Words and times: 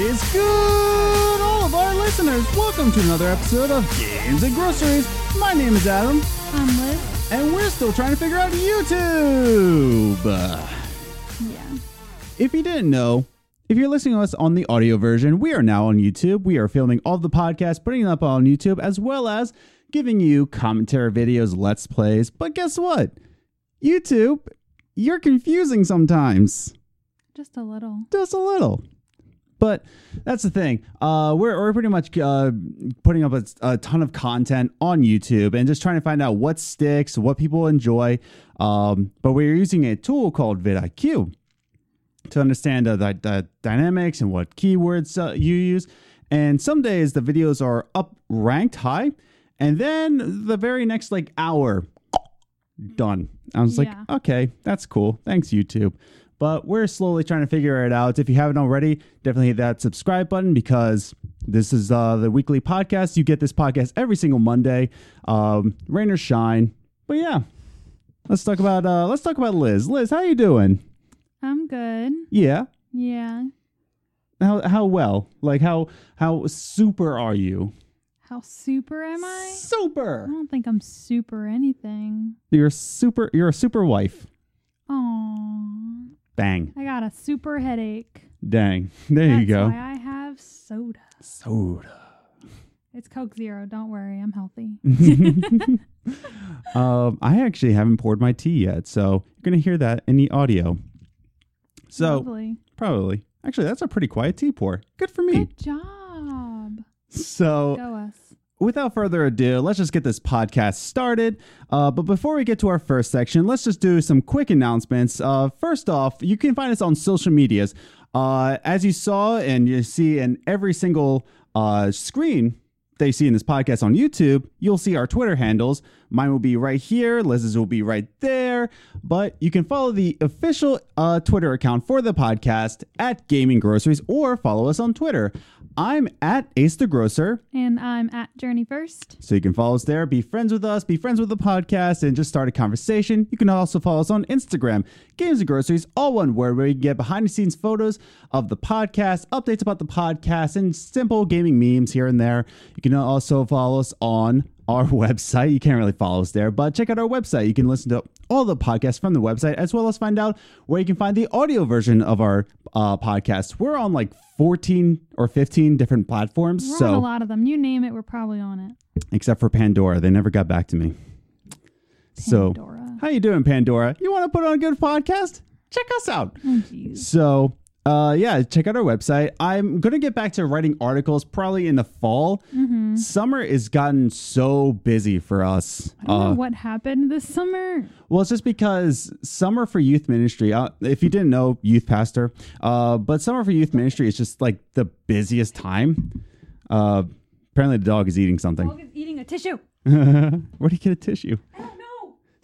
Is 0.00 0.32
good, 0.32 1.40
all 1.42 1.66
of 1.66 1.74
our 1.74 1.94
listeners? 1.94 2.42
Welcome 2.56 2.90
to 2.92 3.00
another 3.00 3.28
episode 3.28 3.70
of 3.70 3.84
Games 3.98 4.42
and 4.42 4.54
Groceries. 4.54 5.06
My 5.38 5.52
name 5.52 5.74
is 5.76 5.86
Adam, 5.86 6.22
I'm 6.54 6.66
Liz. 6.78 7.28
and 7.30 7.52
we're 7.52 7.68
still 7.68 7.92
trying 7.92 8.12
to 8.12 8.16
figure 8.16 8.38
out 8.38 8.50
YouTube. 8.52 10.24
Yeah. 10.24 11.78
If 12.38 12.54
you 12.54 12.62
didn't 12.62 12.88
know, 12.88 13.26
if 13.68 13.76
you're 13.76 13.90
listening 13.90 14.14
to 14.14 14.22
us 14.22 14.32
on 14.32 14.54
the 14.54 14.64
audio 14.70 14.96
version, 14.96 15.38
we 15.38 15.52
are 15.52 15.62
now 15.62 15.88
on 15.88 15.98
YouTube. 15.98 16.44
We 16.44 16.56
are 16.56 16.66
filming 16.66 17.02
all 17.04 17.18
the 17.18 17.28
podcasts, 17.28 17.84
putting 17.84 18.02
them 18.02 18.10
up 18.10 18.22
on 18.22 18.46
YouTube, 18.46 18.80
as 18.80 18.98
well 18.98 19.28
as 19.28 19.52
giving 19.92 20.18
you 20.18 20.46
commentary 20.46 21.12
videos, 21.12 21.54
let's 21.54 21.86
plays. 21.86 22.30
But 22.30 22.54
guess 22.54 22.78
what? 22.78 23.18
YouTube, 23.84 24.48
you're 24.94 25.20
confusing 25.20 25.84
sometimes. 25.84 26.72
Just 27.36 27.58
a 27.58 27.62
little. 27.62 28.04
just 28.10 28.32
a 28.32 28.38
little. 28.38 28.82
But 29.60 29.84
that's 30.24 30.42
the 30.42 30.50
thing. 30.50 30.82
Uh, 31.00 31.36
we're, 31.38 31.56
we're 31.56 31.72
pretty 31.72 31.88
much 31.88 32.18
uh, 32.18 32.50
putting 33.04 33.22
up 33.22 33.32
a, 33.32 33.44
a 33.60 33.78
ton 33.78 34.02
of 34.02 34.12
content 34.12 34.72
on 34.80 35.02
YouTube 35.02 35.54
and 35.54 35.68
just 35.68 35.80
trying 35.82 35.94
to 35.96 36.00
find 36.00 36.20
out 36.20 36.32
what 36.36 36.58
sticks, 36.58 37.16
what 37.16 37.36
people 37.38 37.68
enjoy. 37.68 38.18
Um, 38.58 39.12
but 39.22 39.32
we're 39.32 39.54
using 39.54 39.84
a 39.86 39.94
tool 39.96 40.30
called 40.32 40.62
vidIQ 40.62 41.32
to 42.30 42.40
understand 42.40 42.88
uh, 42.88 42.96
the, 42.96 43.18
the 43.20 43.48
dynamics 43.62 44.20
and 44.20 44.32
what 44.32 44.56
keywords 44.56 45.16
uh, 45.22 45.32
you 45.34 45.54
use. 45.54 45.86
And 46.30 46.60
some 46.60 46.80
days 46.82 47.12
the 47.12 47.20
videos 47.20 47.60
are 47.64 47.86
up 47.94 48.16
ranked 48.28 48.76
high, 48.76 49.10
and 49.58 49.78
then 49.78 50.46
the 50.46 50.56
very 50.56 50.86
next 50.86 51.10
like 51.12 51.32
hour, 51.36 51.84
done. 52.94 53.28
I 53.54 53.62
was 53.62 53.76
Yeah. 53.78 54.04
like, 54.08 54.10
okay, 54.18 54.52
that's 54.62 54.86
cool. 54.86 55.20
Thanks, 55.24 55.48
YouTube. 55.48 55.92
But 56.40 56.66
we're 56.66 56.86
slowly 56.88 57.22
trying 57.22 57.42
to 57.42 57.46
figure 57.46 57.84
it 57.86 57.92
out. 57.92 58.18
If 58.18 58.28
you 58.28 58.34
haven't 58.34 58.56
already, 58.58 58.96
definitely 59.22 59.48
hit 59.48 59.58
that 59.58 59.80
subscribe 59.80 60.28
button 60.28 60.52
because 60.54 61.14
this 61.46 61.72
is 61.72 61.92
uh, 61.92 62.16
the 62.16 62.30
weekly 62.30 62.60
podcast. 62.62 63.16
You 63.16 63.22
get 63.24 63.38
this 63.40 63.52
podcast 63.52 63.92
every 63.94 64.16
single 64.16 64.38
Monday, 64.40 64.88
um, 65.28 65.76
rain 65.86 66.10
or 66.10 66.16
shine. 66.16 66.74
But 67.06 67.18
yeah, 67.18 67.40
let's 68.28 68.42
talk 68.42 68.58
about 68.58 68.84
uh, 68.86 69.06
let's 69.06 69.20
talk 69.22 69.36
about 69.38 69.54
Liz. 69.54 69.88
Liz, 69.88 70.10
how 70.10 70.22
you 70.22 70.34
doing? 70.34 70.82
I'm 71.42 71.66
good. 71.68 72.12
Yeah, 72.30 72.64
Yeah. 72.92 73.44
how 74.40 74.66
how 74.66 74.86
well? 74.86 75.28
Like 75.42 75.60
how 75.60 75.88
how 76.16 76.46
super 76.46 77.18
are 77.18 77.34
you? 77.34 77.74
How 78.20 78.40
super 78.40 79.02
am 79.02 79.22
I? 79.24 79.52
Super. 79.56 80.24
I 80.28 80.32
don't 80.32 80.50
think 80.50 80.66
I'm 80.66 80.80
super 80.80 81.46
anything. 81.46 82.36
You're 82.50 82.70
super. 82.70 83.28
You're 83.34 83.48
a 83.48 83.52
super 83.52 83.84
wife. 83.84 84.26
Aww. 84.88 85.99
Bang. 86.40 86.72
I 86.74 86.84
got 86.84 87.02
a 87.02 87.10
super 87.10 87.58
headache. 87.58 88.22
Dang. 88.48 88.90
There 89.10 89.28
That's 89.28 89.40
you 89.40 89.46
go. 89.46 89.68
why 89.68 89.76
I 89.76 89.96
have 89.98 90.40
soda. 90.40 91.00
Soda. 91.20 91.92
It's 92.94 93.08
Coke 93.08 93.36
Zero. 93.36 93.66
Don't 93.66 93.90
worry. 93.90 94.18
I'm 94.18 94.32
healthy. 94.32 94.78
um, 96.74 97.18
I 97.20 97.42
actually 97.42 97.74
haven't 97.74 97.98
poured 97.98 98.22
my 98.22 98.32
tea 98.32 98.64
yet, 98.64 98.86
so 98.86 99.22
you're 99.36 99.42
gonna 99.42 99.58
hear 99.58 99.76
that 99.76 100.02
in 100.06 100.16
the 100.16 100.30
audio. 100.30 100.78
So 101.90 102.16
Lovely. 102.16 102.56
probably, 102.74 103.22
actually, 103.44 103.66
that's 103.66 103.82
a 103.82 103.88
pretty 103.88 104.06
quiet 104.06 104.38
tea 104.38 104.50
pour. 104.50 104.80
Good 104.96 105.10
for 105.10 105.20
me. 105.20 105.44
Good 105.44 105.58
job. 105.58 106.78
So. 107.10 107.76
Without 108.60 108.94
further 108.94 109.24
ado, 109.24 109.60
let's 109.60 109.78
just 109.78 109.92
get 109.92 110.04
this 110.04 110.20
podcast 110.20 110.74
started. 110.74 111.38
Uh, 111.70 111.90
but 111.90 112.02
before 112.02 112.36
we 112.36 112.44
get 112.44 112.58
to 112.60 112.68
our 112.68 112.78
first 112.78 113.10
section, 113.10 113.46
let's 113.46 113.64
just 113.64 113.80
do 113.80 114.00
some 114.00 114.22
quick 114.22 114.50
announcements. 114.50 115.20
Uh, 115.20 115.48
first 115.58 115.88
off, 115.88 116.16
you 116.20 116.36
can 116.36 116.54
find 116.54 116.70
us 116.70 116.80
on 116.80 116.94
social 116.94 117.32
medias. 117.32 117.74
Uh, 118.14 118.58
as 118.64 118.84
you 118.84 118.92
saw 118.92 119.38
and 119.38 119.68
you 119.68 119.82
see 119.82 120.18
in 120.18 120.38
every 120.46 120.74
single 120.74 121.26
uh, 121.54 121.90
screen 121.90 122.60
you 123.06 123.12
see 123.12 123.26
in 123.26 123.32
this 123.32 123.42
podcast 123.42 123.82
on 123.82 123.94
YouTube, 123.94 124.46
you'll 124.58 124.78
see 124.78 124.96
our 124.96 125.06
Twitter 125.06 125.36
handles. 125.36 125.82
Mine 126.10 126.30
will 126.30 126.38
be 126.38 126.56
right 126.56 126.80
here, 126.80 127.20
Liz's 127.22 127.56
will 127.56 127.66
be 127.66 127.82
right 127.82 128.06
there. 128.20 128.68
But 129.02 129.36
you 129.40 129.50
can 129.50 129.64
follow 129.64 129.92
the 129.92 130.16
official 130.20 130.80
uh, 130.96 131.20
Twitter 131.20 131.52
account 131.52 131.86
for 131.86 132.02
the 132.02 132.12
podcast 132.12 132.84
at 132.98 133.26
Gaming 133.28 133.60
Groceries 133.60 134.00
or 134.08 134.36
follow 134.36 134.68
us 134.68 134.80
on 134.80 134.92
Twitter. 134.92 135.32
I'm 135.76 136.08
at 136.20 136.50
Ace 136.56 136.76
the 136.76 136.86
Grocer. 136.86 137.42
And 137.54 137.78
I'm 137.78 138.10
at 138.12 138.36
Journey 138.36 138.64
First. 138.64 139.22
So 139.22 139.34
you 139.34 139.40
can 139.40 139.54
follow 139.54 139.76
us 139.76 139.84
there, 139.84 140.04
be 140.04 140.20
friends 140.20 140.52
with 140.52 140.64
us, 140.64 140.84
be 140.84 140.96
friends 140.96 141.20
with 141.20 141.28
the 141.28 141.36
podcast, 141.36 142.02
and 142.02 142.16
just 142.16 142.28
start 142.28 142.48
a 142.48 142.52
conversation. 142.52 143.28
You 143.30 143.38
can 143.38 143.48
also 143.48 143.78
follow 143.78 144.00
us 144.00 144.10
on 144.10 144.24
Instagram, 144.26 144.84
Games 145.16 145.38
and 145.38 145.46
Groceries, 145.46 145.86
all 145.96 146.12
one 146.14 146.34
word, 146.34 146.56
where 146.56 146.66
you 146.66 146.74
can 146.74 146.80
get 146.80 146.96
behind 146.96 147.24
the 147.24 147.30
scenes 147.30 147.54
photos 147.54 147.98
of 148.32 148.48
the 148.48 148.56
podcast, 148.56 149.26
updates 149.28 149.62
about 149.62 149.78
the 149.78 149.86
podcast, 149.86 150.56
and 150.56 150.74
simple 150.74 151.24
gaming 151.24 151.58
memes 151.58 151.92
here 151.92 152.06
and 152.06 152.20
there. 152.20 152.44
You 152.76 152.82
can 152.82 152.94
also 152.94 153.44
follow 153.46 153.80
us 153.80 153.94
on 154.00 154.48
our 154.76 154.84
website. 154.86 155.52
You 155.52 155.60
can't 155.60 155.78
really 155.78 155.92
follow 155.92 156.20
us 156.20 156.32
there, 156.32 156.50
but 156.50 156.74
check 156.74 156.90
out 156.90 156.98
our 156.98 157.08
website. 157.08 157.46
You 157.46 157.54
can 157.54 157.68
listen 157.68 157.90
to 157.90 158.02
all 158.28 158.44
the 158.44 158.56
podcasts 158.56 159.00
from 159.00 159.14
the 159.14 159.20
website, 159.20 159.54
as 159.54 159.74
well 159.74 159.88
as 159.88 159.98
find 159.98 160.18
out 160.18 160.38
where 160.66 160.78
you 160.78 160.86
can 160.86 160.96
find 160.96 161.16
the 161.16 161.28
audio 161.32 161.64
version 161.64 162.00
of 162.02 162.20
our 162.20 162.46
uh, 162.74 162.96
podcast. 162.96 163.58
We're 163.58 163.76
on 163.76 163.92
like 163.92 164.12
14 164.38 165.00
or 165.18 165.28
15 165.28 165.76
different 165.76 166.08
platforms. 166.08 166.66
We're 166.68 166.78
so 166.78 166.94
a 166.94 166.96
lot 166.96 167.22
of 167.22 167.28
them. 167.28 167.44
You 167.46 167.56
name 167.56 167.84
it, 167.84 167.92
we're 167.92 168.02
probably 168.02 168.40
on 168.40 168.58
it. 168.60 169.04
except 169.12 169.40
for 169.40 169.50
Pandora. 169.50 170.00
They 170.00 170.10
never 170.10 170.30
got 170.30 170.46
back 170.48 170.68
to 170.68 170.76
me. 170.76 170.94
So, 172.14 172.52
Pandora. 172.52 172.98
how 173.00 173.08
you 173.08 173.20
doing, 173.20 173.44
Pandora? 173.44 173.96
You 174.00 174.12
want 174.12 174.30
to 174.30 174.38
put 174.38 174.46
on 174.46 174.52
a 174.54 174.58
good 174.58 174.78
podcast? 174.78 175.40
Check 175.70 175.86
us 175.96 176.08
out. 176.08 176.36
Oh. 176.46 176.62
So, 176.94 177.56
uh, 177.86 178.14
yeah, 178.18 178.42
check 178.42 178.66
out 178.66 178.76
our 178.76 178.82
website. 178.82 179.30
I'm 179.40 179.80
gonna 179.80 179.98
get 179.98 180.14
back 180.14 180.32
to 180.34 180.44
writing 180.46 180.76
articles 180.80 181.24
probably 181.24 181.66
in 181.66 181.76
the 181.76 181.84
fall. 181.84 182.42
Mm-hmm. 182.54 182.96
Summer 182.96 183.44
has 183.46 183.68
gotten 183.68 184.10
so 184.10 184.72
busy 184.74 185.18
for 185.18 185.42
us. 185.42 185.94
I 186.00 186.04
don't 186.06 186.20
Uh, 186.20 186.28
know 186.30 186.34
what 186.34 186.54
happened 186.54 187.10
this 187.10 187.26
summer. 187.26 187.88
well, 188.08 188.20
it's 188.20 188.30
just 188.30 188.44
because 188.44 189.12
summer 189.22 189.64
for 189.66 189.80
youth 189.80 190.08
ministry. 190.08 190.52
Uh, 190.52 190.68
if 190.82 191.02
you 191.02 191.08
didn't 191.08 191.30
know, 191.30 191.58
youth 191.62 191.86
pastor. 191.86 192.32
Uh, 192.60 192.98
but 192.98 193.22
summer 193.22 193.42
for 193.44 193.50
youth 193.52 193.72
ministry 193.72 194.06
is 194.08 194.16
just 194.16 194.40
like 194.42 194.58
the 194.74 194.84
busiest 194.84 195.54
time. 195.54 196.22
Uh, 196.68 197.04
apparently, 197.52 197.78
the 197.78 197.84
dog 197.84 198.08
is 198.08 198.18
eating 198.18 198.38
something. 198.38 198.68
Dog 198.68 198.80
is 198.80 198.90
eating 198.94 199.18
a 199.20 199.24
tissue. 199.24 199.58
Where 199.84 200.68
do 200.68 200.74
you 200.74 200.78
get 200.78 200.92
a 200.92 200.96
tissue? 200.96 201.38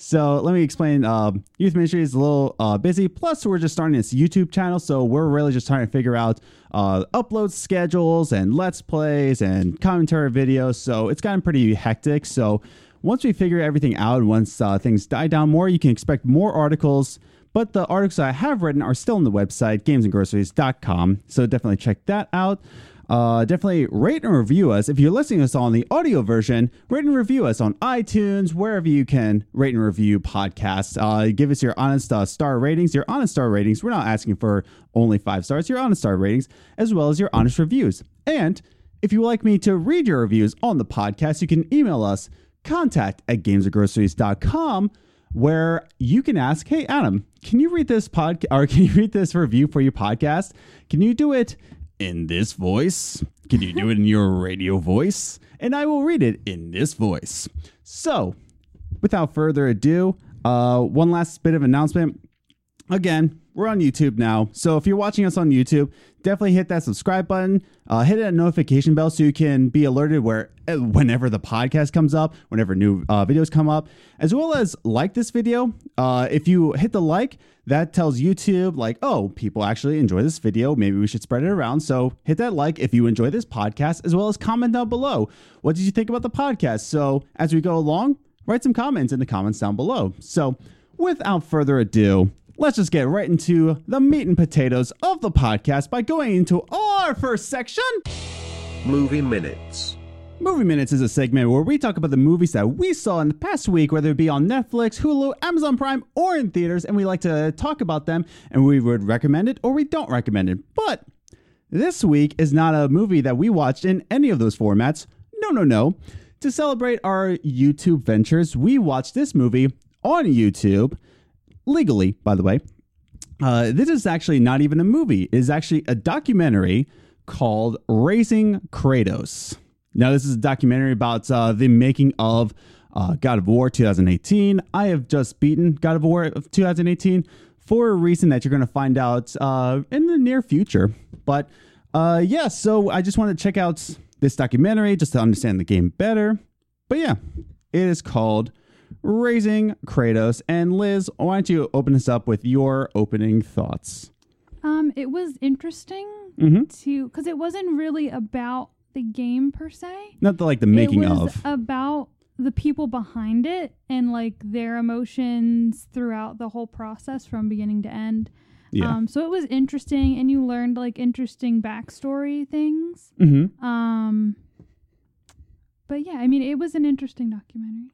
So 0.07 0.37
let 0.37 0.55
me 0.55 0.63
explain. 0.63 1.05
Um, 1.05 1.43
youth 1.59 1.75
ministry 1.75 2.01
is 2.01 2.15
a 2.15 2.19
little 2.21 2.55
uh, 2.61 2.79
busy. 2.79 3.09
Plus, 3.09 3.45
we're 3.45 3.59
just 3.59 3.75
starting 3.75 3.97
this 3.97 4.15
YouTube 4.15 4.53
channel, 4.53 4.79
so 4.79 5.03
we're 5.03 5.27
really 5.27 5.51
just 5.51 5.67
trying 5.67 5.85
to 5.85 5.91
figure 5.91 6.15
out 6.15 6.39
uh, 6.71 7.05
upload 7.13 7.51
schedules 7.51 8.31
and 8.31 8.55
let's 8.55 8.81
plays 8.81 9.43
and 9.43 9.81
commentary 9.81 10.31
videos. 10.31 10.77
So 10.77 11.09
it's 11.09 11.21
gotten 11.21 11.43
pretty 11.43 11.75
hectic. 11.75 12.25
So 12.25 12.63
once 13.03 13.25
we 13.25 13.33
figure 13.33 13.61
everything 13.61 13.97
out, 13.97 14.23
once 14.23 14.61
uh, 14.61 14.79
things 14.79 15.09
die 15.09 15.27
down 15.27 15.51
more, 15.51 15.69
you 15.69 15.81
can 15.81 15.91
expect 15.91 16.25
more 16.25 16.53
articles. 16.53 17.19
But 17.53 17.73
the 17.73 17.85
articles 17.87 18.21
I 18.21 18.31
have 18.31 18.63
written 18.63 18.83
are 18.83 18.95
still 18.95 19.17
on 19.17 19.25
the 19.25 19.33
website, 19.33 19.83
gamesandgroceries.com. 19.83 21.23
So 21.27 21.47
definitely 21.47 21.79
check 21.79 22.07
that 22.07 22.29
out. 22.33 22.61
Uh, 23.09 23.45
definitely 23.45 23.87
rate 23.87 24.25
and 24.25 24.37
review 24.37 24.73
us. 24.73 24.89
If 24.89 24.99
you're 24.99 25.11
listening 25.11 25.41
to 25.41 25.45
us 25.45 25.55
on 25.55 25.73
the 25.73 25.87
audio 25.91 26.23
version, 26.23 26.71
rate 26.89 27.05
and 27.05 27.15
review 27.15 27.47
us 27.47 27.61
on 27.61 27.75
iTunes, 27.75 28.53
wherever 28.53 28.89
you 28.89 29.05
can 29.05 29.45
rate 29.53 29.75
and 29.75 29.83
review 29.85 30.19
podcasts. 30.19 30.97
Uh, 31.01 31.33
give 31.35 31.51
us 31.51 31.63
your 31.63 31.75
honest 31.77 32.13
uh, 32.13 32.25
star 32.25 32.59
ratings. 32.59 32.95
Your 32.95 33.05
honest 33.09 33.33
star 33.35 33.49
ratings, 33.51 33.85
we're 33.85 33.91
not 33.91 34.07
asking 34.07 34.37
for 34.37 34.65
only 34.95 35.19
five 35.19 35.45
stars, 35.45 35.69
your 35.69 35.79
honest 35.79 36.01
star 36.03 36.17
ratings, 36.17 36.49
as 36.79 36.93
well 36.93 37.09
as 37.09 37.21
your 37.21 37.31
honest 37.33 37.59
reviews. 37.59 38.03
And 38.27 38.61
if 39.03 39.13
you 39.13 39.21
would 39.21 39.27
like 39.29 39.45
me 39.45 39.59
to 39.59 39.77
read 39.77 40.09
your 40.09 40.21
reviews 40.21 40.55
on 40.63 40.79
the 40.79 40.85
podcast, 40.85 41.41
you 41.43 41.47
can 41.47 41.73
email 41.73 42.03
us 42.03 42.29
contact 42.65 43.23
at 43.29 43.43
gamesandgroceries.com 43.43 44.91
where 45.33 45.87
you 45.99 46.23
can 46.23 46.37
ask, 46.37 46.67
"Hey 46.67 46.87
Adam, 46.87 47.27
can 47.43 47.61
you 47.61 47.69
read 47.69 47.89
this 47.89 48.09
podcast 48.09 48.47
or 48.51 48.67
can 48.67 48.85
you 48.85 48.93
read 48.95 49.13
this 49.13 49.35
review 49.35 49.67
for 49.67 49.81
your 49.81 49.93
podcast? 49.93 50.53
Can 50.89 51.03
you 51.03 51.15
do 51.15 51.33
it 51.33 51.57
in 51.99 52.27
this 52.27 52.53
voice? 52.53 53.25
Can 53.49 53.63
you 53.63 53.73
do 53.73 53.89
it 53.89 53.99
in 53.99 54.05
your 54.05 54.31
radio 54.31 54.79
voice? 54.79 55.39
And 55.61 55.75
I 55.75 55.87
will 55.87 56.03
read 56.03 56.23
it 56.23 56.41
in 56.47 56.71
this 56.71 56.95
voice." 56.95 57.49
So, 57.83 58.35
without 59.01 59.35
further 59.35 59.69
ado, 59.69 60.17
uh, 60.45 60.81
one 60.81 61.11
last 61.11 61.43
bit 61.43 61.55
of 61.55 61.63
announcement. 61.63 62.21
Again, 62.91 63.41
we're 63.55 63.69
on 63.69 63.81
YouTube 63.81 64.19
now. 64.19 64.49
So 64.53 64.77
if 64.77 64.87
you're 64.87 64.97
watching 64.97 65.25
us 65.25 65.37
on 65.37 65.51
YouTube, 65.51 65.91
definitely 66.27 66.53
hit 66.53 66.69
that 66.69 66.83
subscribe 66.83 67.29
button. 67.29 67.63
Uh, 67.87 68.03
hit 68.03 68.17
that 68.17 68.35
notification 68.35 68.97
bell 68.97 69.09
so 69.11 69.23
you 69.23 69.33
can 69.33 69.69
be 69.69 69.85
alerted 69.85 70.19
where 70.25 70.51
uh, 70.67 70.75
whenever 70.75 71.31
the 71.31 71.39
podcast 71.39 71.93
comes 71.93 72.15
up, 72.15 72.35
whenever 72.49 72.75
new 72.75 73.05
uh, 73.09 73.25
videos 73.25 73.49
come 73.49 73.69
up, 73.69 73.89
as 74.19 74.35
well 74.35 74.53
as 74.53 74.75
like 74.83 75.15
this 75.15 75.31
video. 75.31 75.73
Uh, 75.97 76.27
if 76.29 76.49
you 76.49 76.73
hit 76.73 76.91
the 76.91 77.01
like, 77.01 77.39
that 77.67 77.93
tells 77.93 78.21
YouTube 78.21 78.77
like, 78.77 78.99
oh, 79.03 79.33
people 79.37 79.63
actually 79.63 80.01
enjoy 80.01 80.21
this 80.21 80.41
video. 80.41 80.75
Maybe 80.75 80.99
we 80.99 81.07
should 81.07 81.23
spread 81.23 81.45
it 81.45 81.49
around. 81.49 81.79
So 81.81 82.13
hit 82.25 82.39
that 82.39 82.55
like 82.55 82.81
if 82.81 82.93
you 82.93 83.07
enjoy 83.07 83.31
this 83.31 83.45
podcast, 83.45 84.05
as 84.05 84.15
well 84.15 84.27
as 84.27 84.37
comment 84.37 84.73
down 84.73 84.89
below. 84.89 85.29
What 85.63 85.77
did 85.77 85.83
you 85.83 85.93
think 85.93 86.09
about 86.11 86.23
the 86.23 86.31
podcast? 86.31 86.81
So 86.81 87.23
as 87.37 87.55
we 87.55 87.61
go 87.61 87.77
along, 87.77 88.19
write 88.47 88.65
some 88.65 88.75
comments 88.75 89.13
in 89.13 89.21
the 89.21 89.27
comments 89.27 89.61
down 89.61 89.77
below. 89.77 90.13
So 90.19 90.57
without 90.97 91.45
further 91.45 91.79
ado, 91.79 92.33
let's 92.59 92.77
just 92.77 92.91
get 92.91 93.07
right 93.07 93.29
into 93.29 93.83
the 93.87 94.01
meat 94.01 94.27
and 94.27 94.37
potatoes 94.37 94.93
of 95.03 95.21
the 95.21 95.31
podcast 95.31 95.91
by 95.91 96.03
going 96.03 96.35
into 96.35 96.63
our 96.71 97.15
first 97.15 97.49
section. 97.49 97.85
Movie 98.85 99.21
Minutes. 99.21 99.97
Movie 100.41 100.65
Minutes 100.65 100.93
is 100.93 101.01
a 101.01 101.09
segment 101.09 101.51
where 101.51 101.63
we 101.63 101.79
talk 101.79 101.97
about 101.97 102.11
the 102.11 102.17
movies 102.17 102.53
that 102.53 102.67
we 102.77 102.93
saw 102.93 103.21
in 103.21 103.29
the 103.29 103.35
past 103.35 103.69
week, 103.69 103.91
whether 103.93 104.11
it 104.11 104.17
be 104.17 104.29
on 104.29 104.49
Netflix, 104.49 105.01
Hulu, 105.01 105.33
Amazon 105.43 105.77
Prime, 105.77 106.05
or 106.15 106.37
in 106.37 106.51
theaters, 106.51 106.85
and 106.85 106.97
we 106.97 107.05
like 107.05 107.21
to 107.23 107.53
talk 107.53 107.81
about 107.81 108.07
them 108.07 108.25
and 108.51 108.65
we 108.65 108.81
would 108.81 109.03
recommend 109.03 109.49
it 109.49 109.59
or 109.63 109.73
we 109.73 109.85
don't 109.85 110.11
recommend 110.11 110.49
it. 110.49 110.59
But 110.75 111.05
this 111.71 112.05
week 112.05 112.35
is 112.39 112.53
not 112.53 112.75
a 112.75 112.89
movie 112.89 113.21
that 113.23 113.37
we 113.37 113.51
watched 113.51 113.85
in 113.85 114.05
any 114.11 114.31
of 114.31 114.39
those 114.39 114.57
formats. 114.57 115.07
No, 115.41 115.51
no, 115.51 115.65
no. 115.65 115.97
To 116.41 116.51
celebrate 116.51 117.01
our 117.03 117.37
YouTube 117.39 118.03
ventures, 118.05 118.57
we 118.57 118.79
watched 118.79 119.15
this 119.15 119.35
movie 119.35 119.73
on 120.03 120.27
YouTube, 120.27 120.97
legally, 121.67 122.13
by 122.13 122.35
the 122.35 122.43
way. 122.43 122.61
Uh, 123.43 123.71
this 123.73 123.89
is 123.89 124.07
actually 124.07 124.41
not 124.41 124.63
even 124.63 124.81
a 124.81 124.85
movie, 124.85 125.25
it 125.25 125.35
is 125.35 125.51
actually 125.51 125.85
a 125.89 125.95
documentary 125.95 126.89
called 127.27 127.77
Raising 127.89 128.61
Kratos. 128.71 129.57
Now, 129.93 130.11
this 130.11 130.25
is 130.25 130.35
a 130.35 130.39
documentary 130.39 130.93
about 130.93 131.31
uh, 131.31 131.53
the 131.53 131.69
making 131.69 132.15
of 132.19 132.55
uh, 132.93 133.15
God 133.15 133.39
of 133.39 133.47
War 133.47 133.69
2018. 133.69 134.61
I 134.73 134.87
have 134.89 135.09
just 135.09 135.41
beaten 135.41 135.73
God 135.73 135.97
of 135.97 136.05
War 136.05 136.25
of 136.25 136.51
2018 136.51 137.27
for 137.59 137.89
a 137.89 137.95
reason 137.95 138.29
that 138.31 138.45
you're 138.45 138.51
going 138.51 138.61
to 138.61 138.67
find 138.67 138.97
out 138.97 139.35
uh, 139.41 139.83
in 139.91 140.07
the 140.07 140.17
near 140.17 140.41
future. 140.41 140.95
But 141.25 141.49
uh, 141.93 142.23
yeah, 142.25 142.49
so 142.49 142.91
I 142.91 143.03
just 143.03 143.19
wanted 143.19 143.39
to 143.39 143.43
check 143.43 143.57
out 143.57 143.97
this 144.21 144.37
documentary 144.37 144.97
just 144.97 145.13
to 145.13 145.19
understand 145.19 145.61
the 145.61 145.65
game 145.65 145.91
better. 145.91 146.39
But 146.89 146.99
yeah, 146.99 147.15
it 147.73 147.81
is 147.81 148.03
called 148.03 148.53
Raising 149.03 149.75
Kratos. 149.87 150.43
And 150.49 150.77
Liz, 150.77 151.11
why 151.17 151.37
don't 151.37 151.51
you 151.51 151.71
open 151.73 151.95
us 151.95 152.09
up 152.09 152.27
with 152.27 152.45
your 152.45 152.91
opening 152.95 153.43
thoughts? 153.43 154.11
Um, 154.63 154.93
it 154.97 155.11
was 155.11 155.37
interesting 155.41 156.09
mm-hmm. 156.39 156.65
to 156.65 157.09
because 157.09 157.27
it 157.27 157.39
wasn't 157.39 157.77
really 157.77 158.09
about 158.09 158.71
the 158.95 159.03
game 159.03 159.53
per 159.53 159.71
se. 159.71 160.17
Not 160.21 160.39
the, 160.39 160.45
like 160.45 160.61
the 160.61 160.67
making 160.67 161.03
it 161.03 161.11
was 161.11 161.37
of. 161.37 161.43
about 161.45 162.09
the 162.39 162.53
people 162.53 162.87
behind 162.87 163.47
it 163.47 163.75
and 163.89 164.13
like 164.13 164.35
their 164.45 164.77
emotions 164.77 165.87
throughout 165.93 166.39
the 166.39 166.51
whole 166.51 166.67
process 166.67 167.27
from 167.27 167.49
beginning 167.49 167.83
to 167.83 167.89
end. 167.89 168.31
Yeah. 168.73 168.91
Um, 168.91 169.09
so 169.09 169.25
it 169.25 169.31
was 169.31 169.45
interesting, 169.47 170.19
and 170.19 170.31
you 170.31 170.45
learned 170.45 170.77
like 170.77 170.99
interesting 170.99 171.63
backstory 171.63 172.47
things. 172.49 173.13
mm-hmm. 173.19 173.65
Um, 173.65 174.37
but 175.89 176.05
yeah, 176.05 176.15
I 176.15 176.27
mean, 176.27 176.43
it 176.43 176.59
was 176.59 176.75
an 176.75 176.85
interesting 176.85 177.31
documentary. 177.31 177.93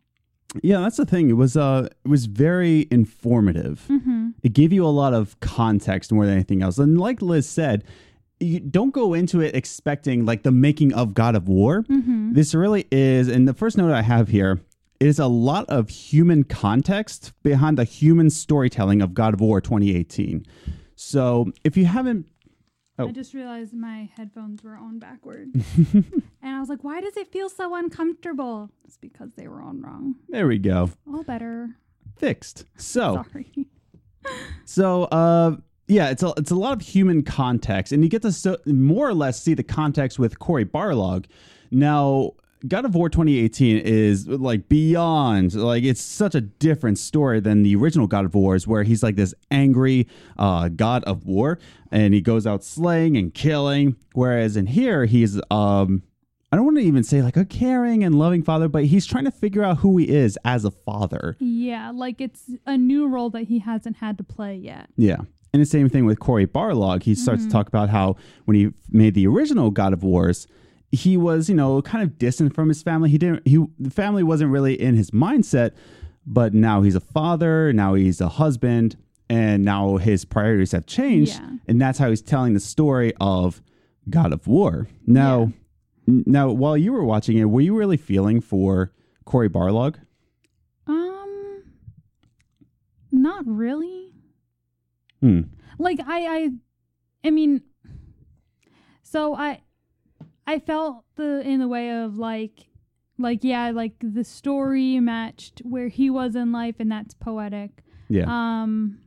Yeah, 0.62 0.80
that's 0.80 0.96
the 0.96 1.06
thing. 1.06 1.30
It 1.30 1.34
was 1.34 1.56
uh, 1.56 1.88
it 2.04 2.08
was 2.08 2.26
very 2.26 2.88
informative. 2.90 3.86
Mm-hmm. 3.88 4.30
It 4.42 4.52
gave 4.52 4.72
you 4.72 4.84
a 4.84 4.88
lot 4.88 5.14
of 5.14 5.38
context 5.40 6.12
more 6.12 6.26
than 6.26 6.34
anything 6.34 6.62
else. 6.62 6.78
And 6.78 7.00
like 7.00 7.22
Liz 7.22 7.48
said, 7.48 7.84
you 8.40 8.60
don't 8.60 8.92
go 8.92 9.14
into 9.14 9.40
it 9.40 9.54
expecting 9.54 10.26
like 10.26 10.42
the 10.42 10.52
making 10.52 10.92
of 10.92 11.14
God 11.14 11.34
of 11.34 11.48
War. 11.48 11.84
Mm-hmm. 11.84 12.34
This 12.34 12.54
really 12.54 12.86
is, 12.90 13.28
and 13.28 13.48
the 13.48 13.54
first 13.54 13.78
note 13.78 13.92
I 13.92 14.02
have 14.02 14.28
here 14.28 14.60
is 15.00 15.18
a 15.18 15.26
lot 15.26 15.64
of 15.68 15.88
human 15.88 16.44
context 16.44 17.32
behind 17.42 17.78
the 17.78 17.84
human 17.84 18.30
storytelling 18.30 19.02
of 19.02 19.14
God 19.14 19.34
of 19.34 19.40
War 19.40 19.60
2018. 19.60 20.44
So 20.94 21.52
if 21.64 21.76
you 21.76 21.86
haven't, 21.86 22.26
Oh. 23.04 23.08
I 23.08 23.12
just 23.12 23.34
realized 23.34 23.72
my 23.74 24.08
headphones 24.16 24.62
were 24.62 24.76
on 24.76 24.98
backwards. 24.98 25.50
and 25.94 26.22
I 26.42 26.60
was 26.60 26.68
like, 26.68 26.84
why 26.84 27.00
does 27.00 27.16
it 27.16 27.30
feel 27.32 27.48
so 27.48 27.74
uncomfortable? 27.74 28.70
It's 28.84 28.96
because 28.96 29.30
they 29.36 29.48
were 29.48 29.62
on 29.62 29.80
wrong. 29.82 30.16
there 30.28 30.46
we 30.46 30.58
go, 30.58 30.90
All 31.12 31.22
better. 31.22 31.76
fixed. 32.16 32.64
So. 32.76 33.24
Sorry. 33.32 33.68
So, 34.64 35.04
uh, 35.04 35.56
yeah, 35.88 36.10
it's 36.10 36.22
a 36.22 36.32
it's 36.36 36.52
a 36.52 36.54
lot 36.54 36.72
of 36.74 36.80
human 36.80 37.22
context, 37.22 37.92
and 37.92 38.02
you 38.04 38.08
get 38.08 38.22
to 38.22 38.30
so, 38.32 38.56
more 38.66 39.08
or 39.08 39.14
less 39.14 39.42
see 39.42 39.54
the 39.54 39.64
context 39.64 40.18
with 40.18 40.38
Cory 40.38 40.64
Barlog. 40.64 41.26
Now, 41.72 42.32
God 42.66 42.84
of 42.84 42.94
War 42.94 43.08
2018 43.08 43.78
is 43.78 44.28
like 44.28 44.68
beyond 44.68 45.54
like 45.54 45.84
it's 45.84 46.00
such 46.00 46.34
a 46.34 46.40
different 46.40 46.98
story 46.98 47.40
than 47.40 47.62
the 47.62 47.74
original 47.76 48.06
God 48.06 48.24
of 48.24 48.34
Wars, 48.34 48.66
where 48.66 48.82
he's 48.82 49.02
like 49.02 49.16
this 49.16 49.34
angry 49.50 50.06
uh, 50.38 50.68
God 50.68 51.02
of 51.04 51.26
War, 51.26 51.58
and 51.90 52.14
he 52.14 52.20
goes 52.20 52.46
out 52.46 52.62
slaying 52.62 53.16
and 53.16 53.34
killing. 53.34 53.96
Whereas 54.14 54.56
in 54.56 54.66
here, 54.66 55.04
he's 55.04 55.40
um. 55.50 56.02
I 56.50 56.56
don't 56.56 56.66
want 56.66 56.76
to 56.76 56.84
even 56.84 57.02
say 57.02 57.22
like 57.22 57.38
a 57.38 57.46
caring 57.46 58.04
and 58.04 58.18
loving 58.18 58.42
father, 58.42 58.68
but 58.68 58.84
he's 58.84 59.06
trying 59.06 59.24
to 59.24 59.30
figure 59.30 59.62
out 59.62 59.78
who 59.78 59.96
he 59.96 60.10
is 60.10 60.38
as 60.44 60.66
a 60.66 60.70
father. 60.70 61.34
yeah, 61.40 61.90
like 61.94 62.20
it's 62.20 62.42
a 62.66 62.76
new 62.76 63.08
role 63.08 63.30
that 63.30 63.44
he 63.44 63.60
hasn't 63.60 63.96
had 63.96 64.18
to 64.18 64.24
play 64.24 64.56
yet. 64.56 64.90
Yeah. 64.98 65.16
And 65.54 65.62
the 65.62 65.66
same 65.66 65.88
thing 65.88 66.04
with 66.04 66.18
Cory 66.18 66.46
Barlog. 66.46 67.04
He 67.04 67.14
starts 67.14 67.44
to 67.44 67.50
talk 67.50 67.68
about 67.68 67.88
how 67.88 68.16
when 68.44 68.54
he 68.54 68.70
made 68.90 69.14
the 69.14 69.26
original 69.26 69.70
God 69.70 69.94
of 69.94 70.02
Wars, 70.02 70.46
he 70.92 71.16
was, 71.16 71.48
you 71.48 71.54
know, 71.54 71.80
kind 71.82 72.04
of 72.04 72.18
distant 72.18 72.54
from 72.54 72.68
his 72.68 72.82
family. 72.82 73.10
He 73.10 73.18
didn't 73.18 73.46
he 73.48 73.64
the 73.78 73.90
family 73.90 74.22
wasn't 74.22 74.50
really 74.50 74.80
in 74.80 74.94
his 74.94 75.10
mindset, 75.10 75.72
but 76.26 76.52
now 76.52 76.82
he's 76.82 76.94
a 76.94 77.00
father, 77.00 77.72
now 77.72 77.94
he's 77.94 78.20
a 78.20 78.28
husband, 78.28 78.96
and 79.28 79.64
now 79.64 79.96
his 79.96 80.24
priorities 80.26 80.72
have 80.72 80.86
changed. 80.86 81.40
Yeah. 81.40 81.50
And 81.66 81.80
that's 81.80 81.98
how 81.98 82.10
he's 82.10 82.20
telling 82.22 82.52
the 82.52 82.60
story 82.60 83.14
of 83.20 83.62
God 84.10 84.32
of 84.32 84.46
War. 84.46 84.86
Now 85.06 85.52
n- 86.06 86.24
now 86.26 86.50
while 86.50 86.76
you 86.76 86.92
were 86.92 87.04
watching 87.04 87.38
it, 87.38 87.46
were 87.46 87.62
you 87.62 87.74
really 87.74 87.96
feeling 87.96 88.42
for 88.42 88.92
Cory 89.24 89.48
Barlog? 89.48 89.96
Um, 90.86 91.62
not 93.10 93.44
really. 93.46 94.12
Hmm. 95.20 95.42
Like 95.78 96.00
I, 96.06 96.26
I, 96.26 96.50
I 97.24 97.30
mean, 97.30 97.62
so 99.02 99.34
I, 99.34 99.62
I 100.46 100.58
felt 100.58 101.04
the 101.16 101.40
in 101.46 101.60
the 101.60 101.68
way 101.68 101.90
of 102.02 102.16
like, 102.18 102.66
like 103.18 103.44
yeah, 103.44 103.70
like 103.70 103.94
the 104.00 104.24
story 104.24 104.98
matched 105.00 105.60
where 105.64 105.88
he 105.88 106.10
was 106.10 106.34
in 106.36 106.52
life, 106.52 106.76
and 106.78 106.90
that's 106.90 107.14
poetic. 107.14 107.82
Yeah. 108.08 108.24
Um, 108.28 108.98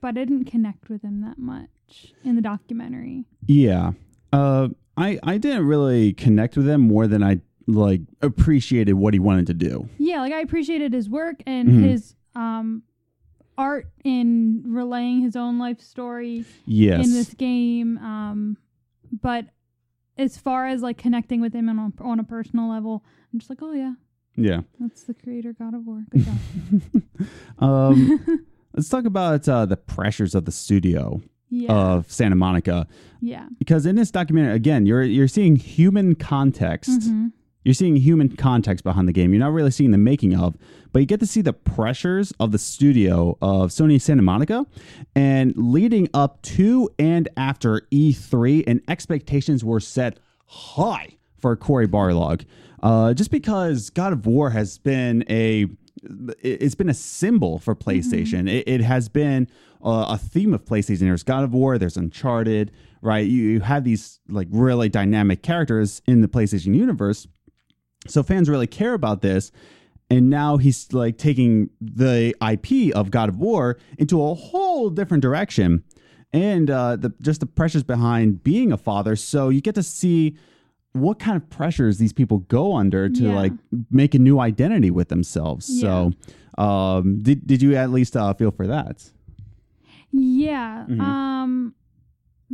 but 0.00 0.08
I 0.08 0.12
didn't 0.12 0.44
connect 0.46 0.88
with 0.90 1.02
him 1.02 1.20
that 1.22 1.38
much 1.38 2.12
in 2.24 2.36
the 2.36 2.42
documentary. 2.42 3.24
Yeah. 3.46 3.92
Uh 4.32 4.68
I 4.96 5.18
I 5.22 5.38
didn't 5.38 5.66
really 5.66 6.12
connect 6.12 6.56
with 6.56 6.68
him 6.68 6.80
more 6.82 7.06
than 7.06 7.22
I 7.22 7.40
like 7.66 8.00
appreciated 8.20 8.94
what 8.94 9.14
he 9.14 9.20
wanted 9.20 9.46
to 9.46 9.54
do. 9.54 9.88
Yeah, 9.98 10.20
like 10.20 10.32
I 10.32 10.40
appreciated 10.40 10.92
his 10.92 11.08
work 11.08 11.42
and 11.46 11.68
Mhm. 11.68 11.82
his 11.90 12.14
um 12.34 12.82
art 13.56 13.86
in 14.04 14.64
relaying 14.66 15.20
his 15.20 15.36
own 15.36 15.58
life 15.58 15.80
story 15.80 16.44
Yes. 16.66 17.06
in 17.06 17.12
this 17.12 17.34
game. 17.34 17.98
Um, 17.98 18.56
but 19.12 19.46
as 20.18 20.36
far 20.36 20.66
as 20.66 20.82
like 20.82 20.98
connecting 20.98 21.40
with 21.40 21.52
him 21.54 21.68
on 21.68 21.92
a, 21.98 22.02
on 22.02 22.20
a 22.20 22.24
personal 22.24 22.68
level, 22.68 23.04
I'm 23.32 23.38
just 23.38 23.50
like, 23.50 23.60
oh 23.62 23.72
yeah, 23.72 23.94
yeah. 24.36 24.60
that's 24.80 25.04
the 25.04 25.14
creator 25.14 25.52
God 25.52 25.74
of 25.74 25.86
War. 25.86 26.04
Good 26.10 26.24
job. 26.24 26.36
Um 27.58 28.46
let's 28.74 28.88
talk 28.88 29.04
about 29.04 29.48
uh 29.48 29.66
the 29.66 29.76
pressures 29.76 30.34
of 30.34 30.44
the 30.44 30.52
studio 30.52 31.20
yeah, 31.50 31.70
of 31.72 32.10
Santa 32.10 32.34
Monica 32.34 32.86
yeah, 33.20 33.46
because 33.58 33.86
in 33.86 33.94
this 33.94 34.10
documentary 34.10 34.54
again, 34.54 34.86
you're 34.86 35.02
you're 35.02 35.28
seeing 35.28 35.56
human 35.56 36.14
context. 36.16 36.90
Mhm. 37.02 37.32
You're 37.64 37.74
seeing 37.74 37.96
human 37.96 38.36
context 38.36 38.84
behind 38.84 39.08
the 39.08 39.12
game. 39.12 39.32
You're 39.32 39.40
not 39.40 39.52
really 39.52 39.70
seeing 39.70 39.92
the 39.92 39.98
making 39.98 40.34
of, 40.34 40.56
but 40.92 40.98
you 41.00 41.06
get 41.06 41.20
to 41.20 41.26
see 41.26 41.42
the 41.42 41.52
pressures 41.52 42.32
of 42.40 42.52
the 42.52 42.58
studio 42.58 43.38
of 43.40 43.70
Sony 43.70 44.00
Santa 44.00 44.22
Monica 44.22 44.66
and 45.14 45.54
leading 45.56 46.08
up 46.12 46.42
to 46.42 46.90
and 46.98 47.28
after 47.36 47.82
E3, 47.92 48.64
and 48.66 48.80
expectations 48.88 49.64
were 49.64 49.80
set 49.80 50.18
high 50.46 51.16
for 51.38 51.56
Corey 51.56 51.86
Barlog. 51.86 52.44
Uh, 52.82 53.14
just 53.14 53.30
because 53.30 53.90
God 53.90 54.12
of 54.12 54.26
War 54.26 54.50
has 54.50 54.78
been 54.78 55.24
a 55.30 55.66
it's 56.40 56.74
been 56.74 56.88
a 56.88 56.94
symbol 56.94 57.58
for 57.58 57.76
PlayStation. 57.76 58.50
It, 58.50 58.66
it 58.66 58.80
has 58.80 59.08
been 59.08 59.46
uh, 59.84 60.06
a 60.08 60.18
theme 60.18 60.52
of 60.52 60.64
PlayStation. 60.64 61.00
There's 61.00 61.22
God 61.22 61.44
of 61.44 61.54
War, 61.54 61.78
there's 61.78 61.96
Uncharted, 61.96 62.72
right? 63.02 63.26
You, 63.26 63.42
you 63.44 63.60
have 63.60 63.84
these 63.84 64.18
like 64.28 64.48
really 64.50 64.88
dynamic 64.88 65.42
characters 65.42 66.02
in 66.06 66.20
the 66.20 66.28
PlayStation 66.28 66.74
universe. 66.74 67.28
So 68.06 68.22
fans 68.22 68.48
really 68.48 68.66
care 68.66 68.94
about 68.94 69.22
this. 69.22 69.52
And 70.10 70.28
now 70.28 70.58
he's 70.58 70.92
like 70.92 71.16
taking 71.16 71.70
the 71.80 72.34
IP 72.46 72.94
of 72.94 73.10
God 73.10 73.28
of 73.30 73.38
War 73.38 73.78
into 73.98 74.22
a 74.22 74.34
whole 74.34 74.90
different 74.90 75.22
direction. 75.22 75.84
And 76.34 76.70
uh, 76.70 76.96
the 76.96 77.12
just 77.20 77.40
the 77.40 77.46
pressures 77.46 77.82
behind 77.82 78.42
being 78.42 78.72
a 78.72 78.76
father. 78.76 79.16
So 79.16 79.48
you 79.48 79.60
get 79.60 79.74
to 79.76 79.82
see 79.82 80.36
what 80.92 81.18
kind 81.18 81.36
of 81.36 81.48
pressures 81.48 81.96
these 81.98 82.12
people 82.12 82.38
go 82.38 82.74
under 82.76 83.08
to 83.08 83.22
Yeah. 83.24 83.34
like 83.34 83.52
make 83.90 84.14
a 84.14 84.18
new 84.18 84.38
identity 84.40 84.90
with 84.90 85.08
themselves. 85.08 85.64
So 85.80 86.12
um, 86.58 87.20
did, 87.22 87.46
did 87.46 87.62
you 87.62 87.76
at 87.76 87.90
least 87.90 88.14
uh, 88.16 88.34
feel 88.34 88.50
for 88.50 88.66
that? 88.66 89.10
yeah. 90.12 90.84
Mhm. 90.88 91.00
Um, 91.00 91.74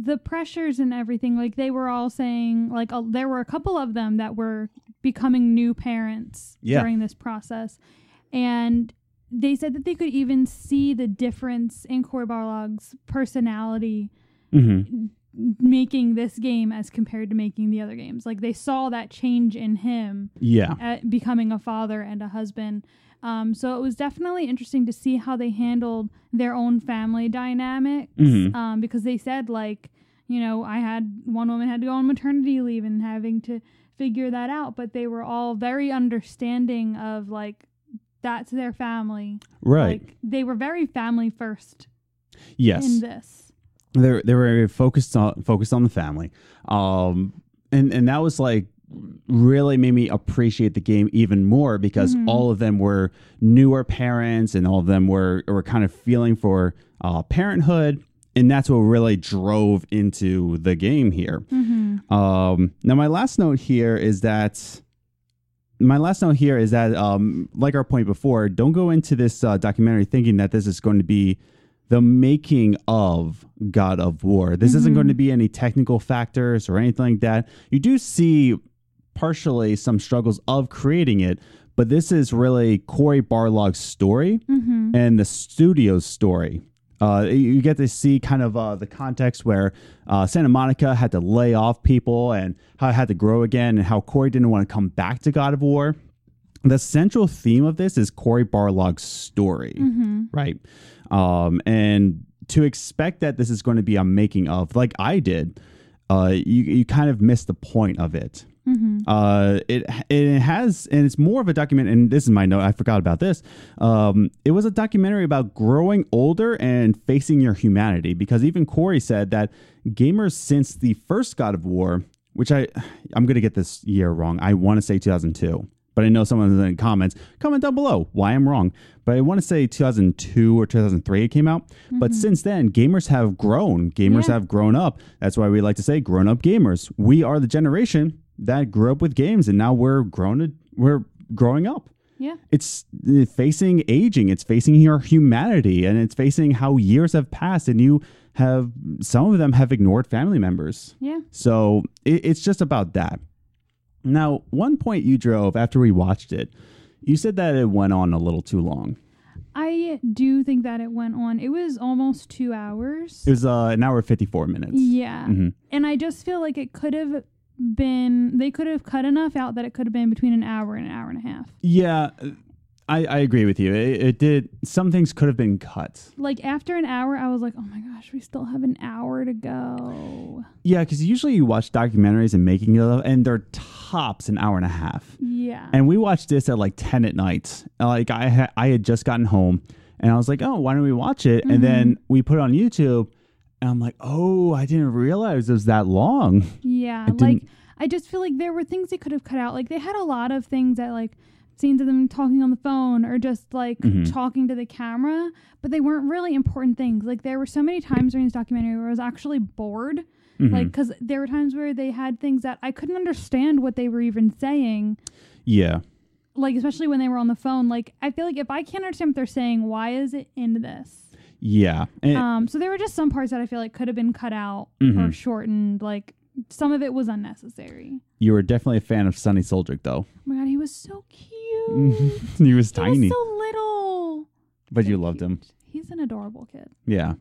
the 0.00 0.16
pressures 0.18 0.78
and 0.78 0.92
everything, 0.94 1.36
like 1.36 1.56
they 1.56 1.70
were 1.70 1.88
all 1.88 2.10
saying, 2.10 2.68
like 2.70 2.90
there 3.10 3.28
were 3.28 3.40
a 3.40 3.44
couple 3.44 3.76
of 3.76 3.94
them 3.94 4.16
that 4.18 4.36
were 4.36 4.70
becoming 5.02 5.54
new 5.54 5.74
parents 5.74 6.56
Yeah. 6.62 6.80
during 6.80 6.98
this 6.98 7.14
process, 7.14 7.78
and 8.32 8.92
they 9.30 9.54
said 9.56 9.74
that 9.74 9.84
they 9.84 9.94
could 9.94 10.08
even 10.08 10.46
see 10.46 10.94
the 10.94 11.06
difference 11.06 11.84
in 11.84 12.02
Cory 12.02 12.26
Barlog's 12.26 12.94
personality 13.06 14.10
Mm-hmm. 14.52 15.06
making 15.60 16.14
this 16.14 16.38
game 16.38 16.72
as 16.72 16.88
compared 16.88 17.28
to 17.28 17.36
making 17.36 17.68
the 17.70 17.80
other 17.82 17.94
games. 17.94 18.24
Like 18.24 18.40
they 18.40 18.54
saw 18.54 18.88
that 18.88 19.10
change 19.10 19.54
in 19.54 19.76
him 19.76 20.30
Yeah. 20.40 21.00
becoming 21.06 21.52
a 21.52 21.58
father 21.58 22.00
and 22.00 22.22
a 22.22 22.28
husband. 22.28 22.86
Um, 23.22 23.54
so 23.54 23.76
it 23.76 23.80
was 23.80 23.96
definitely 23.96 24.44
interesting 24.44 24.86
to 24.86 24.92
see 24.92 25.16
how 25.16 25.36
they 25.36 25.50
handled 25.50 26.10
their 26.32 26.54
own 26.54 26.80
family 26.80 27.28
dynamics. 27.28 28.12
Mhm. 28.16 28.54
Um, 28.54 28.80
because 28.80 29.02
they 29.02 29.16
said 29.18 29.48
like, 29.48 29.90
you 30.28 30.40
know, 30.40 30.62
I 30.62 30.78
had 30.78 31.22
one 31.24 31.48
woman 31.48 31.68
had 31.68 31.80
to 31.80 31.86
go 31.86 31.92
on 31.94 32.06
maternity 32.06 32.60
leave 32.60 32.84
and 32.84 33.02
having 33.02 33.40
to 33.42 33.60
figure 33.96 34.30
that 34.30 34.50
out, 34.50 34.76
but 34.76 34.92
they 34.92 35.06
were 35.06 35.22
all 35.22 35.54
very 35.54 35.90
understanding 35.90 36.94
of 36.96 37.28
like 37.28 37.64
that's 38.22 38.50
their 38.50 38.72
family. 38.72 39.40
Right. 39.62 40.00
Like 40.02 40.16
they 40.22 40.44
were 40.44 40.54
very 40.54 40.86
family 40.86 41.30
first 41.30 41.88
yes. 42.56 42.84
in 42.84 43.00
this. 43.00 43.52
they 43.94 44.20
they 44.24 44.34
were 44.34 44.68
focused 44.68 45.16
on 45.16 45.42
focused 45.42 45.72
on 45.72 45.82
the 45.82 45.88
family 45.88 46.30
um 46.68 47.42
and 47.72 47.92
and 47.92 48.06
that 48.06 48.18
was 48.18 48.38
like 48.38 48.66
really 49.28 49.76
made 49.76 49.92
me 49.92 50.08
appreciate 50.08 50.74
the 50.74 50.80
game 50.80 51.08
even 51.12 51.44
more 51.44 51.76
because 51.78 52.14
Mhm. 52.14 52.26
all 52.28 52.50
of 52.50 52.58
them 52.58 52.78
were 52.78 53.12
newer 53.40 53.84
parents 53.84 54.54
and 54.54 54.66
all 54.66 54.78
of 54.78 54.86
them 54.86 55.06
were 55.06 55.44
were 55.46 55.62
kind 55.62 55.84
of 55.84 55.92
feeling 55.92 56.34
for 56.36 56.74
uh, 57.02 57.22
parenthood 57.22 58.02
and 58.34 58.50
that's 58.50 58.70
what 58.70 58.78
really 58.78 59.16
drove 59.16 59.84
into 59.90 60.56
the 60.58 60.74
game 60.74 61.10
here 61.10 61.42
Mm-hmm. 61.52 62.12
um, 62.12 62.72
now, 62.82 62.94
my 62.94 63.06
last 63.08 63.38
note 63.38 63.58
here 63.60 63.96
is 63.96 64.22
that 64.22 64.80
my 65.80 65.96
last 65.96 66.22
note 66.22 66.34
here 66.36 66.58
is 66.58 66.72
that, 66.72 66.92
um, 66.96 67.48
like 67.54 67.74
our 67.76 67.84
point 67.84 68.06
before, 68.06 68.48
don't 68.48 68.72
go 68.72 68.90
into 68.90 69.14
this 69.14 69.44
uh, 69.44 69.56
documentary 69.58 70.04
thinking 70.04 70.36
that 70.38 70.50
this 70.50 70.66
is 70.66 70.80
going 70.80 70.98
to 70.98 71.04
be 71.04 71.38
the 71.88 72.00
making 72.00 72.76
of 72.88 73.46
God 73.70 74.00
of 74.00 74.24
War. 74.24 74.56
This 74.56 74.74
isn't 74.74 74.92
Mhm. 74.92 74.96
going 74.96 75.08
to 75.08 75.14
be 75.14 75.30
any 75.30 75.46
technical 75.48 76.00
factors 76.00 76.68
or 76.68 76.78
anything 76.78 77.12
like 77.12 77.20
that. 77.20 77.48
You 77.70 77.78
do 77.78 77.96
see 77.96 78.56
partially 79.18 79.74
some 79.76 79.98
struggles 79.98 80.40
of 80.46 80.68
creating 80.68 81.20
it, 81.20 81.38
but 81.76 81.88
this 81.88 82.12
is 82.12 82.32
really 82.32 82.78
Cory 82.78 83.20
Barlog's 83.20 83.78
story 83.80 84.40
Mm-hmm. 84.48 84.94
and 84.94 85.18
the 85.18 85.24
studio's 85.24 86.06
story. 86.06 86.62
Uh, 87.00 87.26
you 87.30 87.62
get 87.62 87.76
to 87.76 87.86
see 87.86 88.18
kind 88.18 88.42
of 88.42 88.56
uh, 88.56 88.74
the 88.74 88.86
context 88.86 89.44
where 89.44 89.72
uh, 90.08 90.26
Santa 90.26 90.48
Monica 90.48 90.94
had 90.94 91.12
to 91.12 91.20
lay 91.20 91.54
off 91.54 91.82
people 91.82 92.32
and 92.32 92.56
how 92.78 92.88
it 92.88 92.92
had 92.94 93.08
to 93.08 93.14
grow 93.14 93.42
again, 93.44 93.78
and 93.78 93.86
how 93.86 94.00
Cory 94.00 94.30
didn't 94.30 94.50
want 94.50 94.68
to 94.68 94.72
come 94.72 94.88
back 94.88 95.20
to 95.22 95.30
God 95.32 95.54
of 95.54 95.62
War. 95.62 95.94
The 96.64 96.78
central 96.78 97.28
theme 97.28 97.64
of 97.64 97.76
this 97.76 97.96
is 97.96 98.10
Cory 98.10 98.44
Barlog's 98.44 99.04
story, 99.04 99.74
Mm-hmm. 99.78 100.24
right? 100.32 100.56
Um, 101.10 101.60
and 101.66 102.24
to 102.48 102.64
expect 102.64 103.20
that 103.20 103.36
this 103.36 103.48
is 103.50 103.62
going 103.62 103.76
to 103.76 103.82
be 103.82 103.96
a 103.96 104.04
making 104.04 104.48
of, 104.48 104.74
like 104.74 104.92
I 104.98 105.20
did, 105.20 105.60
uh, 106.10 106.32
you 106.34 106.62
you 106.78 106.84
kind 106.84 107.10
of 107.10 107.20
miss 107.20 107.44
the 107.44 107.54
point 107.54 107.98
of 108.00 108.14
it. 108.14 108.44
Mm-hmm. 108.68 108.98
Uh, 109.06 109.60
it 109.68 109.84
it 110.10 110.38
has, 110.40 110.86
and 110.90 111.06
it's 111.06 111.18
more 111.18 111.40
of 111.40 111.48
a 111.48 111.52
document. 111.54 111.88
And 111.88 112.10
this 112.10 112.24
is 112.24 112.30
my 112.30 112.46
note. 112.46 112.60
I 112.60 112.72
forgot 112.72 112.98
about 112.98 113.20
this. 113.20 113.42
Um, 113.78 114.30
it 114.44 114.50
was 114.50 114.64
a 114.64 114.70
documentary 114.70 115.24
about 115.24 115.54
growing 115.54 116.04
older 116.12 116.54
and 116.60 117.00
facing 117.06 117.40
your 117.40 117.54
humanity. 117.54 118.14
Because 118.14 118.44
even 118.44 118.66
Cory 118.66 119.00
said 119.00 119.30
that 119.30 119.50
gamers 119.88 120.32
since 120.32 120.74
the 120.74 120.94
first 120.94 121.36
God 121.36 121.54
of 121.54 121.64
War, 121.64 122.04
which 122.34 122.52
I 122.52 122.66
I'm 123.14 123.26
gonna 123.26 123.40
get 123.40 123.54
this 123.54 123.82
year 123.84 124.10
wrong. 124.10 124.38
I 124.42 124.54
want 124.54 124.78
to 124.78 124.82
say 124.82 124.98
2002, 124.98 125.66
but 125.94 126.04
I 126.04 126.08
know 126.08 126.24
someone 126.24 126.48
in 126.50 126.58
the 126.62 126.74
comments 126.76 127.14
comment 127.38 127.62
down 127.62 127.74
below 127.74 128.08
why 128.12 128.32
I'm 128.32 128.48
wrong. 128.48 128.72
But 129.04 129.16
I 129.16 129.22
want 129.22 129.40
to 129.40 129.46
say 129.46 129.66
2002 129.66 130.60
or 130.60 130.66
2003 130.66 131.24
it 131.24 131.28
came 131.28 131.48
out. 131.48 131.62
But 131.90 132.12
since 132.12 132.42
then, 132.42 132.70
gamers 132.70 133.06
have 133.08 133.38
grown. 133.38 133.90
Gamers 133.92 134.28
Yeah. 134.28 134.34
have 134.34 134.46
grown 134.46 134.76
up. 134.76 135.00
That's 135.18 135.38
why 135.38 135.48
we 135.48 135.62
like 135.62 135.76
to 135.76 135.82
say 135.82 135.98
grown 136.00 136.28
up 136.28 136.42
gamers. 136.42 136.92
We 136.98 137.22
are 137.22 137.40
the 137.40 137.46
generation 137.46 138.18
that 138.38 138.70
grew 138.70 138.92
up 138.92 139.02
with 139.02 139.14
games, 139.14 139.48
and 139.48 139.58
now 139.58 139.72
we're 139.72 140.02
grown. 140.02 140.56
We're 140.76 141.04
growing 141.34 141.66
up. 141.66 141.90
Yeah. 142.18 142.34
It's 142.50 142.84
facing 143.34 143.84
aging. 143.86 144.28
It's 144.28 144.42
facing 144.42 144.74
your 144.76 144.98
humanity, 144.98 145.84
and 145.86 145.98
it's 145.98 146.14
facing 146.14 146.52
how 146.52 146.76
years 146.76 147.12
have 147.12 147.30
passed, 147.30 147.68
and 147.68 147.80
you 147.80 148.00
have 148.34 148.72
some 149.00 149.32
of 149.32 149.38
them 149.38 149.52
have 149.52 149.70
ignored 149.72 150.06
family 150.06 150.38
members. 150.38 150.96
Yeah. 151.00 151.20
So 151.30 151.82
it, 152.04 152.24
it's 152.24 152.40
just 152.40 152.60
about 152.60 152.92
that. 152.94 153.20
Now, 154.04 154.42
one 154.50 154.76
point 154.76 155.04
you 155.04 155.18
drove 155.18 155.56
after 155.56 155.78
we 155.80 155.90
watched 155.90 156.32
it, 156.32 156.52
you 157.02 157.16
said 157.16 157.36
that 157.36 157.54
it 157.54 157.66
went 157.70 157.92
on 157.92 158.12
a 158.12 158.18
little 158.18 158.42
too 158.42 158.60
long. 158.60 158.96
I 159.54 159.98
do 160.12 160.44
think 160.44 160.62
that 160.62 160.80
it 160.80 160.92
went 160.92 161.14
on. 161.16 161.40
It 161.40 161.48
was 161.48 161.76
almost 161.78 162.30
two 162.30 162.52
hours. 162.52 163.24
It 163.26 163.30
was 163.30 163.44
uh, 163.44 163.66
an 163.66 163.82
hour 163.82 164.02
fifty 164.02 164.24
four 164.26 164.46
minutes. 164.46 164.74
yeah. 164.74 165.26
Mhm. 165.28 165.52
And 165.72 165.86
I 165.86 165.96
just 165.96 166.24
feel 166.24 166.40
like 166.40 166.56
it 166.58 166.72
could 166.72 166.94
have 166.94 167.24
been, 167.74 168.38
they 168.38 168.50
could 168.50 168.66
have 168.66 168.84
cut 168.84 169.04
enough 169.04 169.36
out 169.36 169.54
that 169.56 169.64
it 169.64 169.74
could 169.74 169.86
have 169.86 169.92
been 169.92 170.10
between 170.10 170.32
an 170.32 170.42
hour 170.42 170.74
and 170.76 170.86
an 170.86 170.92
hour 170.92 171.10
and 171.10 171.18
a 171.18 171.28
half. 171.28 171.50
Yeah, 171.60 172.10
I, 172.88 173.04
I 173.04 173.18
agree 173.18 173.44
with 173.44 173.60
you. 173.60 173.74
It, 173.74 174.02
it 174.02 174.18
did. 174.18 174.48
Some 174.64 174.90
things 174.90 175.12
could 175.12 175.28
have 175.28 175.36
been 175.36 175.58
cut. 175.58 176.08
Like 176.16 176.42
after 176.44 176.76
an 176.76 176.86
hour, 176.86 177.16
I 177.16 177.28
was 177.28 177.42
like, 177.42 177.52
oh 177.58 177.62
my 177.62 177.80
gosh, 177.80 178.12
we 178.12 178.20
still 178.20 178.44
have 178.44 178.62
an 178.62 178.78
hour 178.80 179.24
to 179.24 179.34
go. 179.34 180.44
Yeah, 180.62 180.84
because 180.84 181.04
usually 181.04 181.34
you 181.34 181.44
watch 181.44 181.70
documentaries 181.70 182.32
and 182.32 182.44
making 182.44 182.78
of, 182.78 183.02
and 183.04 183.24
they're 183.24 183.46
tops 183.52 184.28
an 184.28 184.38
hour 184.38 184.56
and 184.56 184.64
a 184.64 184.70
half. 184.70 185.16
Yeah. 185.20 185.68
And 185.72 185.86
we 185.86 185.96
watched 185.98 186.28
this 186.30 186.48
at 186.48 186.58
like 186.58 186.74
ten 186.76 187.04
at 187.04 187.14
night. 187.14 187.64
Like 187.78 188.10
I 188.10 188.28
ha- 188.28 188.52
I 188.56 188.68
had 188.68 188.84
just 188.84 189.04
gotten 189.04 189.26
home, 189.26 189.62
and 190.00 190.10
I 190.10 190.16
was 190.16 190.28
like, 190.28 190.40
oh, 190.40 190.56
why 190.56 190.72
don't 190.72 190.82
we 190.82 190.92
watch 190.92 191.26
it? 191.26 191.44
And 191.44 191.62
then 191.62 191.92
mm-hmm. 191.92 192.04
we 192.08 192.22
put 192.22 192.38
it 192.38 192.40
on 192.40 192.52
YouTube, 192.52 193.10
and 193.60 193.68
I'm 193.70 193.78
like, 193.80 193.96
oh, 194.00 194.54
I 194.54 194.66
didn't 194.66 194.92
realize 194.92 195.48
it 195.48 195.52
was 195.52 195.64
that 195.66 195.86
long. 195.86 196.44
Yeah, 196.62 197.08
It 197.08 197.20
like 197.20 197.42
I 197.78 197.86
just 197.86 198.08
feel 198.08 198.20
like 198.20 198.36
there 198.38 198.52
were 198.52 198.64
things 198.64 198.90
they 198.90 198.98
could 198.98 199.12
have 199.12 199.24
cut 199.24 199.38
out. 199.38 199.54
Like 199.54 199.68
they 199.68 199.78
had 199.78 199.94
a 199.96 200.02
lot 200.04 200.30
of 200.32 200.46
things 200.46 200.76
that 200.78 200.90
like 200.90 201.12
scenes 201.56 201.80
of 201.80 201.86
them 201.88 202.06
talking 202.08 202.42
on 202.42 202.50
the 202.50 202.56
phone 202.56 203.04
or 203.04 203.18
just 203.18 203.52
like 203.54 203.78
Mhm. 203.80 204.10
talking 204.12 204.46
to 204.48 204.54
the 204.54 204.66
camera, 204.66 205.30
but 205.60 205.70
they 205.72 205.80
weren't 205.80 206.08
really 206.08 206.34
important 206.34 206.76
things. 206.76 207.04
Like 207.04 207.22
there 207.22 207.38
were 207.38 207.46
so 207.46 207.62
many 207.62 207.80
times 207.80 208.12
during 208.12 208.26
this 208.26 208.32
documentary 208.32 208.76
where 208.76 208.86
I 208.86 208.90
was 208.90 209.00
actually 209.00 209.38
bored. 209.40 210.04
Mhm. 210.38 210.52
Like 210.52 210.72
cuz 210.72 210.92
there 211.00 211.18
were 211.20 211.26
times 211.26 211.54
where 211.56 211.74
they 211.74 211.90
had 211.90 212.20
things 212.20 212.42
that 212.42 212.58
I 212.62 212.70
couldn't 212.70 212.94
understand 212.96 213.60
what 213.60 213.74
they 213.76 213.88
were 213.88 214.00
even 214.00 214.30
saying. 214.30 214.98
yeah, 215.44 215.80
Like 216.36 216.54
especially 216.56 216.86
when 216.86 217.00
they 217.00 217.08
were 217.08 217.16
on 217.18 217.26
the 217.26 217.34
phone. 217.34 217.68
Like 217.68 217.94
I 218.02 218.10
feel 218.12 218.24
like 218.26 218.36
if 218.38 218.50
I 218.50 218.62
can't 218.62 218.84
understand 218.84 219.10
what 219.10 219.16
they're 219.16 219.26
saying, 219.26 219.64
why 219.64 219.90
is 219.94 220.14
it 220.14 220.28
in 220.36 220.62
this? 220.62 221.07
Yeah, 221.40 221.86
and, 222.02 222.16
Um, 222.16 222.48
so 222.48 222.58
there 222.58 222.70
were 222.70 222.78
just 222.78 222.94
some 222.94 223.10
parts 223.10 223.30
that 223.30 223.40
I 223.40 223.46
feel 223.46 223.60
like 223.60 223.72
could 223.72 223.86
have 223.88 223.94
been 223.94 224.12
cut 224.12 224.32
out 224.32 224.68
or 224.80 224.86
Mhm. 224.86 225.12
shortened. 225.12 225.82
Like 225.82 226.14
some 226.50 226.72
of 226.72 226.82
it 226.82 226.92
was 226.94 227.08
unnecessary. 227.08 228.00
you 228.20 228.32
were 228.32 228.42
definitely 228.42 228.78
a 228.78 228.80
fan 228.80 229.06
of 229.06 229.16
Sunny 229.16 229.40
Suljic, 229.42 229.82
though. 229.84 230.06
Oh 230.08 230.20
my 230.26 230.36
god, 230.36 230.48
he 230.48 230.56
was 230.56 230.74
so 230.74 231.04
cute. 231.08 231.30
he 232.38 232.54
was 232.54 232.70
He 232.70 232.74
tiny, 232.74 233.08
was 233.08 233.10
so 233.10 233.36
little. 233.38 234.28
but 234.72 234.86
you 234.86 234.96
So 234.96 235.00
loved 235.00 235.20
him. 235.22 235.40
He's 235.70 235.90
an 235.90 236.00
adorable 236.00 236.46
kid. 236.50 236.68
Yeah. 236.86 237.14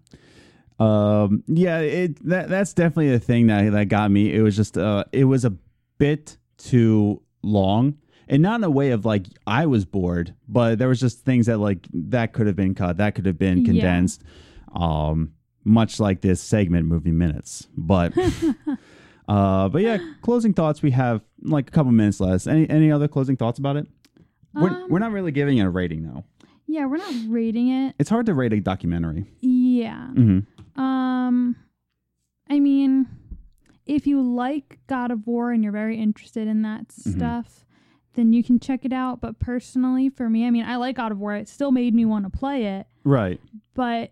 Um 0.79 1.43
yeah, 1.47 1.79
it 1.79 2.24
that 2.27 2.50
that's 2.50 2.74
definitely 2.74 3.13
a 3.13 3.19
thing 3.19 3.47
that 3.47 3.71
that 3.71 3.86
got 3.89 4.12
me. 4.12 4.33
It 4.33 4.41
was 4.41 4.55
just 4.55 4.77
uh 4.77 5.03
it 5.12 5.25
was 5.25 5.43
a 5.45 5.53
bit 5.97 6.38
too 6.57 7.21
long. 7.41 7.97
And 8.29 8.41
not 8.41 8.60
in 8.60 8.63
a 8.63 8.69
way 8.69 8.91
of 8.91 9.05
like 9.05 9.25
I 9.46 9.65
was 9.65 9.86
bored, 9.86 10.34
but 10.50 10.77
there 10.79 10.88
was 10.89 11.00
just 11.00 11.24
things 11.25 11.46
that 11.46 11.57
like 11.60 11.88
that 11.93 12.34
could 12.34 12.48
have 12.48 12.55
been 12.55 12.75
cut, 12.75 12.98
that 12.98 13.15
could 13.15 13.25
have 13.25 13.38
been 13.38 13.60
Yeah. 13.60 13.65
condensed. 13.72 14.24
Um 14.74 15.34
much 15.63 16.00
like 16.00 16.22
this 16.22 16.41
segment 16.41 16.88
movie 16.88 17.12
minutes. 17.12 17.67
But 17.77 18.13
uh 19.27 19.69
but 19.69 19.81
yeah, 19.81 19.98
closing 20.22 20.53
thoughts 20.53 20.81
we 20.81 20.91
have 20.91 21.22
like 21.41 21.67
a 21.69 21.72
couple 21.72 21.91
minutes 21.91 22.19
left. 22.19 22.48
Any 22.48 22.69
any 22.69 22.91
other 22.91 23.07
closing 23.07 23.38
thoughts 23.38 23.60
about 23.60 23.75
it? 23.77 23.88
We're, 24.53 24.69
Um, 24.69 24.88
we're 24.89 25.00
not 25.00 25.12
really 25.12 25.31
giving 25.31 25.57
it 25.57 25.63
a 25.65 25.69
rating 25.69 26.03
though. 26.03 26.24
Yeah, 26.67 26.86
we're 26.86 26.98
not 26.98 27.13
rating 27.29 27.69
it. 27.69 27.96
It's 28.00 28.10
hard 28.10 28.25
to 28.25 28.34
rate 28.34 28.53
a 28.53 28.60
documentary. 28.60 29.25
Yeah. 29.41 30.10
Mhm. 30.13 30.46
Um 30.79 31.55
I 32.50 32.60
mean, 32.60 33.07
if 33.86 34.07
you 34.07 34.22
like 34.22 34.79
God 34.88 35.12
of 35.12 35.27
War 35.27 35.51
and 35.51 35.63
you're 35.63 35.72
very 35.74 35.98
interested 35.98 36.48
in 36.48 36.62
that 36.63 36.88
Mhm. 36.89 37.15
stuff, 37.15 37.65
then 38.17 38.33
you 38.33 38.43
can 38.43 38.59
check 38.59 38.83
it 38.83 38.91
out. 38.91 39.21
But 39.21 39.39
personally, 39.39 40.09
for 40.09 40.29
me, 40.29 40.45
I 40.45 40.51
mean, 40.51 40.65
I 40.65 40.75
like 40.75 40.97
God 40.97 41.13
of 41.13 41.19
War. 41.19 41.36
It 41.36 41.47
still 41.47 41.71
made 41.71 41.95
me 41.95 42.03
want 42.03 42.25
to 42.25 42.29
play 42.29 42.65
it, 42.65 42.88
Right. 43.05 43.39
but 43.74 44.12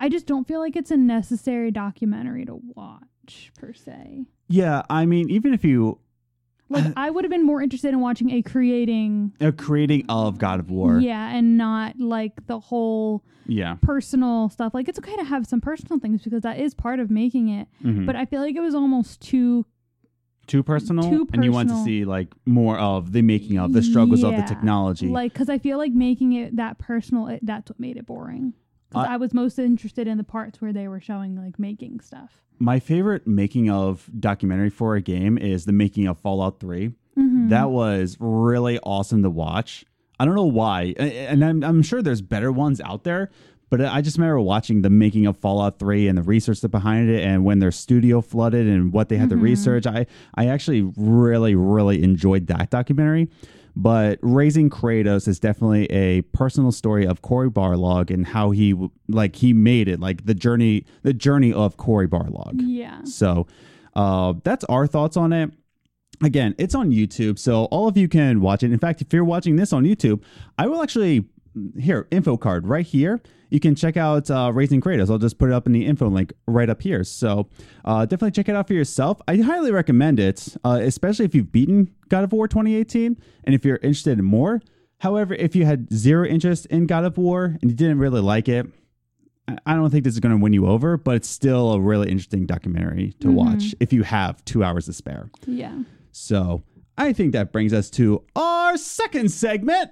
I 0.00 0.08
just 0.08 0.26
don't 0.26 0.48
feel 0.48 0.58
like 0.58 0.74
it's 0.74 0.90
a 0.90 0.96
necessary 0.96 1.70
documentary 1.70 2.44
to 2.46 2.60
watch 2.74 3.52
per 3.56 3.72
se. 3.72 4.24
Yeah, 4.48 4.82
I 4.90 5.06
mean, 5.06 5.30
even 5.30 5.54
if 5.54 5.64
you 5.64 5.98
Like 6.68 6.92
I 6.96 7.10
would 7.10 7.22
have 7.24 7.30
been 7.30 7.46
more 7.46 7.62
interested 7.62 7.90
in 7.92 8.00
watching 8.00 8.30
a 8.32 8.42
creating 8.42 9.32
a 9.40 9.52
creating 9.52 10.04
of 10.08 10.36
God 10.38 10.58
of 10.58 10.68
War. 10.70 10.98
Yeah, 10.98 11.28
and 11.30 11.56
not 11.56 12.00
like 12.00 12.46
the 12.46 12.58
whole 12.58 13.22
Yeah. 13.46 13.76
personal 13.82 14.48
stuff. 14.48 14.74
Like 14.74 14.88
it's 14.88 14.98
okay 14.98 15.14
to 15.16 15.22
have 15.22 15.46
some 15.46 15.60
personal 15.60 16.00
things 16.00 16.22
because 16.24 16.42
that 16.42 16.58
is 16.58 16.74
part 16.74 16.98
of 16.98 17.08
making 17.08 17.48
it. 17.50 17.68
Mhm. 17.84 18.04
But 18.04 18.16
I 18.16 18.24
feel 18.24 18.40
like 18.40 18.56
it 18.56 18.60
was 18.60 18.74
almost 18.74 19.20
too 19.20 19.64
too 20.46 20.62
personal, 20.62 21.08
Too 21.10 21.28
and 21.32 21.44
you 21.44 21.52
want 21.52 21.68
to 21.68 21.74
personal. 21.74 21.84
see 21.84 22.04
like 22.04 22.28
more 22.44 22.78
of 22.78 23.12
the 23.12 23.22
making 23.22 23.58
of 23.58 23.72
the 23.72 23.82
struggles 23.82 24.22
of 24.22 24.30
the 24.32 24.38
Yeah. 24.38 24.46
technology. 24.46 25.08
Like, 25.08 25.32
because 25.32 25.48
I 25.48 25.58
feel 25.58 25.78
like 25.78 25.92
making 25.92 26.32
it 26.32 26.56
that 26.56 26.78
personal, 26.78 27.26
it, 27.28 27.40
that's 27.44 27.70
what 27.70 27.80
made 27.80 27.96
it 27.96 28.06
boring. 28.06 28.52
Because 28.88 29.06
I- 29.08 29.14
I 29.14 29.16
was 29.16 29.34
most 29.34 29.58
interested 29.58 30.06
in 30.06 30.16
the 30.18 30.24
parts 30.24 30.60
where 30.60 30.72
they 30.72 30.88
were 30.88 31.00
showing 31.00 31.36
like 31.36 31.58
making 31.58 32.00
stuff. 32.00 32.40
My 32.58 32.78
favorite 32.78 33.26
making 33.26 33.68
of 33.70 34.08
documentary 34.18 34.70
for 34.70 34.94
a 34.96 35.00
game 35.02 35.36
is 35.36 35.64
the 35.66 35.72
making 35.72 36.06
of 36.06 36.18
Fallout 36.18 36.58
3. 36.60 36.88
Mm-hmm. 37.18 37.48
That 37.48 37.70
was 37.70 38.16
really 38.20 38.78
awesome 38.80 39.22
to 39.22 39.30
watch. 39.30 39.84
I 40.18 40.24
don't 40.24 40.34
know 40.34 40.44
why, 40.44 40.94
a- 40.98 41.26
and 41.28 41.44
I'm, 41.44 41.62
I'm 41.62 41.82
sure 41.82 42.00
there's 42.00 42.22
better 42.22 42.50
ones 42.50 42.80
out 42.80 43.04
there, 43.04 43.30
but 43.68 43.80
I 43.80 44.00
just 44.00 44.16
remember 44.16 44.40
watching 44.40 44.82
the 44.82 44.90
making 44.90 45.26
of 45.26 45.36
Fallout 45.36 45.78
3 45.78 46.08
and 46.08 46.16
the 46.16 46.22
research 46.22 46.60
that 46.60 46.68
behind 46.68 47.10
it, 47.10 47.24
and 47.24 47.44
when 47.44 47.58
their 47.58 47.72
studio 47.72 48.20
flooded 48.20 48.66
and 48.66 48.92
what 48.92 49.08
they 49.08 49.16
had 49.16 49.30
to 49.30 49.36
research. 49.36 49.86
I 49.86 50.06
I 50.34 50.48
actually 50.48 50.82
really 50.96 51.54
really 51.54 52.02
enjoyed 52.02 52.46
that 52.48 52.70
documentary. 52.70 53.28
But 53.78 54.18
raising 54.22 54.70
Kratos 54.70 55.28
is 55.28 55.38
definitely 55.38 55.84
a 55.86 56.22
personal 56.22 56.72
story 56.72 57.06
of 57.06 57.20
Cory 57.20 57.50
Barlog 57.50 58.10
and 58.10 58.26
how 58.26 58.50
he 58.50 58.74
like 59.06 59.36
he 59.36 59.52
made 59.52 59.86
it, 59.86 60.00
like 60.00 60.24
the 60.24 60.34
journey 60.34 60.86
the 61.02 61.12
journey 61.12 61.52
of 61.52 61.76
Cory 61.76 62.08
Barlog. 62.08 62.54
Yeah. 62.64 63.04
So 63.04 63.46
uh, 63.94 64.32
that's 64.44 64.64
our 64.64 64.86
thoughts 64.86 65.18
on 65.18 65.34
it. 65.34 65.50
Again, 66.22 66.54
it's 66.56 66.74
on 66.74 66.90
YouTube, 66.90 67.38
so 67.38 67.66
all 67.66 67.86
of 67.86 67.98
you 67.98 68.08
can 68.08 68.40
watch 68.40 68.62
it. 68.62 68.72
In 68.72 68.78
fact, 68.78 69.02
if 69.02 69.12
you're 69.12 69.24
watching 69.24 69.56
this 69.56 69.74
on 69.74 69.84
YouTube, 69.84 70.22
I 70.56 70.66
will 70.66 70.82
actually 70.82 71.26
here 71.78 72.06
info 72.10 72.36
card 72.36 72.66
right 72.66 72.84
here. 72.86 73.20
You 73.50 73.60
can 73.60 73.74
check 73.76 73.96
out 73.96 74.28
uh, 74.30 74.50
Raising 74.52 74.80
Kratos. 74.80 75.08
I'll 75.10 75.18
just 75.18 75.38
put 75.38 75.50
it 75.50 75.52
up 75.52 75.66
in 75.66 75.72
the 75.72 75.86
info 75.86 76.08
link 76.08 76.32
right 76.48 76.68
up 76.68 76.82
here. 76.82 77.04
So 77.04 77.48
uh, 77.84 78.04
definitely 78.04 78.32
check 78.32 78.48
it 78.48 78.56
out 78.56 78.66
for 78.66 78.74
yourself. 78.74 79.20
I 79.28 79.36
highly 79.36 79.70
recommend 79.70 80.18
it, 80.18 80.56
uh, 80.64 80.80
especially 80.82 81.24
if 81.26 81.34
you've 81.34 81.52
beaten 81.52 81.94
God 82.08 82.24
of 82.24 82.32
War 82.32 82.48
2018 82.48 83.16
and 83.44 83.54
if 83.54 83.64
you're 83.64 83.76
interested 83.76 84.18
in 84.18 84.24
more. 84.24 84.60
However, 84.98 85.34
if 85.34 85.54
you 85.54 85.64
had 85.64 85.92
zero 85.92 86.26
interest 86.26 86.66
in 86.66 86.86
God 86.86 87.04
of 87.04 87.16
War 87.18 87.56
and 87.62 87.70
you 87.70 87.76
didn't 87.76 87.98
really 87.98 88.20
like 88.20 88.48
it, 88.48 88.66
I- 89.46 89.58
I 89.64 89.74
don't 89.74 89.90
think 89.90 90.02
this 90.02 90.14
is 90.14 90.20
going 90.20 90.36
to 90.36 90.42
win 90.42 90.52
you 90.52 90.66
over, 90.66 90.96
but 90.96 91.14
it's 91.14 91.28
still 91.28 91.72
a 91.74 91.80
really 91.80 92.10
interesting 92.10 92.46
documentary 92.46 93.12
to 93.20 93.30
watch 93.30 93.76
if 93.78 93.92
you 93.92 94.02
have 94.02 94.44
two 94.44 94.64
hours 94.64 94.86
to 94.86 94.92
spare. 94.92 95.30
Yeah. 95.46 95.82
So 96.10 96.62
I 96.98 97.12
think 97.12 97.32
that 97.34 97.52
brings 97.52 97.72
us 97.72 97.90
to 97.90 98.24
our 98.34 98.76
second 98.76 99.30
segment. 99.30 99.90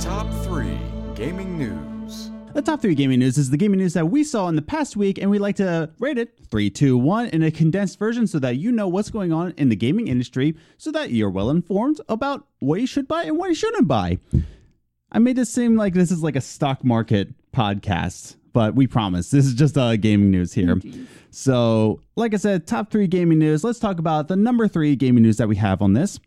Top 0.00 0.32
3 0.44 0.78
Gaming 1.18 1.58
News. 1.58 2.30
The 2.54 2.62
top 2.62 2.80
three 2.80 2.94
gaming 2.94 3.18
news 3.18 3.38
is 3.38 3.50
the 3.50 3.56
gaming 3.56 3.80
news 3.80 3.94
that 3.94 4.06
we 4.06 4.22
saw 4.22 4.46
in 4.46 4.54
the 4.54 4.62
past 4.62 4.96
week, 4.96 5.18
and 5.18 5.28
we 5.28 5.40
like 5.40 5.56
to 5.56 5.90
rate 5.98 6.16
it 6.16 6.38
three, 6.48 6.70
two, 6.70 6.96
one 6.96 7.26
in 7.26 7.42
a 7.42 7.50
condensed 7.50 7.98
version 7.98 8.28
so 8.28 8.38
that 8.38 8.58
you 8.58 8.70
know 8.70 8.86
what's 8.86 9.10
going 9.10 9.32
on 9.32 9.52
in 9.56 9.68
the 9.68 9.74
gaming 9.74 10.06
industry 10.06 10.54
so 10.76 10.92
that 10.92 11.10
you're 11.10 11.28
well 11.28 11.50
informed 11.50 12.00
about 12.08 12.46
what 12.60 12.80
you 12.80 12.86
should 12.86 13.08
buy 13.08 13.24
and 13.24 13.36
what 13.36 13.48
you 13.48 13.56
shouldn't 13.56 13.88
buy. 13.88 14.18
I 15.10 15.18
made 15.18 15.40
it 15.40 15.46
seem 15.46 15.74
like 15.74 15.92
this 15.92 16.12
is 16.12 16.22
like 16.22 16.36
a 16.36 16.40
stock 16.40 16.84
market 16.84 17.34
podcast, 17.50 18.36
but 18.52 18.76
we 18.76 18.86
promise 18.86 19.30
this 19.30 19.44
is 19.44 19.54
just 19.54 19.76
uh, 19.76 19.96
gaming 19.96 20.30
news 20.30 20.52
here. 20.52 20.80
So, 21.30 22.00
like 22.14 22.32
I 22.32 22.36
said, 22.36 22.68
top 22.68 22.92
three 22.92 23.08
gaming 23.08 23.40
news. 23.40 23.64
Let's 23.64 23.80
talk 23.80 23.98
about 23.98 24.28
the 24.28 24.36
number 24.36 24.68
three 24.68 24.94
gaming 24.94 25.24
news 25.24 25.38
that 25.38 25.48
we 25.48 25.56
have 25.56 25.82
on 25.82 25.94
this. 25.94 26.20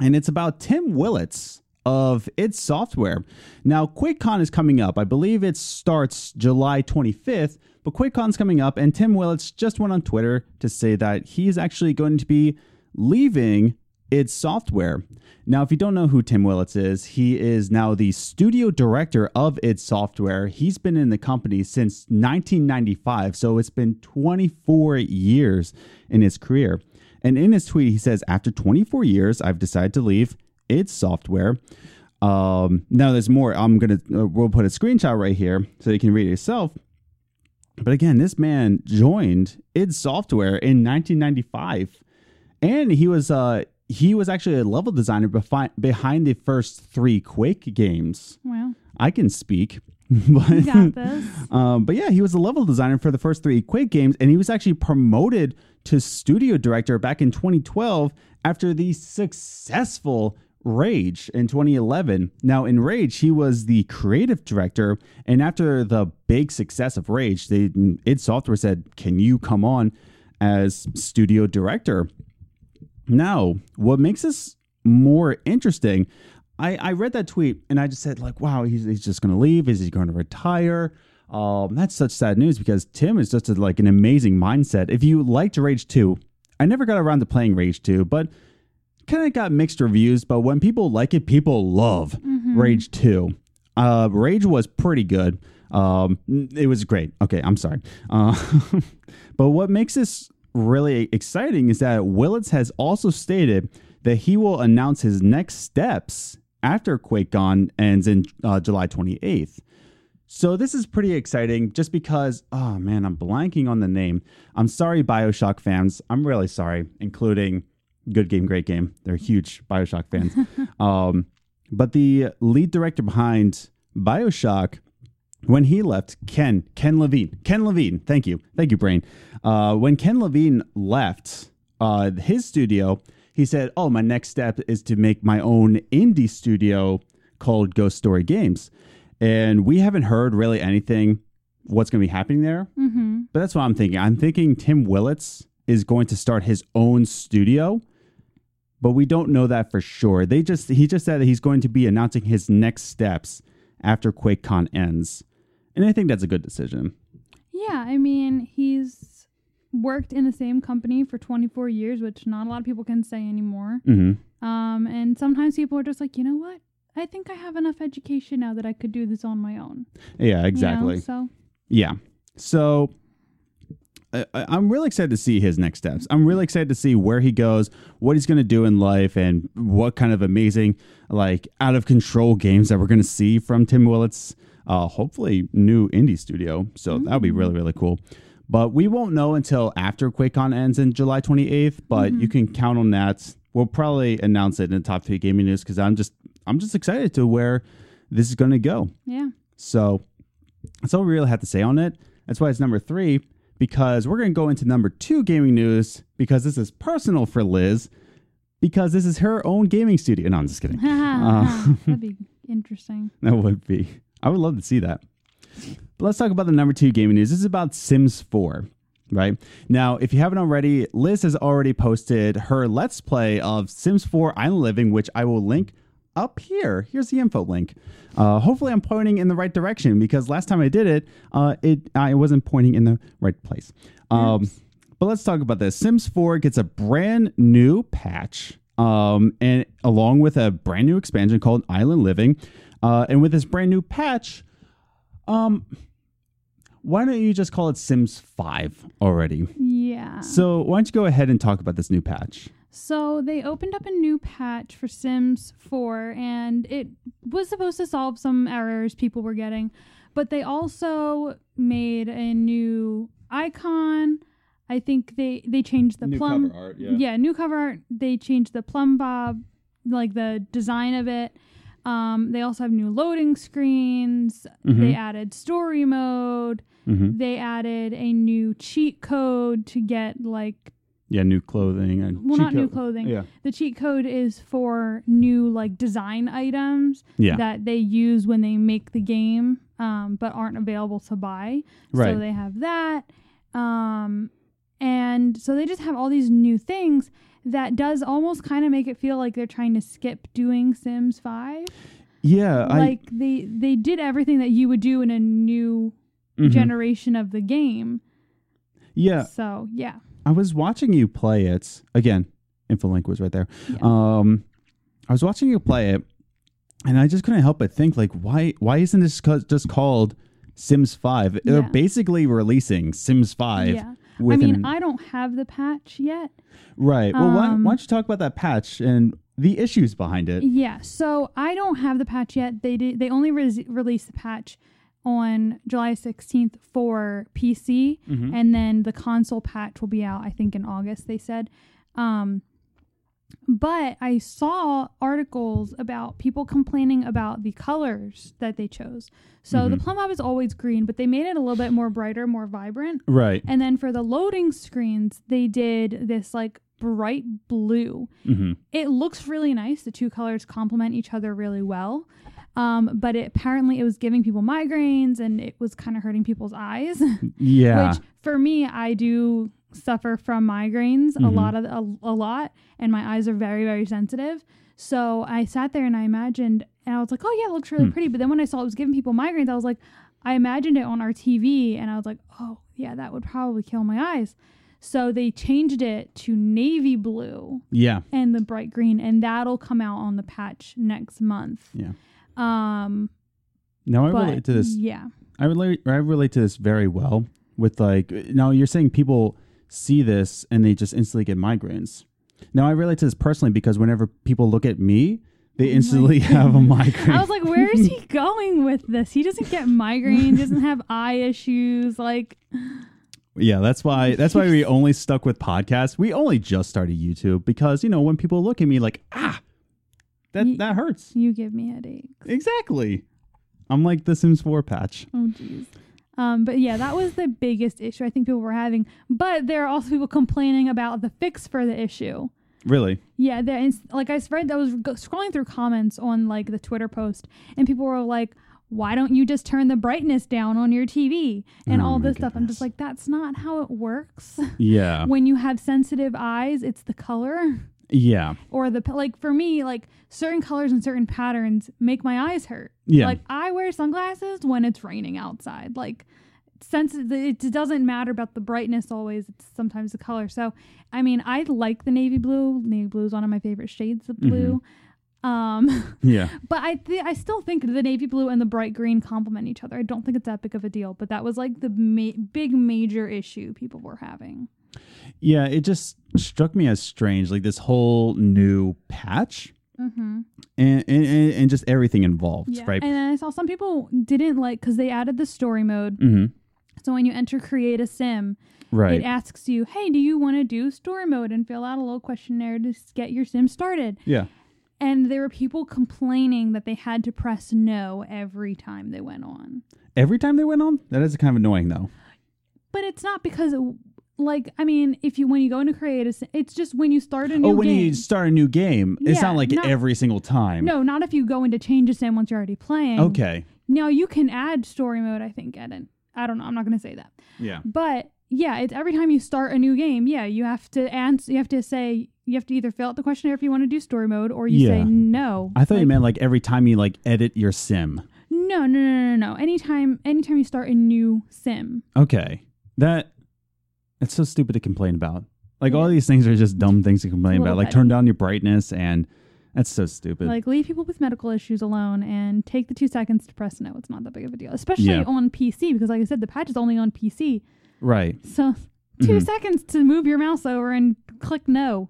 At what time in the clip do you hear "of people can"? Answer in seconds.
162.58-163.04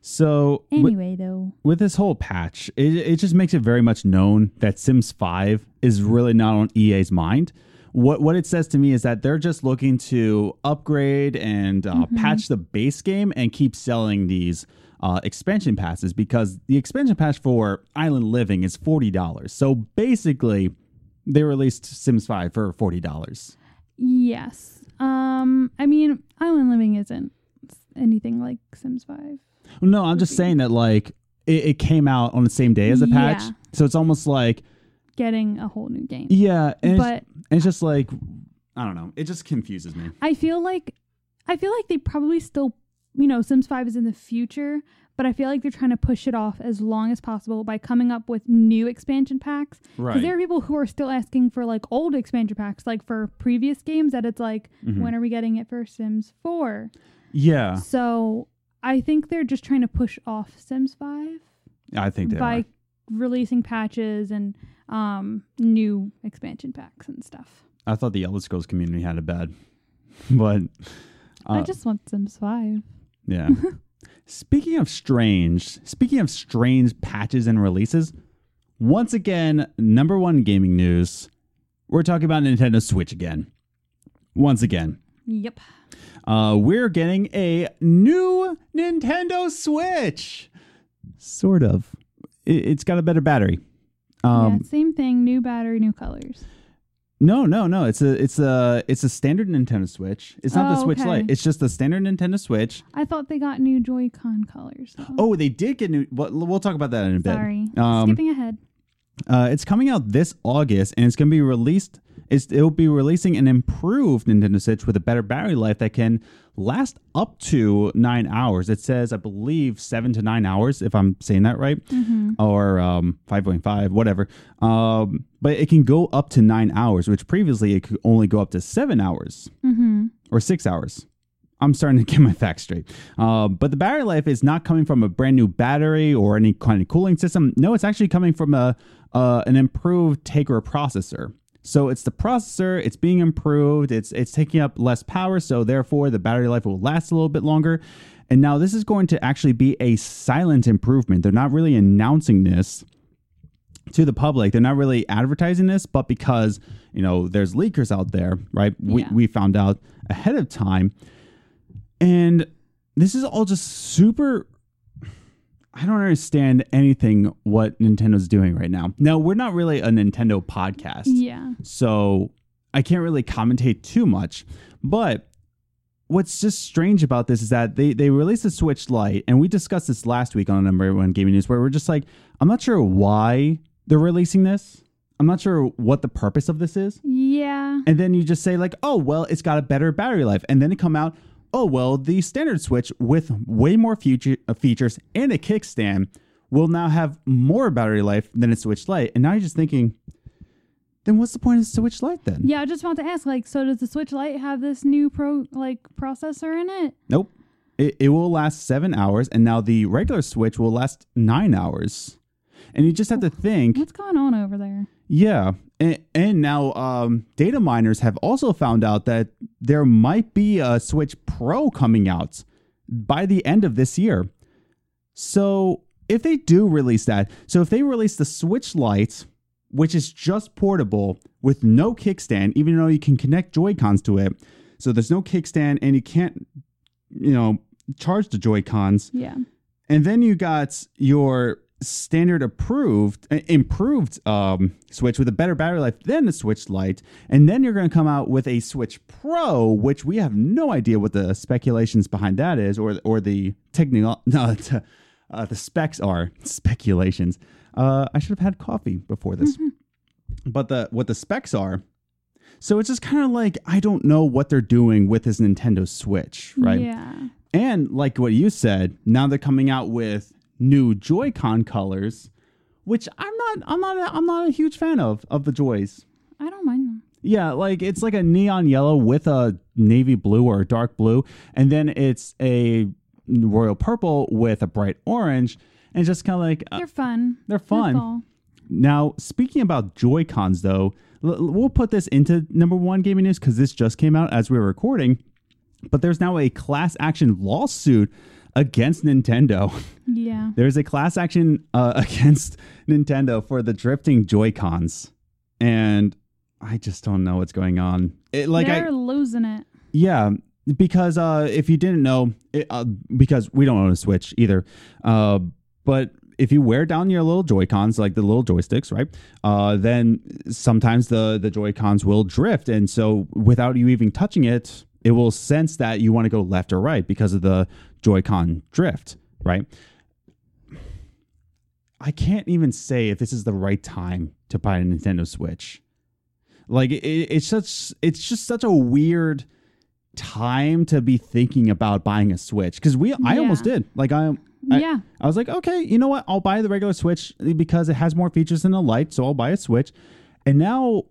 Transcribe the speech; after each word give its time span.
So 0.00 0.64
Anyway, 0.70 1.16
though, 1.18 1.52
with 1.62 1.78
this 1.80 1.96
whole 1.96 2.14
patch, 2.14 2.70
it, 2.76 2.94
it 2.94 3.16
just 3.16 3.34
makes 3.34 3.52
it 3.52 3.60
very 3.60 3.82
much 3.82 4.04
known 4.04 4.52
that 4.58 4.78
Sims 4.78 5.12
5 5.12 5.66
is 5.82 6.02
really 6.02 6.32
not 6.32 6.54
on 6.54 6.68
EA's 6.76 7.10
mind. 7.12 7.52
What 7.92 8.20
what 8.20 8.36
it 8.36 8.46
says 8.46 8.68
to 8.68 8.78
me 8.78 8.92
is 8.92 9.02
that 9.02 9.22
they're 9.22 9.38
just 9.38 9.64
looking 9.64 9.98
to 9.98 10.56
upgrade 10.64 11.36
and 11.36 11.86
uh, 11.86 11.94
Mm-hmm. 11.94 12.16
patch 12.16 12.48
the 12.48 12.56
base 12.56 13.00
game 13.02 13.32
and 13.36 13.52
keep 13.52 13.74
selling 13.74 14.26
these 14.26 14.66
uh, 15.00 15.20
expansion 15.22 15.76
passes 15.76 16.12
because 16.12 16.58
the 16.66 16.76
expansion 16.76 17.16
pass 17.16 17.38
for 17.38 17.82
Island 17.96 18.26
Living 18.26 18.62
is 18.64 18.76
forty 18.76 19.10
dollars. 19.10 19.52
So 19.52 19.74
basically, 19.74 20.70
they 21.26 21.42
released 21.42 21.86
Sims 21.86 22.26
5 22.26 22.52
for 22.52 22.72
forty 22.72 23.00
dollars. 23.00 23.56
yes. 23.96 24.74
Um, 25.00 25.70
I 25.78 25.86
mean, 25.86 26.22
Island 26.40 26.70
Living 26.70 26.96
isn't 26.96 27.30
anything 27.96 28.40
like 28.40 28.58
Sims 28.74 29.04
Five. 29.04 29.38
No, 29.80 30.04
I'm 30.04 30.18
just 30.18 30.34
saying 30.36 30.56
that 30.56 30.70
like 30.72 31.12
it, 31.46 31.64
it 31.64 31.78
came 31.78 32.08
out 32.08 32.34
on 32.34 32.42
the 32.44 32.50
same 32.50 32.74
day 32.74 32.90
as 32.90 33.00
the 33.00 33.06
patch, 33.06 33.42
Yeah. 33.42 33.50
so 33.72 33.84
it's 33.84 33.94
almost 33.94 34.26
like 34.26 34.62
Getting 35.18 35.58
a 35.58 35.66
whole 35.66 35.88
new 35.88 36.06
game, 36.06 36.28
yeah, 36.30 36.74
and 36.80 36.96
but 36.96 37.24
And 37.50 37.56
it's 37.58 37.64
just 37.64 37.82
like 37.82 38.08
I 38.76 38.84
don't 38.84 38.94
know. 38.94 39.12
It 39.16 39.24
just 39.24 39.44
confuses 39.44 39.96
me. 39.96 40.10
I 40.22 40.32
feel 40.34 40.62
like 40.62 40.94
I 41.48 41.56
feel 41.56 41.72
like 41.74 41.88
they 41.88 41.98
probably 41.98 42.38
still, 42.38 42.76
you 43.14 43.26
know, 43.26 43.42
Sims 43.42 43.66
5 43.66 43.88
is 43.88 43.96
in 43.96 44.04
the 44.04 44.12
future, 44.12 44.80
but 45.16 45.26
I 45.26 45.32
feel 45.32 45.48
like 45.48 45.62
they're 45.62 45.72
trying 45.72 45.90
to 45.90 45.96
push 45.96 46.28
it 46.28 46.34
off 46.36 46.60
as 46.60 46.80
long 46.80 47.10
as 47.10 47.20
possible 47.20 47.64
by 47.64 47.78
coming 47.78 48.12
up 48.12 48.28
with 48.28 48.48
new 48.48 48.86
expansion 48.86 49.40
packs. 49.40 49.80
Right. 49.96 50.12
Because 50.12 50.22
there 50.22 50.36
are 50.36 50.38
people 50.38 50.60
who 50.60 50.76
are 50.76 50.86
still 50.86 51.10
asking 51.10 51.50
for 51.50 51.64
like 51.64 51.84
old 51.90 52.14
expansion 52.14 52.54
packs, 52.54 52.86
like 52.86 53.04
for 53.04 53.26
previous 53.38 53.82
games, 53.82 54.12
that 54.12 54.24
it's 54.24 54.38
like, 54.38 54.70
Mhm. 54.86 55.00
when 55.00 55.14
are 55.16 55.20
we 55.20 55.30
getting 55.30 55.56
it 55.56 55.68
for 55.68 55.84
Sims 55.84 56.32
4? 56.44 56.92
Yeah, 57.32 57.74
So 57.74 58.46
I 58.84 59.00
think 59.00 59.28
they're 59.30 59.42
just 59.42 59.64
trying 59.64 59.80
to 59.80 59.88
push 59.88 60.20
off 60.28 60.56
Sims 60.60 60.94
5 60.94 61.40
I 61.96 62.10
think 62.10 62.30
they 62.30 62.38
by 62.38 62.58
are. 62.58 62.64
releasing 63.10 63.62
patches 63.64 64.30
and 64.30 64.54
um, 64.88 65.42
new 65.58 66.10
expansion 66.24 66.72
packs 66.72 67.08
and 67.08 67.24
stuff. 67.24 67.64
I 67.86 67.94
thought 67.94 68.12
the 68.12 68.24
Elder 68.24 68.40
Scrolls 68.40 68.66
community 68.66 69.02
had 69.02 69.18
it 69.18 69.26
bad, 69.26 69.52
but 70.30 70.62
I 71.46 71.60
uh, 71.60 71.62
just 71.64 71.84
want 71.86 72.08
Sims 72.08 72.36
5. 72.36 72.82
yeah. 73.26 73.48
speaking 74.26 74.76
of 74.78 74.88
strange, 74.88 75.84
speaking 75.86 76.18
of 76.20 76.28
strange 76.30 77.00
patches 77.00 77.46
and 77.46 77.62
releases, 77.62 78.12
once 78.78 79.12
again, 79.12 79.66
number 79.78 80.18
one 80.18 80.42
gaming 80.42 80.76
news. 80.76 81.28
We're 81.88 82.02
talking 82.02 82.26
about 82.26 82.42
Nintendo 82.42 82.82
Switch 82.82 83.12
again. 83.12 83.50
Once 84.34 84.60
again, 84.62 84.98
Yep. 85.26 85.58
uh, 86.26 86.54
we're 86.60 86.90
getting 86.90 87.28
a 87.34 87.68
new 87.80 88.56
Nintendo 88.76 89.50
Switch. 89.50 90.50
Sort 91.16 91.62
of. 91.62 91.96
It's 92.44 92.84
got 92.84 92.98
a 92.98 93.02
better 93.02 93.20
battery. 93.22 93.58
Um, 94.24 94.60
yeah, 94.62 94.68
same 94.68 94.92
thing. 94.92 95.24
New 95.24 95.40
battery, 95.40 95.78
new 95.80 95.92
colors. 95.92 96.44
No, 97.20 97.46
no, 97.46 97.66
no. 97.66 97.84
It's 97.84 98.00
a 98.00 98.10
it's 98.22 98.38
a 98.38 98.84
it's 98.86 99.02
a 99.02 99.08
standard 99.08 99.48
Nintendo 99.48 99.88
Switch. 99.88 100.36
It's 100.44 100.54
not 100.54 100.72
the 100.74 100.80
Oh, 100.80 100.84
Switch 100.84 101.00
okay. 101.00 101.08
Lite. 101.08 101.30
It's 101.30 101.42
just 101.42 101.58
the 101.60 101.68
standard 101.68 102.04
Nintendo 102.04 102.38
Switch. 102.38 102.84
I 102.94 103.04
thought 103.04 103.28
they 103.28 103.38
got 103.40 103.60
new 103.60 103.80
Joy-Con 103.80 104.44
colors. 104.44 104.94
though. 104.96 105.06
Oh, 105.18 105.34
they 105.34 105.48
did 105.48 105.78
get 105.78 105.90
new. 105.90 106.06
Well, 106.12 106.30
we'll 106.32 106.60
talk 106.60 106.76
about 106.76 106.92
that 106.92 107.06
in 107.06 107.16
a 107.16 107.20
bit. 107.20 107.32
sorry. 107.34 107.66
Um, 107.76 108.08
Skipping 108.10 108.30
ahead. 108.30 108.58
uh, 109.26 109.48
it's 109.50 109.64
coming 109.64 109.88
out 109.88 110.08
this 110.12 110.34
August, 110.44 110.94
and 110.96 111.06
it's 111.06 111.16
going 111.16 111.28
to 111.28 111.30
be 111.34 111.40
released. 111.40 111.98
It's, 112.30 112.50
it'll 112.52 112.70
be 112.70 112.88
releasing 112.88 113.36
an 113.36 113.48
improved 113.48 114.26
Nintendo 114.26 114.60
Switch 114.60 114.86
with 114.86 114.96
a 114.96 115.00
better 115.00 115.22
battery 115.22 115.54
life 115.54 115.78
that 115.78 115.92
can 115.92 116.22
last 116.56 116.98
up 117.14 117.38
to 117.38 117.90
nine 117.94 118.26
hours. 118.26 118.68
It 118.68 118.80
says, 118.80 119.12
I 119.12 119.16
believe, 119.16 119.80
seven 119.80 120.12
to 120.14 120.22
nine 120.22 120.44
hours, 120.44 120.82
if 120.82 120.94
I'm 120.94 121.16
saying 121.20 121.44
that 121.44 121.58
right, 121.58 121.82
Mm-hmm. 121.86 122.32
or 122.38 122.78
um, 122.80 123.18
5.5, 123.28 123.90
whatever. 123.90 124.28
Um, 124.60 125.24
but 125.40 125.52
it 125.52 125.68
can 125.68 125.84
go 125.84 126.06
up 126.06 126.28
to 126.30 126.42
nine 126.42 126.70
hours, 126.74 127.08
which 127.08 127.26
previously 127.26 127.74
it 127.74 127.84
could 127.84 127.98
only 128.04 128.26
go 128.26 128.40
up 128.40 128.50
to 128.50 128.60
seven 128.60 129.00
hours. 129.00 129.48
Mm-hmm. 129.64 130.06
or 130.30 130.40
six 130.40 130.66
hours. 130.66 131.06
I'm 131.60 131.74
starting 131.74 131.98
to 131.98 132.04
get 132.04 132.20
my 132.20 132.32
facts 132.32 132.62
straight. 132.62 132.86
Uh, 133.18 133.48
but 133.48 133.70
the 133.72 133.76
battery 133.76 134.04
life 134.04 134.26
is 134.28 134.42
not 134.44 134.64
coming 134.64 134.84
from 134.84 135.02
a 135.02 135.08
brand 135.08 135.34
new 135.36 135.48
battery 135.48 136.14
or 136.14 136.36
any 136.36 136.52
kind 136.52 136.80
of 136.82 136.86
cooling 136.88 137.16
system. 137.16 137.52
No, 137.56 137.74
it's 137.74 137.84
actually 137.84 138.08
coming 138.08 138.32
from 138.32 138.54
a 138.54 138.76
uh, 139.12 139.42
an 139.46 139.56
improved 139.56 140.22
Tegra 140.24 140.62
processor. 140.62 141.32
So 141.68 141.90
it's 141.90 142.02
the 142.02 142.10
processor. 142.10 142.82
It's 142.82 142.96
being 142.96 143.18
improved. 143.18 143.92
It's 143.92 144.10
it's 144.12 144.32
taking 144.32 144.60
up 144.60 144.78
less 144.78 145.02
power. 145.02 145.38
So 145.38 145.64
therefore, 145.64 146.08
the 146.08 146.18
battery 146.18 146.48
life 146.48 146.64
will 146.64 146.80
last 146.80 147.10
a 147.10 147.14
little 147.14 147.28
bit 147.28 147.42
longer. 147.42 147.82
And 148.30 148.40
now 148.40 148.56
this 148.56 148.72
is 148.72 148.84
going 148.84 149.06
to 149.08 149.22
actually 149.22 149.52
be 149.52 149.76
a 149.78 149.96
silent 149.96 150.66
improvement. 150.66 151.22
They're 151.22 151.32
not 151.32 151.52
really 151.52 151.76
announcing 151.76 152.44
this 152.44 152.84
to 153.92 154.04
the 154.06 154.12
public. 154.14 154.52
They're 154.52 154.60
not 154.62 154.76
really 154.76 155.06
advertising 155.10 155.66
this, 155.66 155.84
but 155.84 156.08
because 156.08 156.58
you 156.94 157.02
know 157.02 157.28
there's 157.28 157.54
leakers 157.54 157.94
out 157.94 158.12
there, 158.12 158.38
right? 158.52 158.74
We 158.82 159.02
Yeah. 159.02 159.12
we 159.12 159.26
found 159.26 159.54
out 159.54 159.78
ahead 160.08 160.36
of 160.36 160.48
time, 160.48 160.92
and 162.00 162.46
this 162.96 163.14
is 163.14 163.24
all 163.24 163.44
just 163.44 163.66
super. 163.66 164.46
I 165.80 165.86
don't 165.86 165.96
understand 166.00 166.64
anything 166.72 167.32
what 167.44 167.78
Nintendo's 167.78 168.26
doing 168.28 168.56
right 168.56 168.70
now. 168.70 168.94
Now 168.98 169.16
we're 169.18 169.34
not 169.34 169.54
really 169.54 169.80
a 169.80 169.88
Nintendo 169.88 170.44
podcast, 170.44 171.04
Yeah. 171.06 171.52
so 171.62 172.32
I 172.74 172.82
can't 172.82 173.02
really 173.02 173.22
commentate 173.22 173.82
too 173.82 174.04
much. 174.04 174.44
But 174.82 175.28
what's 176.08 176.40
just 176.40 176.62
strange 176.62 177.02
about 177.02 177.26
this 177.26 177.42
is 177.42 177.50
that 177.50 177.76
they 177.76 177.92
they 177.92 178.10
released 178.10 178.42
the 178.42 178.50
Switch 178.50 178.90
Lite, 178.90 179.24
and 179.28 179.38
we 179.38 179.46
discussed 179.48 179.86
this 179.88 180.04
last 180.06 180.34
week 180.34 180.50
on 180.50 180.64
number 180.64 180.92
one 180.94 181.12
gaming 181.12 181.34
news, 181.34 181.48
where 181.48 181.60
we're 181.60 181.68
just 181.70 181.88
like, 181.88 182.04
I'm 182.40 182.48
not 182.48 182.60
sure 182.60 182.82
why 182.82 183.58
they're 183.86 183.98
releasing 183.98 184.42
this. 184.42 184.82
I'm 185.20 185.26
not 185.26 185.40
sure 185.40 185.64
what 185.76 186.02
the 186.02 186.08
purpose 186.08 186.48
of 186.48 186.58
this 186.60 186.76
is. 186.76 187.00
Yeah. 187.02 187.80
And 187.86 187.98
then 187.98 188.14
you 188.14 188.22
just 188.22 188.42
say 188.42 188.56
like, 188.56 188.74
oh 188.82 188.96
well, 188.96 189.24
it's 189.24 189.42
got 189.42 189.58
a 189.58 189.62
better 189.62 189.92
battery 189.92 190.24
life, 190.24 190.44
and 190.48 190.60
then 190.62 190.72
it 190.72 190.78
come 190.78 190.96
out, 190.96 191.16
oh 191.58 191.64
well, 191.66 191.96
the 191.98 192.20
standard 192.20 192.60
Switch 192.60 192.92
with 192.98 193.30
way 193.46 193.76
more 193.76 193.96
future, 193.96 194.36
uh, 194.46 194.54
features 194.54 194.98
and 195.14 195.32
a 195.32 195.38
kickstand 195.38 196.06
will 196.50 196.68
now 196.68 196.88
have 196.88 197.18
more 197.26 197.68
battery 197.70 198.00
life 198.02 198.28
than 198.32 198.52
a 198.52 198.56
Switch 198.56 198.88
Lite. 198.88 199.10
And 199.14 199.22
now 199.22 199.32
you're 199.32 199.40
just 199.40 199.56
thinking, 199.56 199.94
then 201.04 201.18
what's 201.18 201.32
the 201.32 201.38
point 201.38 201.58
of 201.58 201.64
the 201.64 201.70
Switch 201.70 202.00
Lite 202.02 202.24
then? 202.24 202.40
Yeah, 202.44 202.60
I 202.60 202.64
just 202.66 202.84
want 202.84 202.98
to 202.98 203.04
ask, 203.04 203.26
like, 203.26 203.46
so 203.46 203.64
does 203.64 203.78
the 203.78 203.86
Switch 203.86 204.12
Lite 204.12 204.38
have 204.40 204.60
this 204.60 204.84
new 204.84 205.10
pro 205.10 205.44
like 205.52 205.80
processor 206.00 206.58
in 206.60 206.68
it? 206.70 206.94
Nope. 207.08 207.32
It, 207.76 207.96
it 208.00 208.08
will 208.10 208.30
last 208.30 208.66
seven 208.66 208.94
hours, 208.94 209.28
and 209.28 209.44
now 209.44 209.60
the 209.60 209.86
regular 209.86 210.22
Switch 210.22 210.58
will 210.58 210.72
last 210.72 211.06
nine 211.14 211.54
hours. 211.54 212.18
And 212.74 212.86
you 212.86 212.92
just 212.92 213.10
have 213.10 213.20
to 213.20 213.30
think, 213.30 213.76
What's 213.76 213.92
going 213.92 214.16
on 214.16 214.34
over 214.34 214.56
there? 214.58 214.86
yeah. 215.08 215.52
And, 215.80 215.98
and 216.14 216.42
now 216.42 216.72
um, 216.72 217.26
data 217.36 217.60
miners 217.60 218.00
have 218.00 218.16
also 218.18 218.52
found 218.52 218.84
out 218.84 219.04
that 219.04 219.28
there 219.60 219.84
might 219.84 220.34
be 220.34 220.58
a 220.58 220.80
Switch 220.80 221.14
Pro 221.26 221.70
coming 221.70 222.08
out 222.08 222.44
by 222.88 223.26
the 223.26 223.44
end 223.46 223.64
of 223.64 223.76
this 223.76 223.98
year. 223.98 224.28
So 225.14 225.82
if 226.08 226.22
they 226.22 226.36
do 226.36 226.66
release 226.66 227.04
that, 227.04 227.30
so 227.46 227.60
if 227.60 227.70
they 227.70 227.82
release 227.82 228.16
the 228.16 228.24
Switch 228.24 228.74
Lite 228.74 229.26
which 229.70 229.94
is 229.94 230.12
just 230.12 230.54
portable 230.54 231.20
with 231.42 231.62
no 231.62 231.94
kickstand, 231.94 232.52
even 232.56 232.76
though 232.76 232.86
you 232.86 232.98
can 232.98 233.16
connect 233.16 233.54
Joy 233.54 233.74
Cons 233.74 234.02
to 234.02 234.18
it. 234.18 234.32
So 234.78 234.92
there's 234.92 235.10
no 235.10 235.22
kickstand, 235.22 235.78
and 235.82 235.94
you 235.94 236.02
can't, 236.02 236.46
you 237.10 237.32
know, 237.32 237.58
charge 237.98 238.28
the 238.28 238.38
Joy 238.38 238.62
Cons. 238.62 239.10
Yeah. 239.12 239.34
And 239.88 240.04
then 240.04 240.22
you 240.22 240.34
got 240.34 240.86
your 240.96 241.58
standard 241.80 242.42
approved, 242.42 243.26
uh, 243.30 243.40
improved 243.46 244.26
um, 244.26 244.74
Switch 244.90 245.18
with 245.18 245.28
a 245.28 245.32
better 245.32 245.54
battery 245.54 245.80
life 245.80 246.00
than 246.04 246.26
the 246.26 246.32
Switch 246.32 246.68
Lite. 246.68 247.02
And 247.28 247.48
then 247.48 247.62
you're 247.62 247.72
going 247.72 247.88
to 247.88 247.94
come 247.94 248.08
out 248.08 248.28
with 248.28 248.46
a 248.46 248.60
Switch 248.60 249.04
Pro, 249.06 249.66
which 249.66 250.04
we 250.04 250.16
have 250.16 250.34
no 250.34 250.72
idea 250.72 250.98
what 250.98 251.12
the 251.12 251.34
speculations 251.34 252.08
behind 252.08 252.36
that 252.38 252.58
is, 252.58 252.78
or 252.78 252.98
or 253.04 253.20
the 253.20 253.54
technical, 253.72 254.22
no, 254.26 254.54
t- 254.54 254.78
uh, 255.30 255.44
the 255.44 255.56
specs 255.56 256.00
are 256.00 256.30
speculations. 256.44 257.38
Uh, 257.74 258.06
I 258.14 258.18
should 258.18 258.30
have 258.30 258.38
had 258.40 258.58
coffee 258.58 258.96
before 258.96 259.36
this, 259.36 259.56
but 260.44 260.68
the 260.68 260.88
what 260.90 261.06
the 261.06 261.14
specs 261.14 261.54
are. 261.54 261.82
So 262.60 262.80
it's 262.80 262.88
just 262.88 263.02
kind 263.02 263.24
of 263.24 263.30
like 263.30 263.56
I 263.66 263.78
don't 263.78 264.04
know 264.04 264.24
what 264.24 264.48
they're 264.48 264.60
doing 264.60 265.06
with 265.06 265.24
this 265.24 265.38
Nintendo 265.38 265.86
Switch, 265.86 266.54
right? 266.56 266.80
Yeah. 266.80 267.28
And 267.54 267.90
like 267.90 268.18
what 268.18 268.32
you 268.32 268.50
said, 268.50 268.98
now 269.06 269.26
they're 269.26 269.38
coming 269.38 269.70
out 269.70 269.88
with 269.88 270.32
new 270.58 270.94
Joy-Con 270.94 271.64
colors, 271.64 272.30
which 272.84 273.08
I'm 273.18 273.36
not 273.36 273.58
I'm 273.66 273.80
not 273.80 273.96
a, 273.98 274.14
I'm 274.16 274.26
not 274.26 274.48
a 274.48 274.50
huge 274.50 274.76
fan 274.76 275.00
of 275.00 275.24
of 275.30 275.44
the 275.44 275.52
Joys. 275.52 276.04
I 276.40 276.50
don't 276.50 276.64
mind 276.64 276.86
them. 276.86 277.02
Yeah, 277.22 277.52
like 277.52 277.82
it's 277.82 278.02
like 278.02 278.14
a 278.14 278.22
neon 278.22 278.68
yellow 278.68 278.96
with 278.96 279.26
a 279.26 279.58
navy 279.76 280.14
blue 280.14 280.44
or 280.44 280.60
a 280.60 280.66
dark 280.66 280.96
blue, 280.96 281.24
and 281.54 281.70
then 281.72 281.88
it's 281.90 282.34
a 282.40 282.88
royal 283.26 283.74
purple 283.74 284.28
with 284.30 284.62
a 284.62 284.66
bright 284.66 284.96
orange, 285.04 285.58
and 285.94 286.06
just 286.06 286.24
kind 286.24 286.34
of 286.34 286.40
like 286.40 286.64
uh, 286.70 286.78
They're 286.78 286.86
fun. 286.86 287.38
they're 287.48 287.58
fun. 287.58 288.22
Now, 288.70 289.14
speaking 289.18 289.62
about 289.62 289.94
Joy 289.94 290.24
Cons, 290.24 290.62
though, 290.62 290.94
l- 291.24 291.50
we'll 291.52 291.70
put 291.70 291.90
this 291.90 292.06
into 292.08 292.46
number 292.50 292.76
one 292.76 293.02
gaming 293.02 293.24
news 293.24 293.38
because 293.38 293.56
this 293.56 293.72
just 293.72 293.98
came 293.98 294.14
out 294.14 294.32
as 294.32 294.50
we 294.50 294.58
were 294.58 294.66
recording. 294.66 295.18
But 295.90 296.02
there's 296.02 296.20
now 296.20 296.38
a 296.38 296.50
class 296.50 296.96
action 297.00 297.36
lawsuit 297.40 298.12
against 298.58 299.04
Nintendo. 299.04 299.72
Yeah. 300.10 300.52
There's 300.56 300.78
a 300.78 300.82
class 300.82 301.18
action 301.18 301.64
uh, 301.74 301.92
against 301.96 302.56
Nintendo 302.88 303.46
for 303.46 303.62
the 303.62 303.74
drifting 303.74 304.24
Joy 304.24 304.52
Cons, 304.52 305.12
and 305.60 306.16
I 306.62 306.78
just 306.78 307.04
don't 307.04 307.24
know 307.24 307.36
what's 307.36 307.52
going 307.52 307.78
on. 307.78 308.14
It, 308.32 308.48
like 308.48 308.68
I, 308.68 308.80
They're 308.80 308.90
losing 308.90 309.44
it. 309.44 309.66
yeah, 309.92 310.30
because 310.78 311.18
uh, 311.18 311.46
if 311.50 311.68
you 311.68 311.76
didn't 311.76 312.02
know, 312.02 312.32
it, 312.54 312.66
uh, 312.70 312.84
because 313.18 313.50
we 313.52 313.66
don't 313.66 313.76
own 313.76 313.90
a 313.90 313.96
Switch 313.96 314.32
either, 314.38 314.64
uh, 315.04 315.40
but 315.84 316.12
if 316.38 316.50
you 316.50 316.62
wear 316.62 316.86
down 316.86 317.10
your 317.10 317.22
little 317.22 317.42
Joy 317.42 317.66
Cons, 317.66 317.98
like 317.98 318.14
the 318.14 318.22
little 318.22 318.44
joysticks, 318.44 318.90
right? 318.90 319.08
Uh, 319.44 319.76
then 319.76 320.20
sometimes 320.48 321.08
the 321.08 321.38
the 321.40 321.50
Joy 321.50 321.72
Cons 321.72 322.02
will 322.02 322.24
drift, 322.24 322.70
and 322.70 322.88
so 322.88 323.28
without 323.34 323.76
you 323.76 323.88
even 323.88 324.10
touching 324.10 324.44
it, 324.44 324.86
it 325.04 325.10
will 325.10 325.30
sense 325.30 325.76
that 325.76 326.00
you 326.00 326.14
want 326.14 326.24
to 326.24 326.30
go 326.30 326.40
left 326.40 326.72
or 326.72 326.80
right 326.80 327.06
because 327.06 327.34
of 327.34 327.42
the 327.42 327.68
Joy-Con 328.02 328.62
drift, 328.72 329.16
right? 329.44 329.64
I 332.00 332.10
can't 332.12 332.46
even 332.48 332.70
say 332.72 333.08
if 333.08 333.18
this 333.18 333.32
is 333.32 333.44
the 333.44 333.52
right 333.52 333.82
time 333.82 334.34
to 334.50 334.58
buy 334.58 334.78
a 334.78 334.82
Nintendo 334.82 335.26
Switch. 335.26 335.82
Like 336.68 336.90
it, 336.90 337.04
it's 337.04 337.46
such 337.46 337.92
it's 338.02 338.28
just 338.28 338.46
such 338.46 338.62
a 338.62 338.70
weird 338.70 339.44
time 340.14 340.84
to 340.86 341.00
be 341.00 341.16
thinking 341.16 341.70
about 341.70 342.04
buying 342.04 342.30
a 342.30 342.38
Switch 342.38 342.76
because 342.76 342.96
we 342.96 343.14
I 343.24 343.38
almost 343.38 343.64
did. 343.64 343.84
Like 343.94 344.12
I 344.12 344.28
I- 344.70 344.78
yeah. 344.80 344.98
I 345.20 345.26
was 345.26 345.36
like, 345.36 345.48
okay, 345.48 345.80
you 345.80 345.98
know 345.98 346.08
what? 346.08 346.24
I'll 346.28 346.40
buy 346.40 346.62
the 346.62 346.68
regular 346.68 346.92
Switch 346.92 347.32
because 347.56 347.88
it 347.88 347.94
has 347.94 348.14
more 348.14 348.28
features 348.28 348.62
than 348.62 348.72
the 348.72 348.82
Lite, 348.82 349.12
so 349.12 349.24
I'll 349.24 349.32
buy 349.34 349.50
a 349.50 349.56
Switch. 349.56 349.92
And 350.44 350.58
now, 350.58 351.04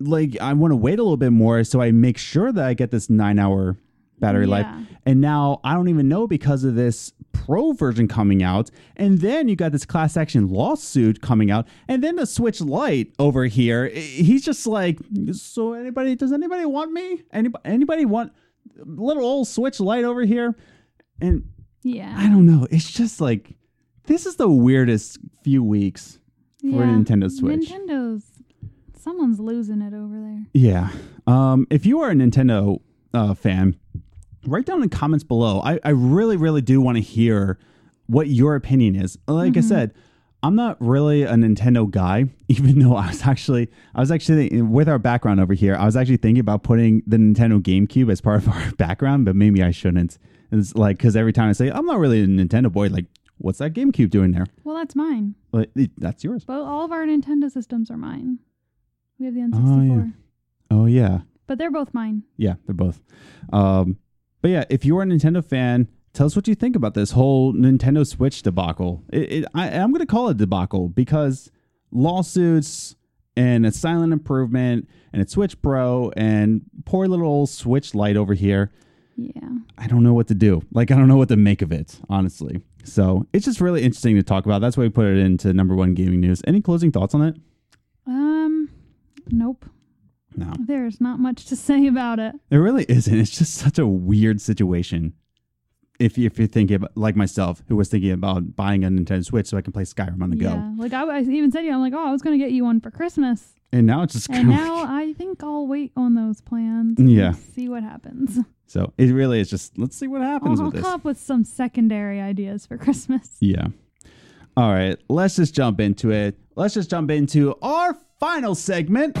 like, 0.00 0.40
I 0.40 0.52
want 0.54 0.72
to 0.72 0.76
wait 0.76 0.98
a 0.98 1.02
little 1.02 1.16
bit 1.18 1.30
more 1.32 1.62
so 1.64 1.80
I 1.82 1.90
make 1.92 2.16
sure 2.18 2.50
that 2.50 2.64
I 2.64 2.74
get 2.74 2.90
this 2.90 3.10
nine 3.10 3.38
hour 3.38 3.76
battery 4.18 4.46
life. 4.46 4.66
And 5.06 5.20
now 5.20 5.60
I 5.64 5.74
don't 5.74 5.88
even 5.88 6.08
know 6.08 6.26
because 6.26 6.64
of 6.64 6.74
this 6.74 7.12
Pro 7.32 7.72
version 7.72 8.06
coming 8.06 8.42
out. 8.42 8.70
And 8.96 9.20
then 9.20 9.48
you 9.48 9.56
got 9.56 9.72
this 9.72 9.86
class 9.86 10.16
action 10.16 10.48
lawsuit 10.48 11.20
coming 11.22 11.50
out. 11.50 11.66
And 11.88 12.04
then 12.04 12.16
the 12.16 12.26
Switch 12.26 12.60
Lite 12.60 13.12
over 13.18 13.46
here, 13.46 13.88
he's 13.88 14.44
just 14.44 14.66
like, 14.66 14.98
so 15.32 15.72
anybody, 15.72 16.14
does 16.16 16.32
anybody 16.32 16.66
want 16.66 16.92
me? 16.92 17.22
Anybody, 17.32 17.62
anybody 17.64 18.04
want 18.04 18.32
little 18.76 19.24
old 19.24 19.48
Switch 19.48 19.80
Lite 19.80 20.04
over 20.04 20.22
here? 20.22 20.54
And 21.20 21.44
Yeah. 21.82 22.14
I 22.16 22.28
don't 22.28 22.44
know. 22.46 22.66
It's 22.70 22.90
just 22.90 23.20
like 23.20 23.56
this 24.04 24.26
is 24.26 24.36
the 24.36 24.50
weirdest 24.50 25.18
few 25.42 25.62
weeks 25.64 26.18
for 26.60 26.66
Yeah. 26.66 26.84
Nintendo 26.86 27.30
Switch. 27.30 27.70
Nintendo's 27.70 28.24
someone's 28.98 29.40
losing 29.40 29.80
it 29.80 29.94
over 29.94 30.20
there. 30.20 30.46
Yeah. 30.52 30.90
Um, 31.26 31.66
if 31.70 31.86
you 31.86 32.00
are 32.00 32.10
a 32.10 32.14
Nintendo 32.14 32.80
uh, 33.14 33.32
fan, 33.34 33.76
write 34.46 34.66
down 34.66 34.82
in 34.82 34.88
the 34.88 34.96
comments 34.96 35.24
below. 35.24 35.60
I, 35.62 35.78
I 35.84 35.90
really, 35.90 36.36
really 36.36 36.62
do 36.62 36.80
want 36.80 36.96
to 36.96 37.02
hear 37.02 37.58
what 38.06 38.28
your 38.28 38.54
opinion 38.56 38.96
is. 38.96 39.18
Like 39.28 39.56
I 39.56 39.60
said, 39.60 39.94
I'm 40.42 40.56
not 40.56 40.76
really 40.80 41.22
a 41.22 41.34
Nintendo 41.34 41.88
guy, 41.90 42.24
even 42.48 42.78
though 42.78 42.96
I 42.96 43.08
was 43.08 43.26
actually, 43.26 43.68
I 43.94 44.00
was 44.00 44.10
actually 44.10 44.62
with 44.62 44.88
our 44.88 44.98
background 44.98 45.38
over 45.40 45.54
here. 45.54 45.76
I 45.76 45.84
was 45.84 45.96
actually 45.96 46.16
thinking 46.16 46.40
about 46.40 46.62
putting 46.62 47.02
the 47.06 47.18
Nintendo 47.18 47.60
GameCube 47.60 48.10
as 48.10 48.20
part 48.20 48.42
of 48.42 48.48
our 48.48 48.72
background, 48.78 49.26
but 49.26 49.36
maybe 49.36 49.62
I 49.62 49.70
shouldn't. 49.70 50.18
It's 50.52 50.74
like 50.74 50.96
because 50.96 51.14
every 51.14 51.32
time 51.32 51.48
I 51.48 51.52
say 51.52 51.68
I'm 51.70 51.86
not 51.86 51.98
really 51.98 52.22
a 52.22 52.26
Nintendo 52.26 52.72
boy, 52.72 52.88
like 52.88 53.04
what's 53.38 53.58
that 53.58 53.72
GameCube 53.74 54.10
doing 54.10 54.32
there? 54.32 54.46
Well, 54.64 54.74
that's 54.76 54.96
mine. 54.96 55.34
Like, 55.52 55.70
it- 55.76 55.92
that's 55.98 56.24
yours. 56.24 56.44
But 56.44 56.60
all 56.62 56.84
of 56.84 56.92
our 56.92 57.04
Nintendo 57.06 57.50
systems 57.50 57.90
are 57.90 57.96
mine. 57.96 58.38
We 59.18 59.26
have 59.26 59.34
the 59.34 59.40
N64. 59.42 59.52
Oh, 59.60 59.94
yeah. 59.94 60.06
Oh 60.70 60.86
yeah. 60.86 61.18
But 61.46 61.58
they're 61.58 61.70
both 61.70 61.92
mine. 61.94 62.22
Yeah, 62.36 62.54
they're 62.66 62.74
both. 62.74 63.00
Um, 63.52 63.98
but 64.42 64.50
yeah, 64.50 64.64
if 64.70 64.84
you're 64.84 65.02
a 65.02 65.06
Nintendo 65.06 65.44
fan, 65.44 65.88
tell 66.12 66.26
us 66.26 66.36
what 66.36 66.48
you 66.48 66.54
think 66.54 66.76
about 66.76 66.94
this 66.94 67.12
whole 67.12 67.52
Nintendo 67.52 68.06
Switch 68.06 68.42
debacle. 68.42 69.02
It, 69.12 69.32
it, 69.32 69.44
I, 69.54 69.68
I'm 69.70 69.92
going 69.92 70.00
to 70.00 70.06
call 70.06 70.28
it 70.28 70.36
debacle 70.36 70.88
because 70.88 71.50
lawsuits 71.90 72.96
and 73.36 73.64
a 73.64 73.72
silent 73.72 74.12
improvement 74.12 74.88
and 75.12 75.22
a 75.22 75.28
Switch 75.28 75.60
Pro 75.62 76.10
and 76.16 76.62
poor 76.84 77.06
little 77.06 77.26
old 77.26 77.50
Switch 77.50 77.94
Lite 77.94 78.16
over 78.16 78.34
here. 78.34 78.72
Yeah. 79.16 79.48
I 79.76 79.86
don't 79.86 80.02
know 80.02 80.14
what 80.14 80.28
to 80.28 80.34
do. 80.34 80.62
Like, 80.72 80.90
I 80.90 80.96
don't 80.96 81.08
know 81.08 81.16
what 81.16 81.28
to 81.28 81.36
make 81.36 81.62
of 81.62 81.72
it, 81.72 81.98
honestly. 82.08 82.62
So 82.84 83.26
it's 83.32 83.44
just 83.44 83.60
really 83.60 83.82
interesting 83.82 84.16
to 84.16 84.22
talk 84.22 84.46
about. 84.46 84.60
That's 84.60 84.76
why 84.76 84.84
we 84.84 84.88
put 84.88 85.06
it 85.06 85.18
into 85.18 85.52
number 85.52 85.74
one 85.74 85.94
gaming 85.94 86.20
news. 86.20 86.40
Any 86.46 86.62
closing 86.62 86.90
thoughts 86.90 87.14
on 87.14 87.22
it? 87.22 87.36
Um 88.06 88.70
nope. 89.30 89.66
No. 90.36 90.52
There's 90.58 91.00
not 91.00 91.18
much 91.18 91.46
to 91.46 91.56
say 91.56 91.86
about 91.86 92.18
it. 92.18 92.34
There 92.50 92.62
really 92.62 92.84
isn't. 92.88 93.18
It's 93.18 93.30
just 93.36 93.54
such 93.54 93.78
a 93.78 93.86
weird 93.86 94.40
situation. 94.40 95.14
If, 95.98 96.16
you, 96.16 96.24
if 96.26 96.38
you're 96.38 96.48
thinking 96.48 96.76
about, 96.76 96.96
like 96.96 97.14
myself, 97.16 97.62
who 97.68 97.76
was 97.76 97.88
thinking 97.90 98.12
about 98.12 98.56
buying 98.56 98.84
a 98.84 98.88
Nintendo 98.88 99.22
Switch 99.24 99.48
so 99.48 99.58
I 99.58 99.60
can 99.60 99.72
play 99.72 99.82
Skyrim 99.82 100.22
on 100.22 100.30
the 100.30 100.36
go, 100.36 100.48
Yeah. 100.50 100.72
Like 100.78 100.92
I, 100.94 101.18
I 101.18 101.20
even 101.20 101.50
said 101.52 101.60
to 101.60 101.66
you, 101.66 101.72
I'm 101.74 101.80
like, 101.80 101.92
oh, 101.92 102.08
I 102.08 102.10
was 102.12 102.22
gonna 102.22 102.38
get 102.38 102.52
you 102.52 102.64
one 102.64 102.80
for 102.80 102.90
Christmas. 102.90 103.52
and 103.72 103.86
now 103.86 104.02
it's 104.02 104.14
just 104.14 104.30
And 104.30 104.48
now 104.48 104.84
I 104.84 105.12
think 105.12 105.42
I'll 105.42 105.66
wait 105.66 105.92
on 105.96 106.14
those 106.14 106.40
plans. 106.40 106.98
and 106.98 107.12
Yeah. 107.12 107.32
See 107.32 107.68
what 107.68 107.82
happens. 107.82 108.38
so 108.66 108.94
it 108.96 109.12
really 109.12 109.40
is 109.40 109.50
just 109.50 109.76
let's 109.76 109.94
see 109.96 110.06
what 110.06 110.22
happens 110.22 110.58
I'll, 110.58 110.66
I'll 110.66 110.70
this. 110.72 110.80
come 110.82 110.94
up 110.94 111.04
with 111.04 111.20
some 111.20 111.44
secondary 111.44 112.18
ideas 112.20 112.64
for 112.64 112.78
Christmas. 112.78 113.36
Yeah. 113.40 113.66
All 114.56 114.72
right, 114.72 114.96
let's 115.10 115.36
just 115.36 115.54
jump 115.54 115.80
into 115.80 116.10
it. 116.12 116.38
Let's 116.56 116.74
just 116.74 116.88
jump 116.90 117.10
into 117.10 117.54
our 117.62 117.94
final 118.18 118.54
segment. 118.54 119.16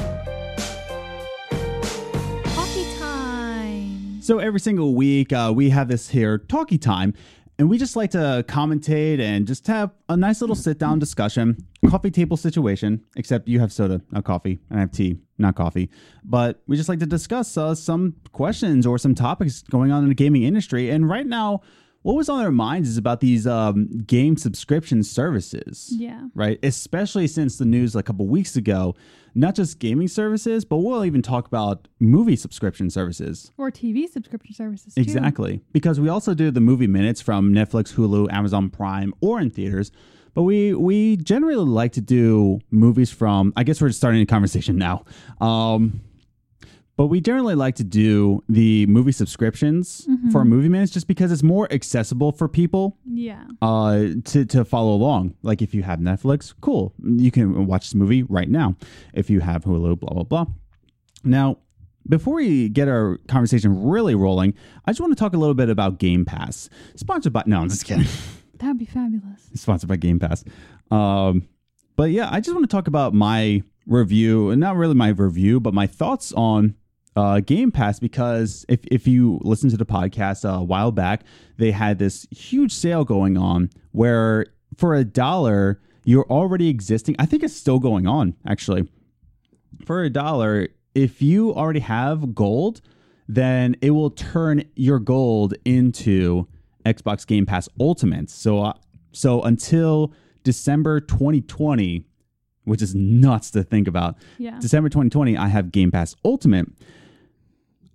So 4.20 4.38
every 4.38 4.60
single 4.60 4.94
week, 4.94 5.32
uh, 5.32 5.50
we 5.54 5.70
have 5.70 5.88
this 5.88 6.10
here 6.10 6.36
talkie 6.36 6.76
time, 6.76 7.14
and 7.58 7.70
we 7.70 7.78
just 7.78 7.96
like 7.96 8.10
to 8.10 8.44
commentate 8.46 9.18
and 9.18 9.46
just 9.46 9.66
have 9.66 9.92
a 10.10 10.16
nice 10.16 10.42
little 10.42 10.54
sit 10.54 10.78
down 10.78 10.98
discussion, 10.98 11.56
coffee 11.88 12.10
table 12.10 12.36
situation. 12.36 13.02
Except 13.16 13.48
you 13.48 13.60
have 13.60 13.72
soda, 13.72 14.02
not 14.10 14.24
coffee, 14.24 14.60
and 14.68 14.78
I 14.78 14.80
have 14.80 14.92
tea, 14.92 15.20
not 15.38 15.54
coffee. 15.54 15.88
But 16.22 16.60
we 16.66 16.76
just 16.76 16.90
like 16.90 16.98
to 16.98 17.06
discuss 17.06 17.56
uh, 17.56 17.74
some 17.74 18.16
questions 18.32 18.86
or 18.86 18.98
some 18.98 19.14
topics 19.14 19.62
going 19.62 19.90
on 19.90 20.02
in 20.02 20.10
the 20.10 20.14
gaming 20.14 20.42
industry. 20.42 20.90
And 20.90 21.08
right 21.08 21.26
now, 21.26 21.62
what 22.02 22.16
was 22.16 22.28
on 22.28 22.38
their 22.40 22.50
minds 22.50 22.88
is 22.88 22.96
about 22.96 23.20
these 23.20 23.46
um, 23.46 23.86
game 24.06 24.36
subscription 24.36 25.02
services 25.02 25.92
Yeah. 25.96 26.28
right? 26.34 26.58
Especially 26.62 27.26
since 27.26 27.58
the 27.58 27.64
news 27.66 27.94
a 27.94 28.02
couple 28.02 28.26
weeks 28.26 28.56
ago, 28.56 28.94
not 29.34 29.54
just 29.54 29.78
gaming 29.78 30.08
services, 30.08 30.64
but 30.64 30.78
we'll 30.78 31.04
even 31.04 31.22
talk 31.22 31.46
about 31.46 31.88
movie 32.00 32.36
subscription 32.36 32.90
services. 32.90 33.52
Or 33.58 33.70
TV 33.70 34.08
subscription 34.08 34.54
services 34.54 34.94
too. 34.94 35.00
Exactly. 35.02 35.60
Because 35.72 36.00
we 36.00 36.08
also 36.08 36.34
do 36.34 36.50
the 36.50 36.60
movie 36.60 36.86
minutes 36.86 37.20
from 37.20 37.52
Netflix, 37.52 37.94
Hulu, 37.94 38.32
Amazon 38.32 38.70
Prime, 38.70 39.12
or 39.20 39.38
in 39.40 39.50
theaters. 39.50 39.92
But 40.32 40.42
we 40.44 40.74
we 40.74 41.16
generally 41.16 41.56
like 41.56 41.92
to 41.92 42.00
do 42.00 42.60
movies 42.70 43.10
from 43.10 43.52
I 43.56 43.64
guess 43.64 43.80
we're 43.80 43.90
starting 43.90 44.22
a 44.22 44.26
conversation 44.26 44.76
now. 44.78 45.04
Um 45.40 46.00
But 47.00 47.06
we 47.06 47.22
generally 47.22 47.54
like 47.54 47.76
to 47.76 47.84
do 47.84 48.44
the 48.46 48.84
movie 48.84 49.12
subscriptions 49.12 50.06
for 50.30 50.44
movie 50.44 50.68
minutes 50.68 50.92
just 50.92 51.06
because 51.06 51.32
it's 51.32 51.42
more 51.42 51.66
accessible 51.72 52.30
for 52.30 52.46
people 52.46 52.98
Yeah. 53.06 53.42
uh, 53.62 54.08
to, 54.26 54.44
to 54.44 54.66
follow 54.66 54.92
along. 54.92 55.34
Like 55.42 55.62
if 55.62 55.72
you 55.72 55.82
have 55.82 55.98
Netflix, 56.00 56.52
cool. 56.60 56.92
You 57.02 57.30
can 57.30 57.66
watch 57.66 57.86
this 57.86 57.94
movie 57.94 58.22
right 58.24 58.50
now. 58.50 58.76
If 59.14 59.30
you 59.30 59.40
have 59.40 59.64
Hulu, 59.64 59.98
blah, 59.98 60.12
blah, 60.12 60.24
blah. 60.24 60.44
Now, 61.24 61.56
before 62.06 62.34
we 62.34 62.68
get 62.68 62.86
our 62.86 63.16
conversation 63.28 63.82
really 63.88 64.14
rolling, 64.14 64.52
I 64.84 64.90
just 64.90 65.00
want 65.00 65.12
to 65.12 65.18
talk 65.18 65.32
a 65.32 65.38
little 65.38 65.54
bit 65.54 65.70
about 65.70 65.98
Game 66.00 66.26
Pass. 66.26 66.68
Sponsored 66.96 67.32
by, 67.32 67.44
no, 67.46 67.60
I'm 67.62 67.70
just 67.70 67.86
kidding. 67.86 68.08
That'd 68.58 68.76
be 68.78 68.84
fabulous. 68.84 69.48
sponsored 69.54 69.88
by 69.88 69.96
Game 69.96 70.18
Pass. 70.18 70.44
Um, 70.90 71.48
but 71.96 72.10
yeah, 72.10 72.28
I 72.30 72.40
just 72.40 72.54
want 72.54 72.68
to 72.68 72.76
talk 72.76 72.88
about 72.88 73.14
my 73.14 73.62
review, 73.86 74.50
and 74.50 74.60
not 74.60 74.76
really 74.76 74.94
my 74.94 75.08
review, 75.08 75.60
but 75.60 75.72
my 75.72 75.86
thoughts 75.86 76.34
on 76.34 76.74
uh, 77.16 77.40
Game 77.40 77.70
Pass 77.70 77.98
because 77.98 78.64
if 78.68 78.80
if 78.86 79.06
you 79.06 79.40
listen 79.42 79.70
to 79.70 79.76
the 79.76 79.86
podcast 79.86 80.44
uh, 80.44 80.60
a 80.60 80.62
while 80.62 80.92
back, 80.92 81.24
they 81.56 81.70
had 81.70 81.98
this 81.98 82.26
huge 82.30 82.72
sale 82.72 83.04
going 83.04 83.36
on 83.36 83.70
where 83.92 84.46
for 84.76 84.94
a 84.94 85.04
dollar 85.04 85.80
you're 86.04 86.26
already 86.30 86.68
existing. 86.68 87.16
I 87.18 87.26
think 87.26 87.42
it's 87.42 87.56
still 87.56 87.78
going 87.78 88.06
on 88.06 88.34
actually. 88.46 88.88
For 89.84 90.02
a 90.02 90.10
dollar, 90.10 90.68
if 90.94 91.22
you 91.22 91.54
already 91.54 91.80
have 91.80 92.34
gold, 92.34 92.80
then 93.28 93.76
it 93.80 93.90
will 93.90 94.10
turn 94.10 94.64
your 94.76 94.98
gold 94.98 95.54
into 95.64 96.46
Xbox 96.84 97.26
Game 97.26 97.46
Pass 97.46 97.68
Ultimate. 97.78 98.30
So 98.30 98.62
uh, 98.62 98.72
so 99.12 99.42
until 99.42 100.12
December 100.44 101.00
2020, 101.00 102.04
which 102.64 102.82
is 102.82 102.94
nuts 102.94 103.50
to 103.50 103.62
think 103.62 103.88
about. 103.88 104.16
Yeah. 104.38 104.58
December 104.60 104.88
2020, 104.88 105.36
I 105.36 105.48
have 105.48 105.72
Game 105.72 105.90
Pass 105.90 106.14
Ultimate. 106.24 106.66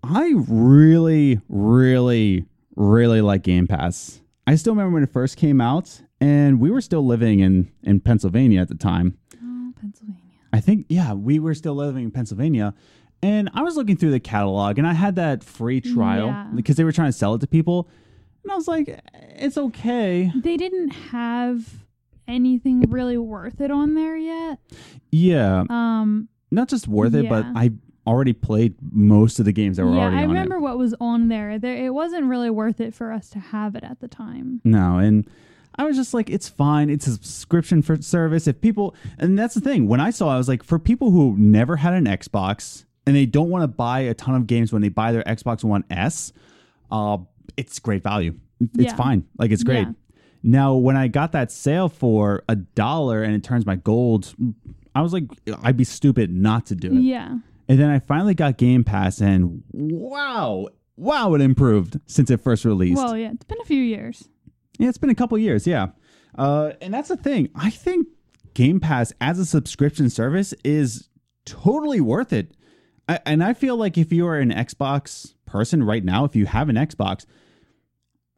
I 0.07 0.33
really, 0.47 1.39
really, 1.49 2.45
really 2.75 3.21
like 3.21 3.43
Game 3.43 3.67
Pass. 3.67 4.21
I 4.47 4.55
still 4.55 4.73
remember 4.73 4.93
when 4.93 5.03
it 5.03 5.11
first 5.11 5.37
came 5.37 5.59
out, 5.59 6.01
and 6.21 6.59
we 6.59 6.69
were 6.69 6.81
still 6.81 7.05
living 7.05 7.39
in 7.39 7.71
in 7.83 7.99
Pennsylvania 7.99 8.61
at 8.61 8.67
the 8.67 8.75
time. 8.75 9.17
Oh, 9.41 9.73
Pennsylvania. 9.79 10.21
I 10.53 10.59
think, 10.61 10.85
yeah, 10.89 11.13
we 11.13 11.39
were 11.39 11.53
still 11.53 11.75
living 11.75 12.05
in 12.05 12.11
Pennsylvania. 12.11 12.73
And 13.21 13.49
I 13.53 13.61
was 13.63 13.75
looking 13.75 13.97
through 13.97 14.11
the 14.11 14.19
catalog 14.19 14.77
and 14.77 14.87
I 14.87 14.93
had 14.93 15.15
that 15.15 15.43
free 15.43 15.81
trial 15.81 16.27
Yeah. 16.27 16.47
because 16.55 16.75
they 16.75 16.83
were 16.83 16.91
trying 16.91 17.07
to 17.09 17.17
sell 17.17 17.33
it 17.33 17.41
to 17.41 17.47
people. 17.47 17.89
And 18.43 18.51
I 18.51 18.55
was 18.55 18.67
like, 18.67 19.01
it's 19.35 19.57
okay. 19.57 20.31
They 20.35 20.55
didn't 20.57 20.89
have 20.91 21.85
anything 22.27 22.81
really 22.89 23.17
worth 23.17 23.59
it 23.61 23.71
on 23.71 23.95
there 23.95 24.15
yet. 24.15 24.59
Yeah. 25.11 25.63
Um, 25.69 26.29
Not 26.51 26.69
just 26.69 26.87
worth 26.87 27.15
it, 27.15 27.27
but 27.27 27.45
I 27.55 27.71
already 28.07 28.33
played 28.33 28.75
most 28.91 29.39
of 29.39 29.45
the 29.45 29.51
games 29.51 29.77
that 29.77 29.85
were 29.85 29.93
yeah, 29.95 30.01
already 30.03 30.17
I 30.17 30.23
on 30.23 30.27
remember 30.29 30.59
what 30.59 30.77
was 30.77 30.93
on 30.99 31.27
there. 31.27 31.57
There, 31.59 31.75
it 31.75 31.93
wasn't 31.93 32.25
really 32.25 32.49
worth 32.49 32.79
it 32.79 32.93
for 32.93 33.11
us 33.11 33.29
to 33.31 33.39
have 33.39 33.75
it 33.75 33.83
at 33.83 33.99
the 33.99 34.07
time. 34.07 34.61
No. 34.63 34.97
And 34.97 35.27
I 35.77 35.83
was 35.85 35.95
just 35.97 36.13
like, 36.13 36.29
it's 36.29 36.47
fine. 36.47 36.89
It's 36.89 37.07
a 37.07 37.11
subscription 37.11 37.81
for 37.81 38.01
service. 38.01 38.47
If 38.47 38.61
people, 38.61 38.95
and 39.17 39.37
that's 39.37 39.55
the 39.55 39.61
thing, 39.61 39.87
when 39.87 39.99
I 39.99 40.09
saw, 40.11 40.29
it, 40.31 40.35
I 40.35 40.37
was 40.37 40.47
like, 40.47 40.63
for 40.63 40.79
people 40.79 41.11
who 41.11 41.35
never 41.37 41.75
had 41.77 41.93
an 41.93 42.05
Xbox 42.05 42.85
and 43.07 43.15
they 43.15 43.25
don't 43.25 43.49
want 43.49 43.63
to 43.63 43.67
buy 43.67 44.01
a 44.01 44.13
ton 44.13 44.35
of 44.35 44.47
games 44.47 44.71
when 44.71 44.81
they 44.81 44.89
buy 44.89 45.11
their 45.11 45.23
Xbox 45.23 45.63
One 45.63 45.83
S, 45.89 46.31
uh, 46.91 47.17
it's 47.57 47.79
great 47.79 48.03
value. 48.03 48.35
It's 48.59 48.91
Yeah. 48.91 48.95
fine. 48.95 49.25
Like 49.37 49.51
it's 49.51 49.63
great. 49.63 49.87
Yeah. 49.87 49.93
Now, 50.43 50.75
when 50.75 50.95
I 50.95 51.07
got 51.07 51.31
that 51.31 51.51
sale 51.51 51.89
for 51.89 52.43
a 52.47 52.55
dollar 52.55 53.23
and 53.23 53.33
it 53.35 53.43
turns 53.43 53.65
my 53.65 53.75
gold, 53.75 54.33
I 54.93 55.01
was 55.01 55.11
like, 55.11 55.23
I'd 55.63 55.75
be 55.75 55.83
stupid 55.83 56.31
not 56.31 56.67
to 56.67 56.75
do 56.75 56.89
it. 56.89 57.01
Yeah. 57.01 57.37
And 57.67 57.79
then 57.79 57.89
I 57.89 57.99
finally 57.99 58.35
got 58.35 58.57
Game 58.57 58.83
Pass, 58.83 59.21
and 59.21 59.63
wow, 59.71 60.67
wow, 60.97 61.33
it 61.33 61.41
improved 61.41 61.99
since 62.05 62.29
it 62.29 62.41
first 62.41 62.63
released. 62.65 63.01
Well, 63.01 63.17
yeah, 63.17 63.31
it's 63.33 63.45
been 63.45 63.61
a 63.61 63.65
few 63.65 63.81
years. 63.81 64.29
yeah, 64.77 64.89
it's 64.89 64.97
been 64.99 65.09
a 65.09 65.15
couple 65.15 65.37
years, 65.37 65.65
yeah. 65.65 65.87
Uh, 66.37 66.73
and 66.81 66.93
that's 66.93 67.09
the 67.09 67.17
thing. 67.17 67.49
I 67.55 67.69
think 67.69 68.07
Game 68.53 68.79
Pass 68.79 69.13
as 69.19 69.39
a 69.39 69.45
subscription 69.45 70.09
service 70.09 70.53
is 70.63 71.09
totally 71.45 72.01
worth 72.01 72.33
it. 72.33 72.55
I, 73.07 73.19
and 73.25 73.43
I 73.43 73.53
feel 73.53 73.77
like 73.77 73.97
if 73.97 74.11
you 74.11 74.27
are 74.27 74.37
an 74.37 74.51
Xbox 74.51 75.33
person 75.45 75.83
right 75.83 76.03
now, 76.03 76.25
if 76.25 76.35
you 76.35 76.45
have 76.45 76.69
an 76.69 76.75
Xbox, 76.75 77.25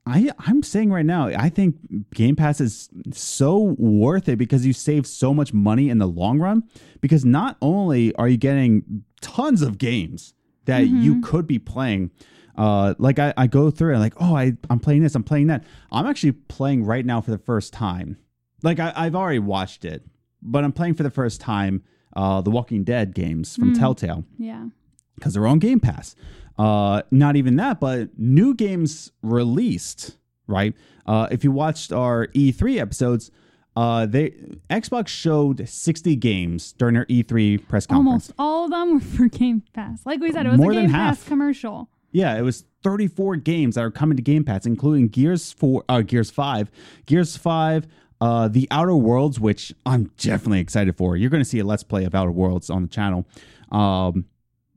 I 0.06 0.30
I'm 0.40 0.64
saying 0.64 0.92
right 0.92 1.06
now, 1.06 1.28
I 1.28 1.50
think 1.50 1.76
Game 2.14 2.36
Pass 2.36 2.62
is 2.62 2.90
so 3.12 3.76
worth 3.78 4.30
it 4.30 4.38
because 4.38 4.66
you 4.66 4.74
save 4.74 5.06
so 5.06 5.34
much 5.34 5.54
money 5.54 5.90
in 5.90 5.98
the 5.98 6.08
long 6.08 6.40
run. 6.40 6.64
Because 7.02 7.26
not 7.26 7.58
only 7.62 8.16
are 8.16 8.28
you 8.28 8.38
getting 8.38 9.04
tons 9.22 9.62
of 9.62 9.78
games 9.78 10.34
that 10.66 10.88
you 10.88 11.22
could 11.22 11.48
be 11.48 11.60
playing, 11.60 12.12
uh, 12.58 12.94
like 12.98 13.20
I, 13.20 13.34
I 13.38 13.48
go 13.48 13.70
through 13.72 13.92
and 13.94 14.02
like, 14.02 14.14
oh, 14.20 14.36
I 14.36 14.54
I'm 14.70 14.80
playing 14.80 15.04
this, 15.04 15.16
I'm 15.16 15.24
playing 15.24 15.48
that. 15.48 15.64
I'm 15.92 16.06
actually 16.06 16.34
playing 16.34 16.84
right 16.84 17.06
now 17.06 17.22
for 17.22 17.32
the 17.32 17.38
first 17.38 17.72
time. 17.74 18.18
Like 18.64 18.80
I, 18.80 18.92
I've 18.96 19.16
already 19.16 19.40
watched 19.40 19.86
it, 19.86 20.04
but 20.42 20.64
I'm 20.64 20.72
playing 20.74 20.96
for 20.96 21.04
the 21.04 21.10
first 21.12 21.40
time 21.40 21.84
uh, 22.16 22.42
the 22.42 22.50
Walking 22.50 22.84
Dead 22.84 23.14
games 23.14 23.56
from 23.56 23.74
Telltale 23.76 24.26
Yeah. 24.38 24.68
because 25.16 25.36
they're 25.36 25.48
on 25.48 25.60
Game 25.60 25.80
Pass. 25.80 26.16
Uh, 26.58 27.04
not 27.12 27.36
even 27.36 27.56
that, 27.58 27.80
but 27.80 28.10
new 28.18 28.54
games 28.56 29.12
released. 29.22 30.18
Right. 30.48 30.74
Uh, 31.06 31.28
if 31.30 31.44
you 31.44 31.52
watched 31.52 31.92
our 31.92 32.28
E3 32.28 32.80
episodes, 32.80 33.32
uh, 33.78 34.08
they 34.08 34.32
Xbox 34.72 35.08
showed 35.10 35.70
60 35.70 36.16
games 36.16 36.74
during 36.74 36.96
their 36.96 37.06
E3 37.06 37.68
press 37.68 37.86
conference. 37.86 38.32
Almost 38.32 38.34
all 38.40 38.66
of 38.66 38.72
them 38.72 38.94
were 38.96 39.00
for 39.00 39.28
Game 39.28 39.62
Pass. 39.74 40.04
Like 40.04 40.20
we 40.20 40.32
said, 40.32 40.48
it 40.48 40.50
was 40.50 40.60
More 40.60 40.72
a 40.72 40.76
Game. 40.76 40.90
Pass 40.90 41.24
commercial. 41.24 41.88
Yeah, 42.12 42.36
it 42.36 42.42
was 42.42 42.66
34 42.82 43.36
games 43.36 43.76
that 43.76 43.82
are 43.82 43.92
coming 43.92 44.16
to 44.16 44.24
Game 44.24 44.44
Pass, 44.44 44.66
including 44.66 45.10
Gears 45.10 45.52
4, 45.52 45.84
uh, 45.90 46.02
Gears 46.02 46.32
5, 46.32 46.72
Gears 47.06 47.38
5, 47.38 47.86
uh, 48.20 48.48
The 48.48 48.68
Outer 48.72 48.96
Worlds, 48.96 49.40
which 49.40 49.72
I'm 49.86 50.10
definitely 50.18 50.62
excited 50.62 50.98
for. 50.98 51.16
You're 51.16 51.30
going 51.30 51.44
to 51.44 51.50
see 51.50 51.60
a 51.60 51.64
Let's 51.64 51.84
Play 51.84 52.06
of 52.06 52.16
Outer 52.16 52.32
Worlds 52.32 52.72
on 52.72 52.82
the 52.82 52.88
channel. 52.88 53.28
Um, 53.72 54.26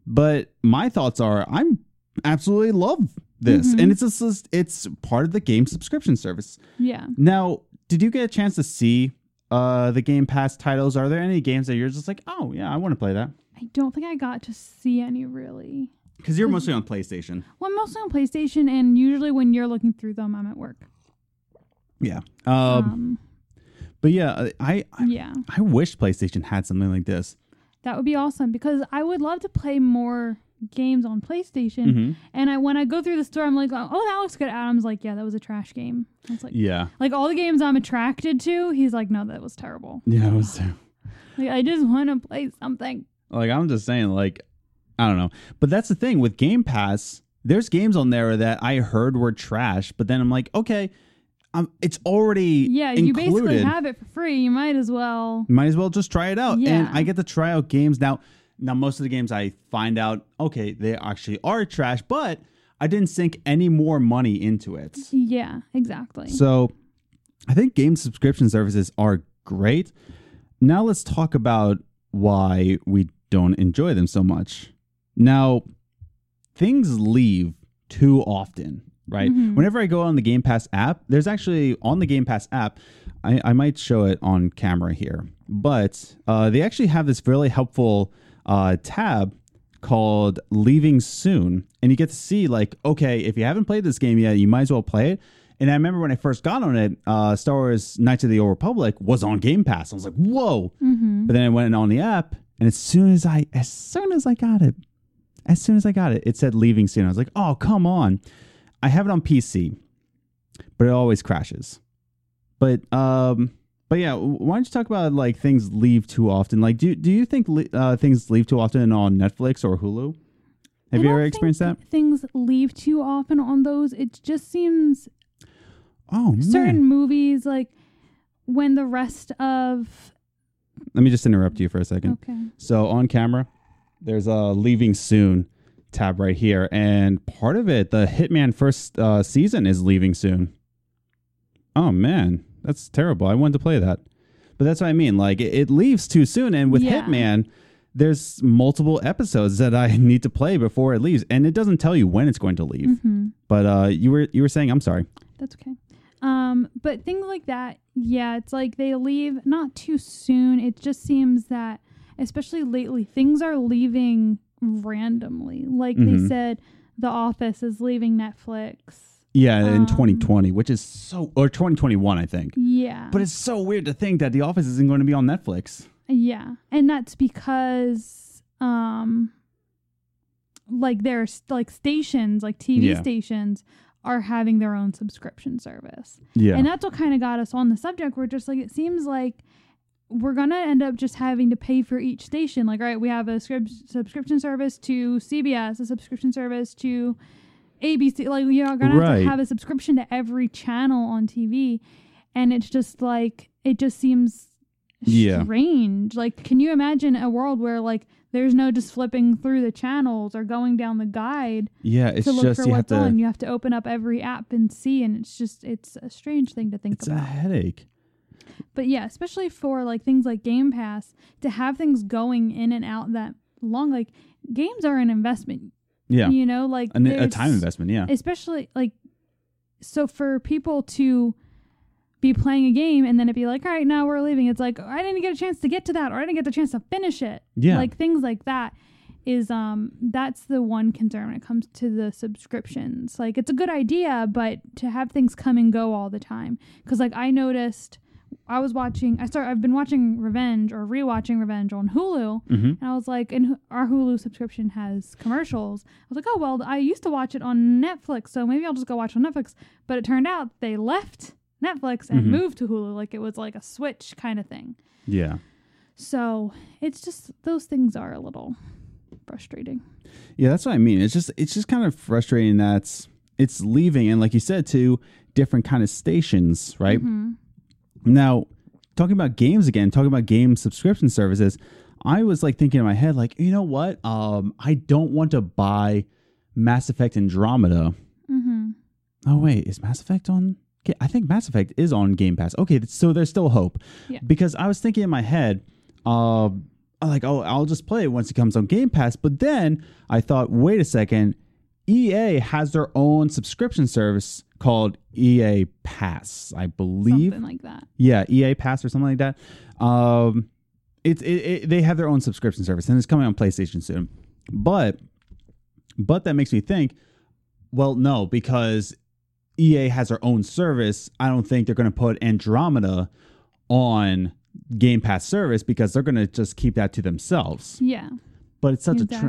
but 0.07 0.53
my 0.63 0.91
thoughts 0.91 1.21
are, 1.21 1.47
I'm 1.51 1.79
absolutely 2.23 2.73
love 2.73 3.09
this, 3.41 3.73
and 3.73 3.91
it's 3.91 4.01
just 4.01 4.49
it's 4.53 4.87
part 5.01 5.25
of 5.25 5.33
the 5.33 5.41
game 5.41 5.67
subscription 5.67 6.17
service. 6.17 6.59
Yeah. 6.79 7.07
Now, 7.17 7.63
did 7.91 8.03
you 8.03 8.11
get 8.11 8.23
a 8.23 8.29
chance 8.29 8.55
to 8.55 8.63
see 8.63 9.11
uh, 9.51 9.91
the 9.91 10.01
Game 10.01 10.25
Pass 10.27 10.57
titles? 10.57 10.97
Are 10.97 11.09
there 11.09 11.19
any 11.21 11.41
games 11.41 11.67
that 11.67 11.75
you're 11.75 11.89
just 11.89 12.07
like, 12.07 12.21
oh 12.29 12.53
yeah, 12.53 12.73
I 12.73 12.77
want 12.77 12.93
to 12.93 12.97
play 12.97 13.13
that? 13.13 13.31
I 13.57 13.65
don't 13.73 13.93
think 13.93 14.07
I 14.07 14.15
got 14.15 14.43
to 14.45 14.55
see 14.55 15.01
any 15.01 15.27
really. 15.27 15.91
Because 16.17 16.39
you're 16.39 16.49
mostly 16.49 16.73
on 16.73 16.83
PlayStation. 16.85 17.43
Well, 17.59 17.71
I'm 17.71 17.77
mostly 17.77 18.01
on 18.03 18.11
PlayStation, 18.11 18.71
and 18.71 18.97
usually 18.97 19.31
when 19.31 19.53
you're 19.55 19.67
looking 19.67 19.93
through 19.93 20.15
them, 20.15 20.35
I'm 20.37 20.47
at 20.47 20.57
work. 20.57 20.77
Yeah. 22.01 22.21
Um, 22.47 22.55
Um, 22.55 23.19
but 24.01 24.13
yeah, 24.13 24.49
I 24.61 24.85
I, 24.93 25.05
yeah, 25.05 25.33
I 25.49 25.61
wish 25.61 25.97
PlayStation 25.99 26.45
had 26.45 26.67
something 26.67 26.91
like 26.91 27.07
this. 27.07 27.37
that 27.83 27.97
would 27.97 28.05
be 28.05 28.15
awesome 28.15 28.53
because 28.53 28.83
I 28.93 29.03
would 29.03 29.21
love 29.21 29.41
to 29.41 29.49
play 29.49 29.79
more 29.79 30.39
games 30.75 31.05
on 31.05 31.21
PlayStation. 31.21 31.87
Mm-hmm. 31.87 32.13
And 32.35 32.51
I 32.51 32.57
when 32.59 32.77
I 32.77 32.85
go 32.85 33.03
through 33.03 33.17
the 33.17 33.25
store, 33.25 33.45
I'm 33.45 33.55
like, 33.57 33.71
oh, 33.73 33.89
that 33.89 34.19
looks 34.21 34.37
good. 34.37 34.49
Adam's 34.49 34.85
like, 34.85 35.03
yeah, 35.05 35.15
that 35.15 35.25
was 35.25 35.35
a 35.35 35.41
trash 35.41 35.73
game. 35.75 36.07
I 36.29 36.33
was 36.33 36.45
like, 36.45 36.53
Yeah. 36.55 36.89
like 36.99 37.13
all 37.13 37.29
the 37.29 37.35
games 37.35 37.63
I'm 37.63 37.77
attracted 37.77 38.41
to, 38.41 38.71
he's 38.71 38.93
like, 38.93 39.11
no, 39.11 39.25
that 39.27 39.41
was 39.43 39.57
terrible. 39.57 40.03
Yeah, 40.07 40.29
it 40.29 40.33
was 40.35 40.61
Like 41.39 41.49
I 41.51 41.63
just 41.63 41.87
want 41.87 42.09
to 42.23 42.27
play 42.29 42.51
something. 42.61 43.05
like 43.31 43.51
I'm 43.51 43.69
just 43.69 43.87
saying, 43.87 44.09
like, 44.11 44.43
I 44.99 45.09
don't 45.09 45.17
know. 45.19 45.31
But 45.61 45.71
that's 45.71 45.89
the 45.89 45.95
thing 45.95 46.19
with 46.19 46.37
Game 46.37 46.63
Pass, 46.65 47.23
there's 47.45 47.69
games 47.71 47.97
on 47.97 48.11
there 48.11 48.37
that 48.37 48.63
I 48.63 48.77
heard 48.77 49.17
were 49.17 49.33
trash, 49.33 49.93
but 49.93 50.09
then 50.09 50.21
I'm 50.21 50.29
like, 50.31 50.51
okay, 50.55 50.91
um, 51.55 51.73
it's 51.83 51.99
already 52.07 52.69
Yeah, 52.71 52.93
you 52.93 53.13
basically 53.13 53.63
have 53.63 53.85
it 53.87 53.99
for 53.99 54.05
free. 54.05 54.37
You 54.41 54.51
might 54.53 54.77
as 54.77 54.91
well. 54.91 55.47
Might 55.49 55.67
as 55.67 55.77
well 55.77 55.89
just 55.91 56.13
try 56.13 56.29
it 56.29 56.39
out. 56.39 56.59
And 56.59 56.89
I 56.97 57.03
get 57.03 57.17
to 57.17 57.25
try 57.25 57.51
out 57.53 57.69
games 57.69 57.99
now. 57.99 58.21
Now 58.61 58.75
most 58.75 59.01
of 59.01 59.05
the 59.05 59.09
games 59.09 59.33
I 59.33 59.53
find 59.71 59.99
out, 59.99 60.27
okay, 60.39 60.73
they 60.73 60.95
actually 60.97 61.39
are 61.43 61.65
trash, 61.65 62.03
but 62.03 62.41
I 62.81 62.87
didn't 62.87 63.09
sink 63.09 63.41
any 63.45 63.69
more 63.69 63.99
money 64.01 64.41
into 64.41 64.77
it. 64.77 64.97
Yeah, 65.11 65.61
exactly. 65.75 66.29
So 66.29 66.71
I 67.49 67.55
think 67.55 67.75
game 67.75 67.97
subscription 67.97 68.49
services 68.51 68.93
are 68.99 69.23
great. 69.45 69.93
Now 70.61 70.83
let's 70.85 71.03
talk 71.03 71.35
about 71.35 71.79
why 72.11 72.79
we 72.87 73.09
don't 73.31 73.55
enjoy 73.55 73.95
them 73.95 74.07
so 74.07 74.23
much. 74.23 74.73
Now, 75.17 75.63
things 76.55 76.99
leave 76.99 77.55
too 77.89 78.21
often, 78.23 78.83
right? 79.09 79.31
Mhm. 79.31 79.55
Whenever 79.55 79.81
I 79.81 79.87
go 79.87 80.01
on 80.03 80.17
the 80.17 80.23
Game 80.23 80.43
Pass 80.43 80.69
app, 80.73 81.03
there's 81.09 81.27
actually 81.27 81.77
on 81.83 81.99
the 81.99 82.07
Game 82.07 82.25
Pass 82.25 82.49
app, 82.53 82.79
I, 83.23 83.41
I 83.45 83.53
might 83.53 83.79
show 83.79 84.05
it 84.05 84.19
on 84.23 84.51
camera 84.51 84.95
here, 84.95 85.27
but 85.49 86.17
uh, 86.27 86.51
they 86.51 86.63
actually 86.63 86.87
have 86.89 87.07
this 87.07 87.23
really 87.27 87.49
helpful 87.49 88.13
uh, 88.51 88.77
tab 88.83 89.33
called 89.81 90.41
Leaving 90.51 91.01
Soon. 91.01 91.67
And 91.81 91.91
you 91.91 91.97
get 91.97 92.11
to 92.11 92.15
see, 92.15 92.49
like, 92.49 92.75
okay, 92.85 93.21
if 93.21 93.39
you 93.39 93.45
haven't 93.45 93.65
played 93.65 93.85
this 93.85 93.99
game 93.99 94.19
yet, 94.19 94.37
you 94.37 94.49
might 94.49 94.63
as 94.63 94.73
well 94.73 94.83
play 94.83 95.13
it. 95.13 95.21
And 95.61 95.71
I 95.71 95.75
remember 95.75 96.01
when 96.01 96.11
I 96.11 96.17
first 96.17 96.43
got 96.43 96.63
on 96.63 96.77
it, 96.77 96.99
uh, 97.07 97.37
Star 97.37 97.55
Wars 97.55 97.99
Knights 97.99 98.25
of 98.25 98.31
the 98.31 98.41
Old 98.41 98.51
Republic 98.51 98.97
was 99.01 99.23
on 99.23 99.39
Game 99.39 99.63
Pass. 99.63 99.93
I 99.93 99.97
was 99.97 100.05
like, 100.05 100.15
whoa. 100.15 100.73
mm-hmm. 100.83 101.27
But 101.27 101.35
then 101.35 101.43
I 101.43 101.49
went 101.49 101.75
on 101.75 101.89
the 101.89 102.01
app, 102.01 102.35
and 102.59 102.67
as 102.67 102.77
soon 102.77 103.13
as 103.13 103.25
I 103.25 103.47
as 103.53 103.71
soon 103.71 104.11
as 104.13 104.27
I 104.27 104.35
got 104.35 104.63
it, 104.63 104.75
as 105.47 105.61
soon 105.61 105.77
as 105.77 105.87
I 105.87 105.93
got 105.93 106.13
it, 106.13 106.23
it 106.27 106.37
said 106.37 106.55
leaving 106.55 106.89
soon. 106.89 107.05
I 107.05 107.09
was 107.09 107.19
like, 107.19 107.31
oh, 107.37 107.55
come 107.55 107.87
on. 107.87 108.21
I 108.83 108.89
have 108.89 109.07
it 109.07 109.13
on 109.13 109.21
PC, 109.21 109.77
but 110.79 110.87
it 110.87 110.91
always 110.91 111.23
crashes. 111.23 111.79
But 112.59 112.81
um, 112.93 113.51
but 113.91 113.99
yeah, 113.99 114.15
why 114.15 114.57
don't 114.57 114.67
you 114.67 114.71
talk 114.71 114.87
about 114.87 115.13
like 115.13 115.37
things 115.37 115.71
leave 115.73 116.07
too 116.07 116.31
often? 116.31 116.61
Like, 116.63 116.79
do 116.79 116.95
do 116.95 117.11
you 117.11 117.27
think 117.27 117.47
uh, 117.75 117.97
things 117.97 118.31
leave 118.31 118.47
too 118.47 118.59
often 118.59 118.93
on 118.93 119.19
Netflix 119.19 119.63
or 119.65 119.77
Hulu? 119.77 120.15
Have 120.93 121.01
I 121.01 121.05
you 121.05 121.11
ever 121.11 121.23
experienced 121.25 121.61
that? 121.61 121.77
Things 121.91 122.25
leave 122.33 122.73
too 122.73 123.03
often 123.03 123.39
on 123.39 123.65
those. 123.65 123.93
It 123.93 124.21
just 124.23 124.51
seems 124.51 125.09
Oh 126.11 126.33
man! 126.33 126.43
certain 126.43 126.85
movies 126.85 127.45
like 127.45 127.69
when 128.47 128.75
the 128.77 128.85
rest 128.87 129.33
of 129.39 130.13
Let 130.95 131.03
me 131.03 131.11
just 131.11 131.27
interrupt 131.27 131.61
you 131.61 131.69
for 131.69 131.79
a 131.79 131.85
second. 131.85 132.19
okay 132.23 132.39
So 132.57 132.87
on 132.89 133.07
camera, 133.09 133.47
there's 134.01 134.27
a 134.27 134.53
leaving 134.53 134.95
soon 134.95 135.49
tab 135.93 136.21
right 136.21 136.37
here, 136.37 136.69
and 136.71 137.25
part 137.27 137.57
of 137.57 137.69
it, 137.69 137.91
the 137.91 138.07
Hitman 138.07 138.55
first 138.55 138.97
uh, 138.99 139.25
season 139.25 139.67
is 139.67 139.83
leaving 139.83 140.15
soon. 140.15 140.53
Oh 141.75 141.91
man, 141.93 142.45
that's 142.63 142.89
terrible. 142.89 143.27
I 143.27 143.35
wanted 143.35 143.55
to 143.55 143.59
play 143.59 143.79
that, 143.79 144.01
but 144.59 144.65
that's 144.65 144.81
what 144.81 144.89
I 144.89 144.93
mean. 144.93 145.17
Like 145.17 145.41
it, 145.41 145.55
it 145.55 145.71
leaves 145.71 146.07
too 146.09 146.27
soon, 146.27 146.55
and 146.55 146.71
with 146.73 146.83
Yeah. 146.83 147.03
Hitman, 147.03 147.47
there's 147.95 148.41
multiple 148.43 149.01
episodes 149.03 149.59
that 149.59 149.75
I 149.75 149.97
need 149.97 150.23
to 150.23 150.31
play 150.31 150.57
before 150.57 150.95
it 150.95 151.01
leaves, 151.01 151.25
and 151.31 151.47
it 151.47 151.55
doesn't 151.55 151.79
tell 151.79 151.97
you 151.97 152.07
when 152.07 152.29
it's 152.29 152.39
going 152.39 152.57
to 152.57 152.65
leave. 152.65 152.99
hmm 153.03 153.29
But 153.49 153.67
uh, 153.67 153.87
you 153.89 154.11
were 154.11 154.29
you 154.33 154.43
were 154.43 154.49
saying, 154.49 154.71
I'm 154.71 154.81
sorry. 154.81 155.07
That's 155.39 155.57
okay. 155.61 155.75
Um, 156.23 156.69
but 156.83 157.03
things 157.03 157.25
like 157.27 157.47
that, 157.47 157.79
yeah, 157.95 158.37
it's 158.37 158.53
like 158.53 158.77
they 158.77 158.95
leave 158.95 159.45
not 159.47 159.75
too 159.75 159.97
soon. 159.97 160.61
It 160.61 160.79
just 160.79 161.03
seems 161.03 161.47
that, 161.47 161.81
especially 162.19 162.63
lately, 162.63 163.05
things 163.05 163.41
are 163.41 163.57
leaving 163.57 164.39
randomly. 164.61 165.65
Like 165.67 165.97
they 165.97 166.03
Mhm. 166.17 166.29
said, 166.29 166.61
The 166.99 167.09
Office 167.09 167.63
is 167.63 167.81
leaving 167.81 168.17
Netflix. 168.19 169.10
Yeah, 169.33 169.61
in 169.67 169.83
Um, 169.83 169.87
2020, 169.87 170.51
which 170.53 170.71
is 170.71 170.81
so 170.81 171.31
or 171.37 171.49
2021, 171.49 172.19
I 172.19 172.27
think. 172.27 172.55
Yeah, 172.57 173.09
But 173.13 173.23
it's 173.23 173.31
so 173.33 173.63
weird 173.63 173.85
to 173.85 173.93
think 173.93 174.19
that 174.21 174.33
The 174.33 174.41
Office 174.41 174.67
isn't 174.67 174.89
going 174.89 174.99
to 175.01 175.05
be 175.07 175.13
on 175.13 175.27
Netflix. 175.27 175.87
yeah, 176.09 176.57
and 176.73 176.91
that's 176.91 177.15
because, 177.15 178.43
um, 178.61 179.31
like 180.69 181.03
there's 181.03 181.43
like 181.49 181.71
stations, 181.71 182.43
like 182.43 182.59
TV 182.59 182.89
Yeah. 182.89 183.01
stations, 183.01 183.63
are 184.03 184.23
having 184.23 184.59
their 184.61 184.75
own 184.75 184.93
subscription 184.95 185.59
service. 185.59 186.21
Yeah. 186.35 186.57
And 186.57 186.67
that's 186.67 186.83
what 186.85 186.95
kind 186.95 187.13
of 187.13 187.21
got 187.21 187.39
us 187.39 187.53
on 187.53 187.69
the 187.69 187.77
subject. 187.77 188.17
We're 188.17 188.27
just 188.27 188.49
like, 188.49 188.59
it 188.59 188.71
seems 188.71 189.05
like 189.05 189.45
we're 190.09 190.33
going 190.33 190.49
to 190.51 190.57
end 190.57 190.83
up 190.83 190.95
just 190.97 191.17
having 191.17 191.51
to 191.51 191.57
pay 191.57 191.83
for 191.83 191.99
each 191.99 192.25
station. 192.25 192.67
Like, 192.67 192.81
all 192.81 192.87
right, 192.87 193.01
we 193.01 193.09
have 193.11 193.29
a 193.29 193.39
scrip- 193.39 193.69
subscription 193.69 194.41
service 194.41 194.79
to 194.79 195.19
CBS, 195.21 195.81
a 195.81 195.87
subscription 195.87 196.33
service 196.33 196.75
to 196.77 197.17
ABC. 197.83 198.29
Like, 198.29 198.47
you're 198.49 198.67
to 198.77 198.87
have 198.87 198.97
Right. 198.97 199.19
to 199.23 199.29
have 199.29 199.41
a 199.41 199.47
subscription 199.47 199.97
to 199.97 200.13
every 200.13 200.49
channel 200.49 201.09
on 201.11 201.27
TV. 201.27 201.81
And 202.35 202.53
it's 202.53 202.71
just 202.71 203.03
like, 203.03 203.51
it 203.65 203.79
just 203.79 203.99
seems 203.99 204.49
Yeah. 205.03 205.43
strange. 205.45 206.15
Like, 206.17 206.43
can 206.45 206.61
you 206.61 206.73
imagine 206.73 207.17
a 207.17 207.29
world 207.31 207.59
where, 207.61 207.81
like, 207.81 208.07
there's 208.33 208.55
no 208.55 208.71
just 208.71 208.93
flipping 208.95 209.37
through 209.37 209.61
the 209.63 209.73
channels 209.73 210.37
or 210.37 210.45
going 210.45 210.77
down 210.77 210.99
the 210.99 211.07
guide 211.07 211.69
yeah, 211.83 212.11
it's 212.11 212.27
to 212.27 212.33
look 212.33 212.45
just 212.45 212.61
for 212.63 212.69
you 212.69 212.75
have 212.75 212.87
to. 212.87 212.95
on. 212.97 213.19
You 213.19 213.25
have 213.25 213.39
to 213.39 213.47
open 213.47 213.73
up 213.73 213.89
every 213.89 214.23
app 214.23 214.53
and 214.53 214.71
see, 214.73 215.03
and 215.03 215.17
it's 215.17 215.37
just 215.37 215.65
it's 215.65 215.97
a 215.97 216.09
strange 216.11 216.53
thing 216.53 216.71
to 216.71 216.79
think 216.79 217.03
about. 217.03 217.17
It's 217.19 217.23
a 217.23 217.25
headache. 217.25 217.89
But 218.75 218.87
yeah, 218.87 219.05
especially 219.05 219.49
for 219.49 219.83
like 219.83 220.05
things 220.05 220.25
like 220.27 220.45
Game 220.45 220.71
Pass, 220.71 221.13
to 221.41 221.51
have 221.51 221.77
things 221.77 222.05
going 222.05 222.53
in 222.53 222.71
and 222.71 222.85
out 222.85 223.13
that 223.15 223.35
long, 223.61 223.91
like 223.91 224.11
games 224.53 224.85
are 224.85 224.99
an 224.99 225.11
investment. 225.11 225.73
Yeah, 226.11 226.29
You 226.29 226.45
know, 226.45 226.67
like 226.67 226.91
An- 226.95 227.07
a 227.07 227.29
time 227.29 227.53
investment. 227.53 227.91
Yeah, 227.91 228.07
Especially 228.09 228.69
like 228.75 228.93
so 229.81 230.07
for 230.07 230.41
people 230.41 230.83
to 230.83 231.35
be 232.21 232.35
playing 232.35 232.67
a 232.67 232.73
game 232.73 233.07
and 233.07 233.19
then 233.19 233.29
it'd 233.29 233.35
be 233.35 233.47
like, 233.47 233.65
all 233.65 233.73
right, 233.73 233.87
now 233.87 234.05
we're 234.07 234.21
leaving. 234.21 234.47
It's 234.47 234.61
like 234.61 234.79
I 234.79 235.03
didn't 235.03 235.23
get 235.23 235.33
a 235.33 235.37
chance 235.37 235.59
to 235.61 235.69
get 235.69 235.85
to 235.87 235.93
that, 235.95 236.13
or 236.13 236.17
I 236.17 236.21
didn't 236.21 236.35
get 236.35 236.45
the 236.45 236.51
chance 236.51 236.73
to 236.73 236.81
finish 236.81 237.23
it. 237.23 237.43
Yeah. 237.57 237.79
like 237.79 237.97
things 237.97 238.23
like 238.23 238.45
that 238.45 238.75
is 239.27 239.51
um 239.51 239.93
that's 240.01 240.47
the 240.47 240.63
one 240.63 240.93
concern 240.93 241.27
when 241.29 241.37
it 241.37 241.43
comes 241.43 241.67
to 241.75 241.89
the 241.95 242.11
subscriptions. 242.13 243.19
Like 243.19 243.39
it's 243.39 243.51
a 243.51 243.55
good 243.55 243.71
idea, 243.71 244.27
but 244.29 244.59
to 244.77 244.91
have 244.91 245.11
things 245.13 245.35
come 245.35 245.57
and 245.57 245.73
go 245.73 245.95
all 245.95 246.11
the 246.11 246.19
time, 246.21 246.59
because 246.85 246.99
like 247.01 247.15
I 247.15 247.31
noticed. 247.31 247.99
I 248.51 248.59
was 248.59 248.75
watching. 248.75 249.19
I 249.21 249.27
start. 249.27 249.47
I've 249.47 249.61
been 249.63 249.73
watching 249.73 250.21
Revenge 250.21 250.73
or 250.73 250.85
rewatching 250.87 251.39
Revenge 251.41 251.73
on 251.73 251.91
Hulu, 251.91 252.43
Mhm. 252.49 252.65
and 252.81 252.83
I 252.83 252.95
was 252.95 253.07
like, 253.09 253.33
and 253.33 253.57
our 253.71 253.87
Hulu 253.87 254.19
subscription 254.21 254.71
has 254.71 255.15
commercials. 255.15 255.85
I 255.87 256.07
was 256.11 256.17
like, 256.17 256.25
oh 256.29 256.39
well, 256.39 256.61
I 256.65 256.79
used 256.79 257.03
to 257.05 257.11
watch 257.11 257.35
it 257.35 257.43
on 257.43 257.81
Netflix, 257.81 258.29
so 258.29 258.47
maybe 258.47 258.67
I'll 258.67 258.75
just 258.75 258.87
go 258.87 258.97
watch 258.97 259.17
on 259.17 259.23
Netflix. 259.25 259.55
But 259.87 259.99
it 259.99 260.05
turned 260.05 260.27
out 260.27 260.51
they 260.61 260.77
left 260.77 261.35
Netflix 261.65 262.11
and 262.11 262.25
Mhm. 262.27 262.31
moved 262.31 262.59
to 262.59 262.69
Hulu, 262.69 262.95
like 262.95 263.15
it 263.15 263.21
was 263.21 263.37
like 263.39 263.55
a 263.55 263.63
switch 263.63 264.15
kind 264.17 264.39
of 264.41 264.47
thing. 264.47 264.75
yeah, 265.07 265.39
So 265.95 266.53
it's 266.81 267.01
just 267.01 267.31
those 267.43 267.65
things 267.67 267.95
are 267.97 268.13
a 268.13 268.21
little 268.21 268.57
frustrating. 269.27 269.81
yeah. 270.37 270.49
That's 270.49 270.67
what 270.67 270.75
I 270.75 270.79
mean. 270.79 271.01
It's 271.01 271.13
just 271.13 271.31
it's 271.37 271.55
just 271.55 271.69
kind 271.69 271.85
of 271.85 271.95
frustrating 271.95 272.57
that 272.57 273.07
it's 273.39 273.61
leaving, 273.63 274.09
and 274.11 274.21
like 274.21 274.35
you 274.35 274.41
said, 274.41 274.67
to 274.69 274.99
different 275.35 275.65
kind 275.65 275.83
of 275.83 275.89
stations, 275.91 276.75
right? 276.81 277.01
Mhm. 277.03 277.37
Now, 278.05 278.47
talking 278.97 279.13
about 279.13 279.37
games 279.37 279.69
again, 279.69 279.91
talking 279.91 280.09
about 280.09 280.27
game 280.27 280.57
subscription 280.57 281.09
services, 281.09 281.59
I 282.05 282.23
was 282.23 282.43
like 282.43 282.57
thinking 282.57 282.81
in 282.81 282.87
my 282.87 282.95
head, 282.95 283.15
like, 283.17 283.39
you 283.39 283.51
know 283.51 283.63
what? 283.63 284.03
Um, 284.05 284.55
I 284.59 284.75
don't 284.75 285.13
want 285.13 285.33
to 285.33 285.41
buy 285.41 286.05
Mass 286.55 286.89
Effect 286.89 287.17
Andromeda. 287.17 287.95
Mm-hmm. 288.31 288.71
Oh 289.27 289.37
wait, 289.39 289.67
is 289.67 289.83
Mass 289.83 290.01
Effect 290.01 290.31
on? 290.31 290.57
Okay, 290.87 290.97
I 291.01 291.07
think 291.07 291.29
Mass 291.29 291.49
Effect 291.49 291.75
is 291.77 291.93
on 291.93 292.13
Game 292.13 292.37
Pass. 292.37 292.55
Okay, 292.59 292.81
so 292.87 293.13
there's 293.13 293.29
still 293.29 293.51
hope. 293.51 293.83
Yeah. 294.09 294.21
Because 294.27 294.55
I 294.55 294.67
was 294.67 294.81
thinking 294.81 295.03
in 295.03 295.11
my 295.11 295.21
head, 295.21 295.63
uh, 296.07 296.49
like, 297.03 297.25
oh, 297.25 297.43
I'll 297.43 297.67
just 297.67 297.87
play 297.87 298.05
it 298.05 298.09
once 298.13 298.31
it 298.31 298.35
comes 298.35 298.57
on 298.57 298.67
Game 298.67 298.89
Pass. 298.89 299.17
But 299.17 299.39
then 299.39 299.85
I 300.09 300.23
thought, 300.23 300.51
wait 300.51 300.81
a 300.81 300.85
second, 300.85 301.35
EA 301.91 302.39
has 302.39 302.73
their 302.73 302.89
own 302.95 303.29
subscription 303.29 303.87
service 303.89 304.45
called 304.61 304.97
EA 305.13 305.65
Pass, 305.83 306.53
I 306.57 306.67
believe. 306.67 307.33
Something 307.33 307.43
like 307.43 307.63
that. 307.63 307.89
Yeah, 307.97 308.25
EA 308.29 308.55
Pass 308.55 308.85
or 308.85 308.89
something 308.89 309.09
like 309.09 309.19
that. 309.19 309.85
Um, 309.85 310.51
it's 311.03 311.21
it, 311.23 311.35
it, 311.35 311.69
they 311.69 311.83
have 311.83 311.97
their 311.97 312.09
own 312.09 312.21
subscription 312.21 312.63
service, 312.63 312.89
and 312.89 312.97
it's 312.97 313.07
coming 313.07 313.27
on 313.27 313.35
PlayStation 313.35 313.83
soon. 313.83 314.09
But 314.53 315.01
but 315.99 316.25
that 316.25 316.35
makes 316.35 316.53
me 316.53 316.61
think. 316.61 316.95
Well, 317.73 317.95
no, 317.97 318.27
because 318.27 318.95
EA 319.57 319.89
has 319.89 320.09
their 320.09 320.25
own 320.25 320.43
service. 320.43 321.11
I 321.19 321.29
don't 321.29 321.47
think 321.47 321.67
they're 321.67 321.75
going 321.75 321.91
to 321.91 321.97
put 321.97 322.23
Andromeda 322.23 323.11
on 323.69 324.33
Game 324.79 325.01
Pass 325.01 325.25
service 325.25 325.63
because 325.63 325.93
they're 325.93 326.03
going 326.03 326.17
to 326.17 326.27
just 326.27 326.57
keep 326.57 326.75
that 326.77 326.93
to 326.95 327.03
themselves. 327.03 327.79
Yeah. 327.81 328.11
But 328.61 328.75
it's 328.75 328.85
such 328.85 329.01
a 329.01 329.07
tr- 329.07 329.29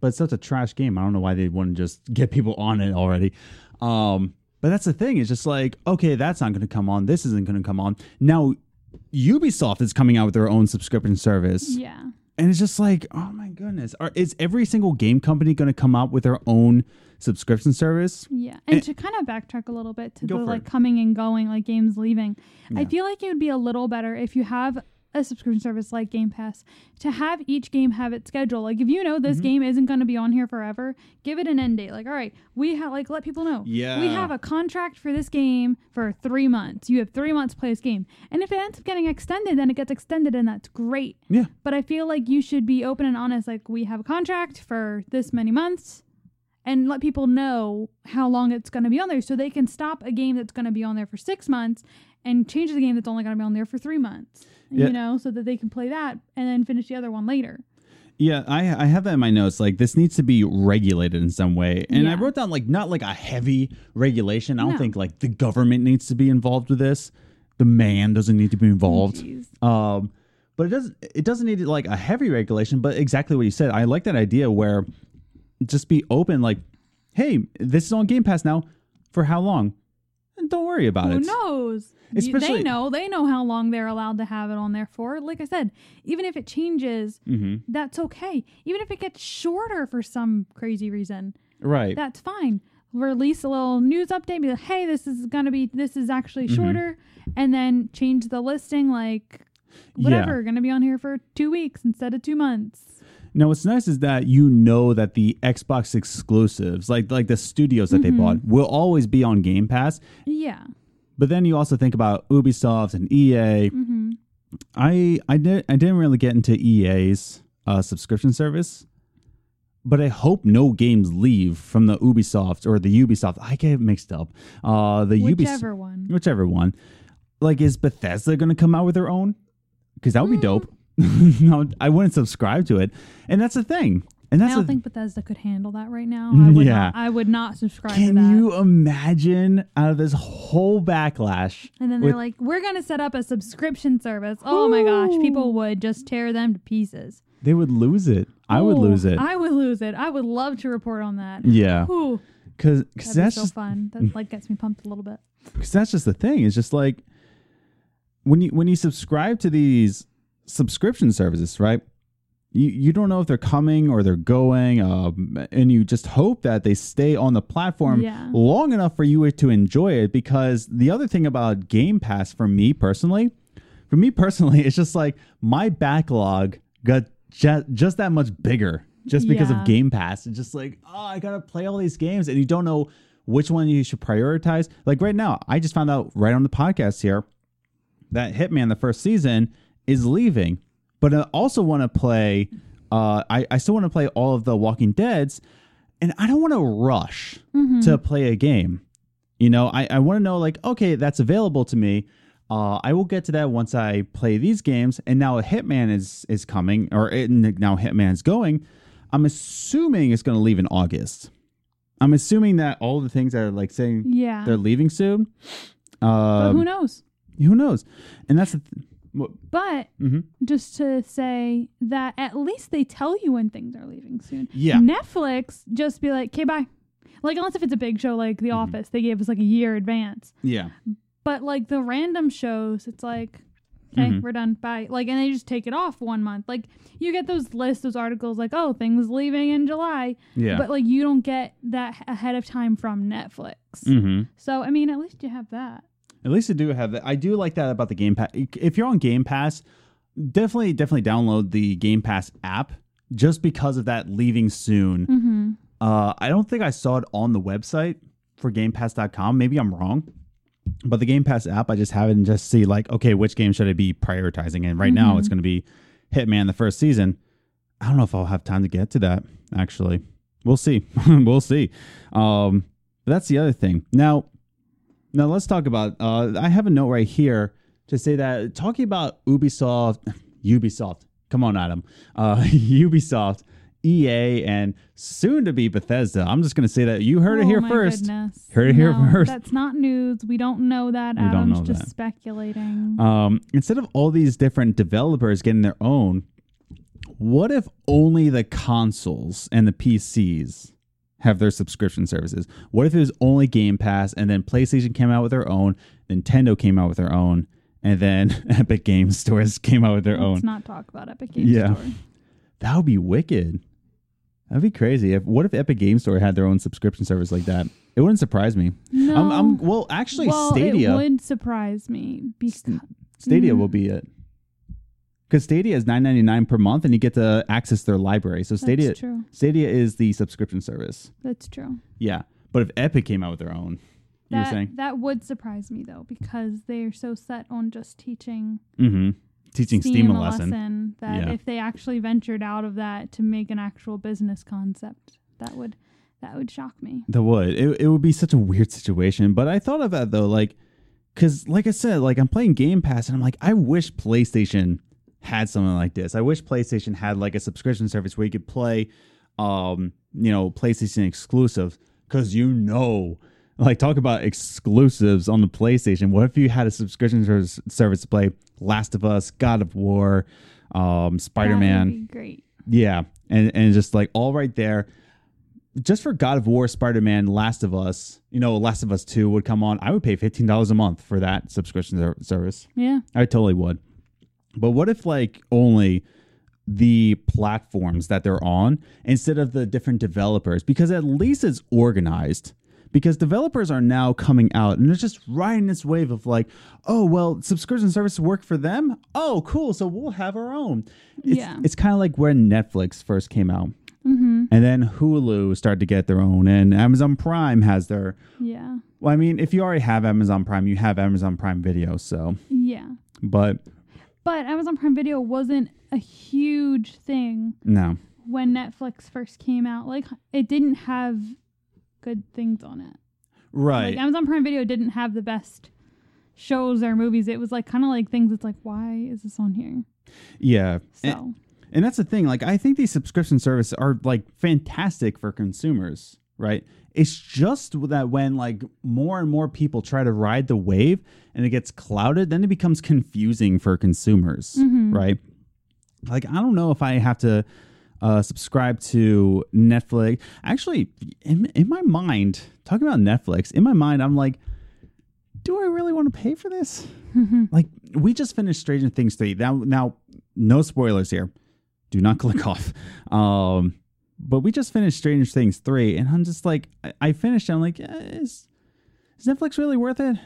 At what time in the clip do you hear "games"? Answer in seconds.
21.64-21.96, 120.72-121.12, 181.98-182.28, 204.62-205.00, 311.32-311.50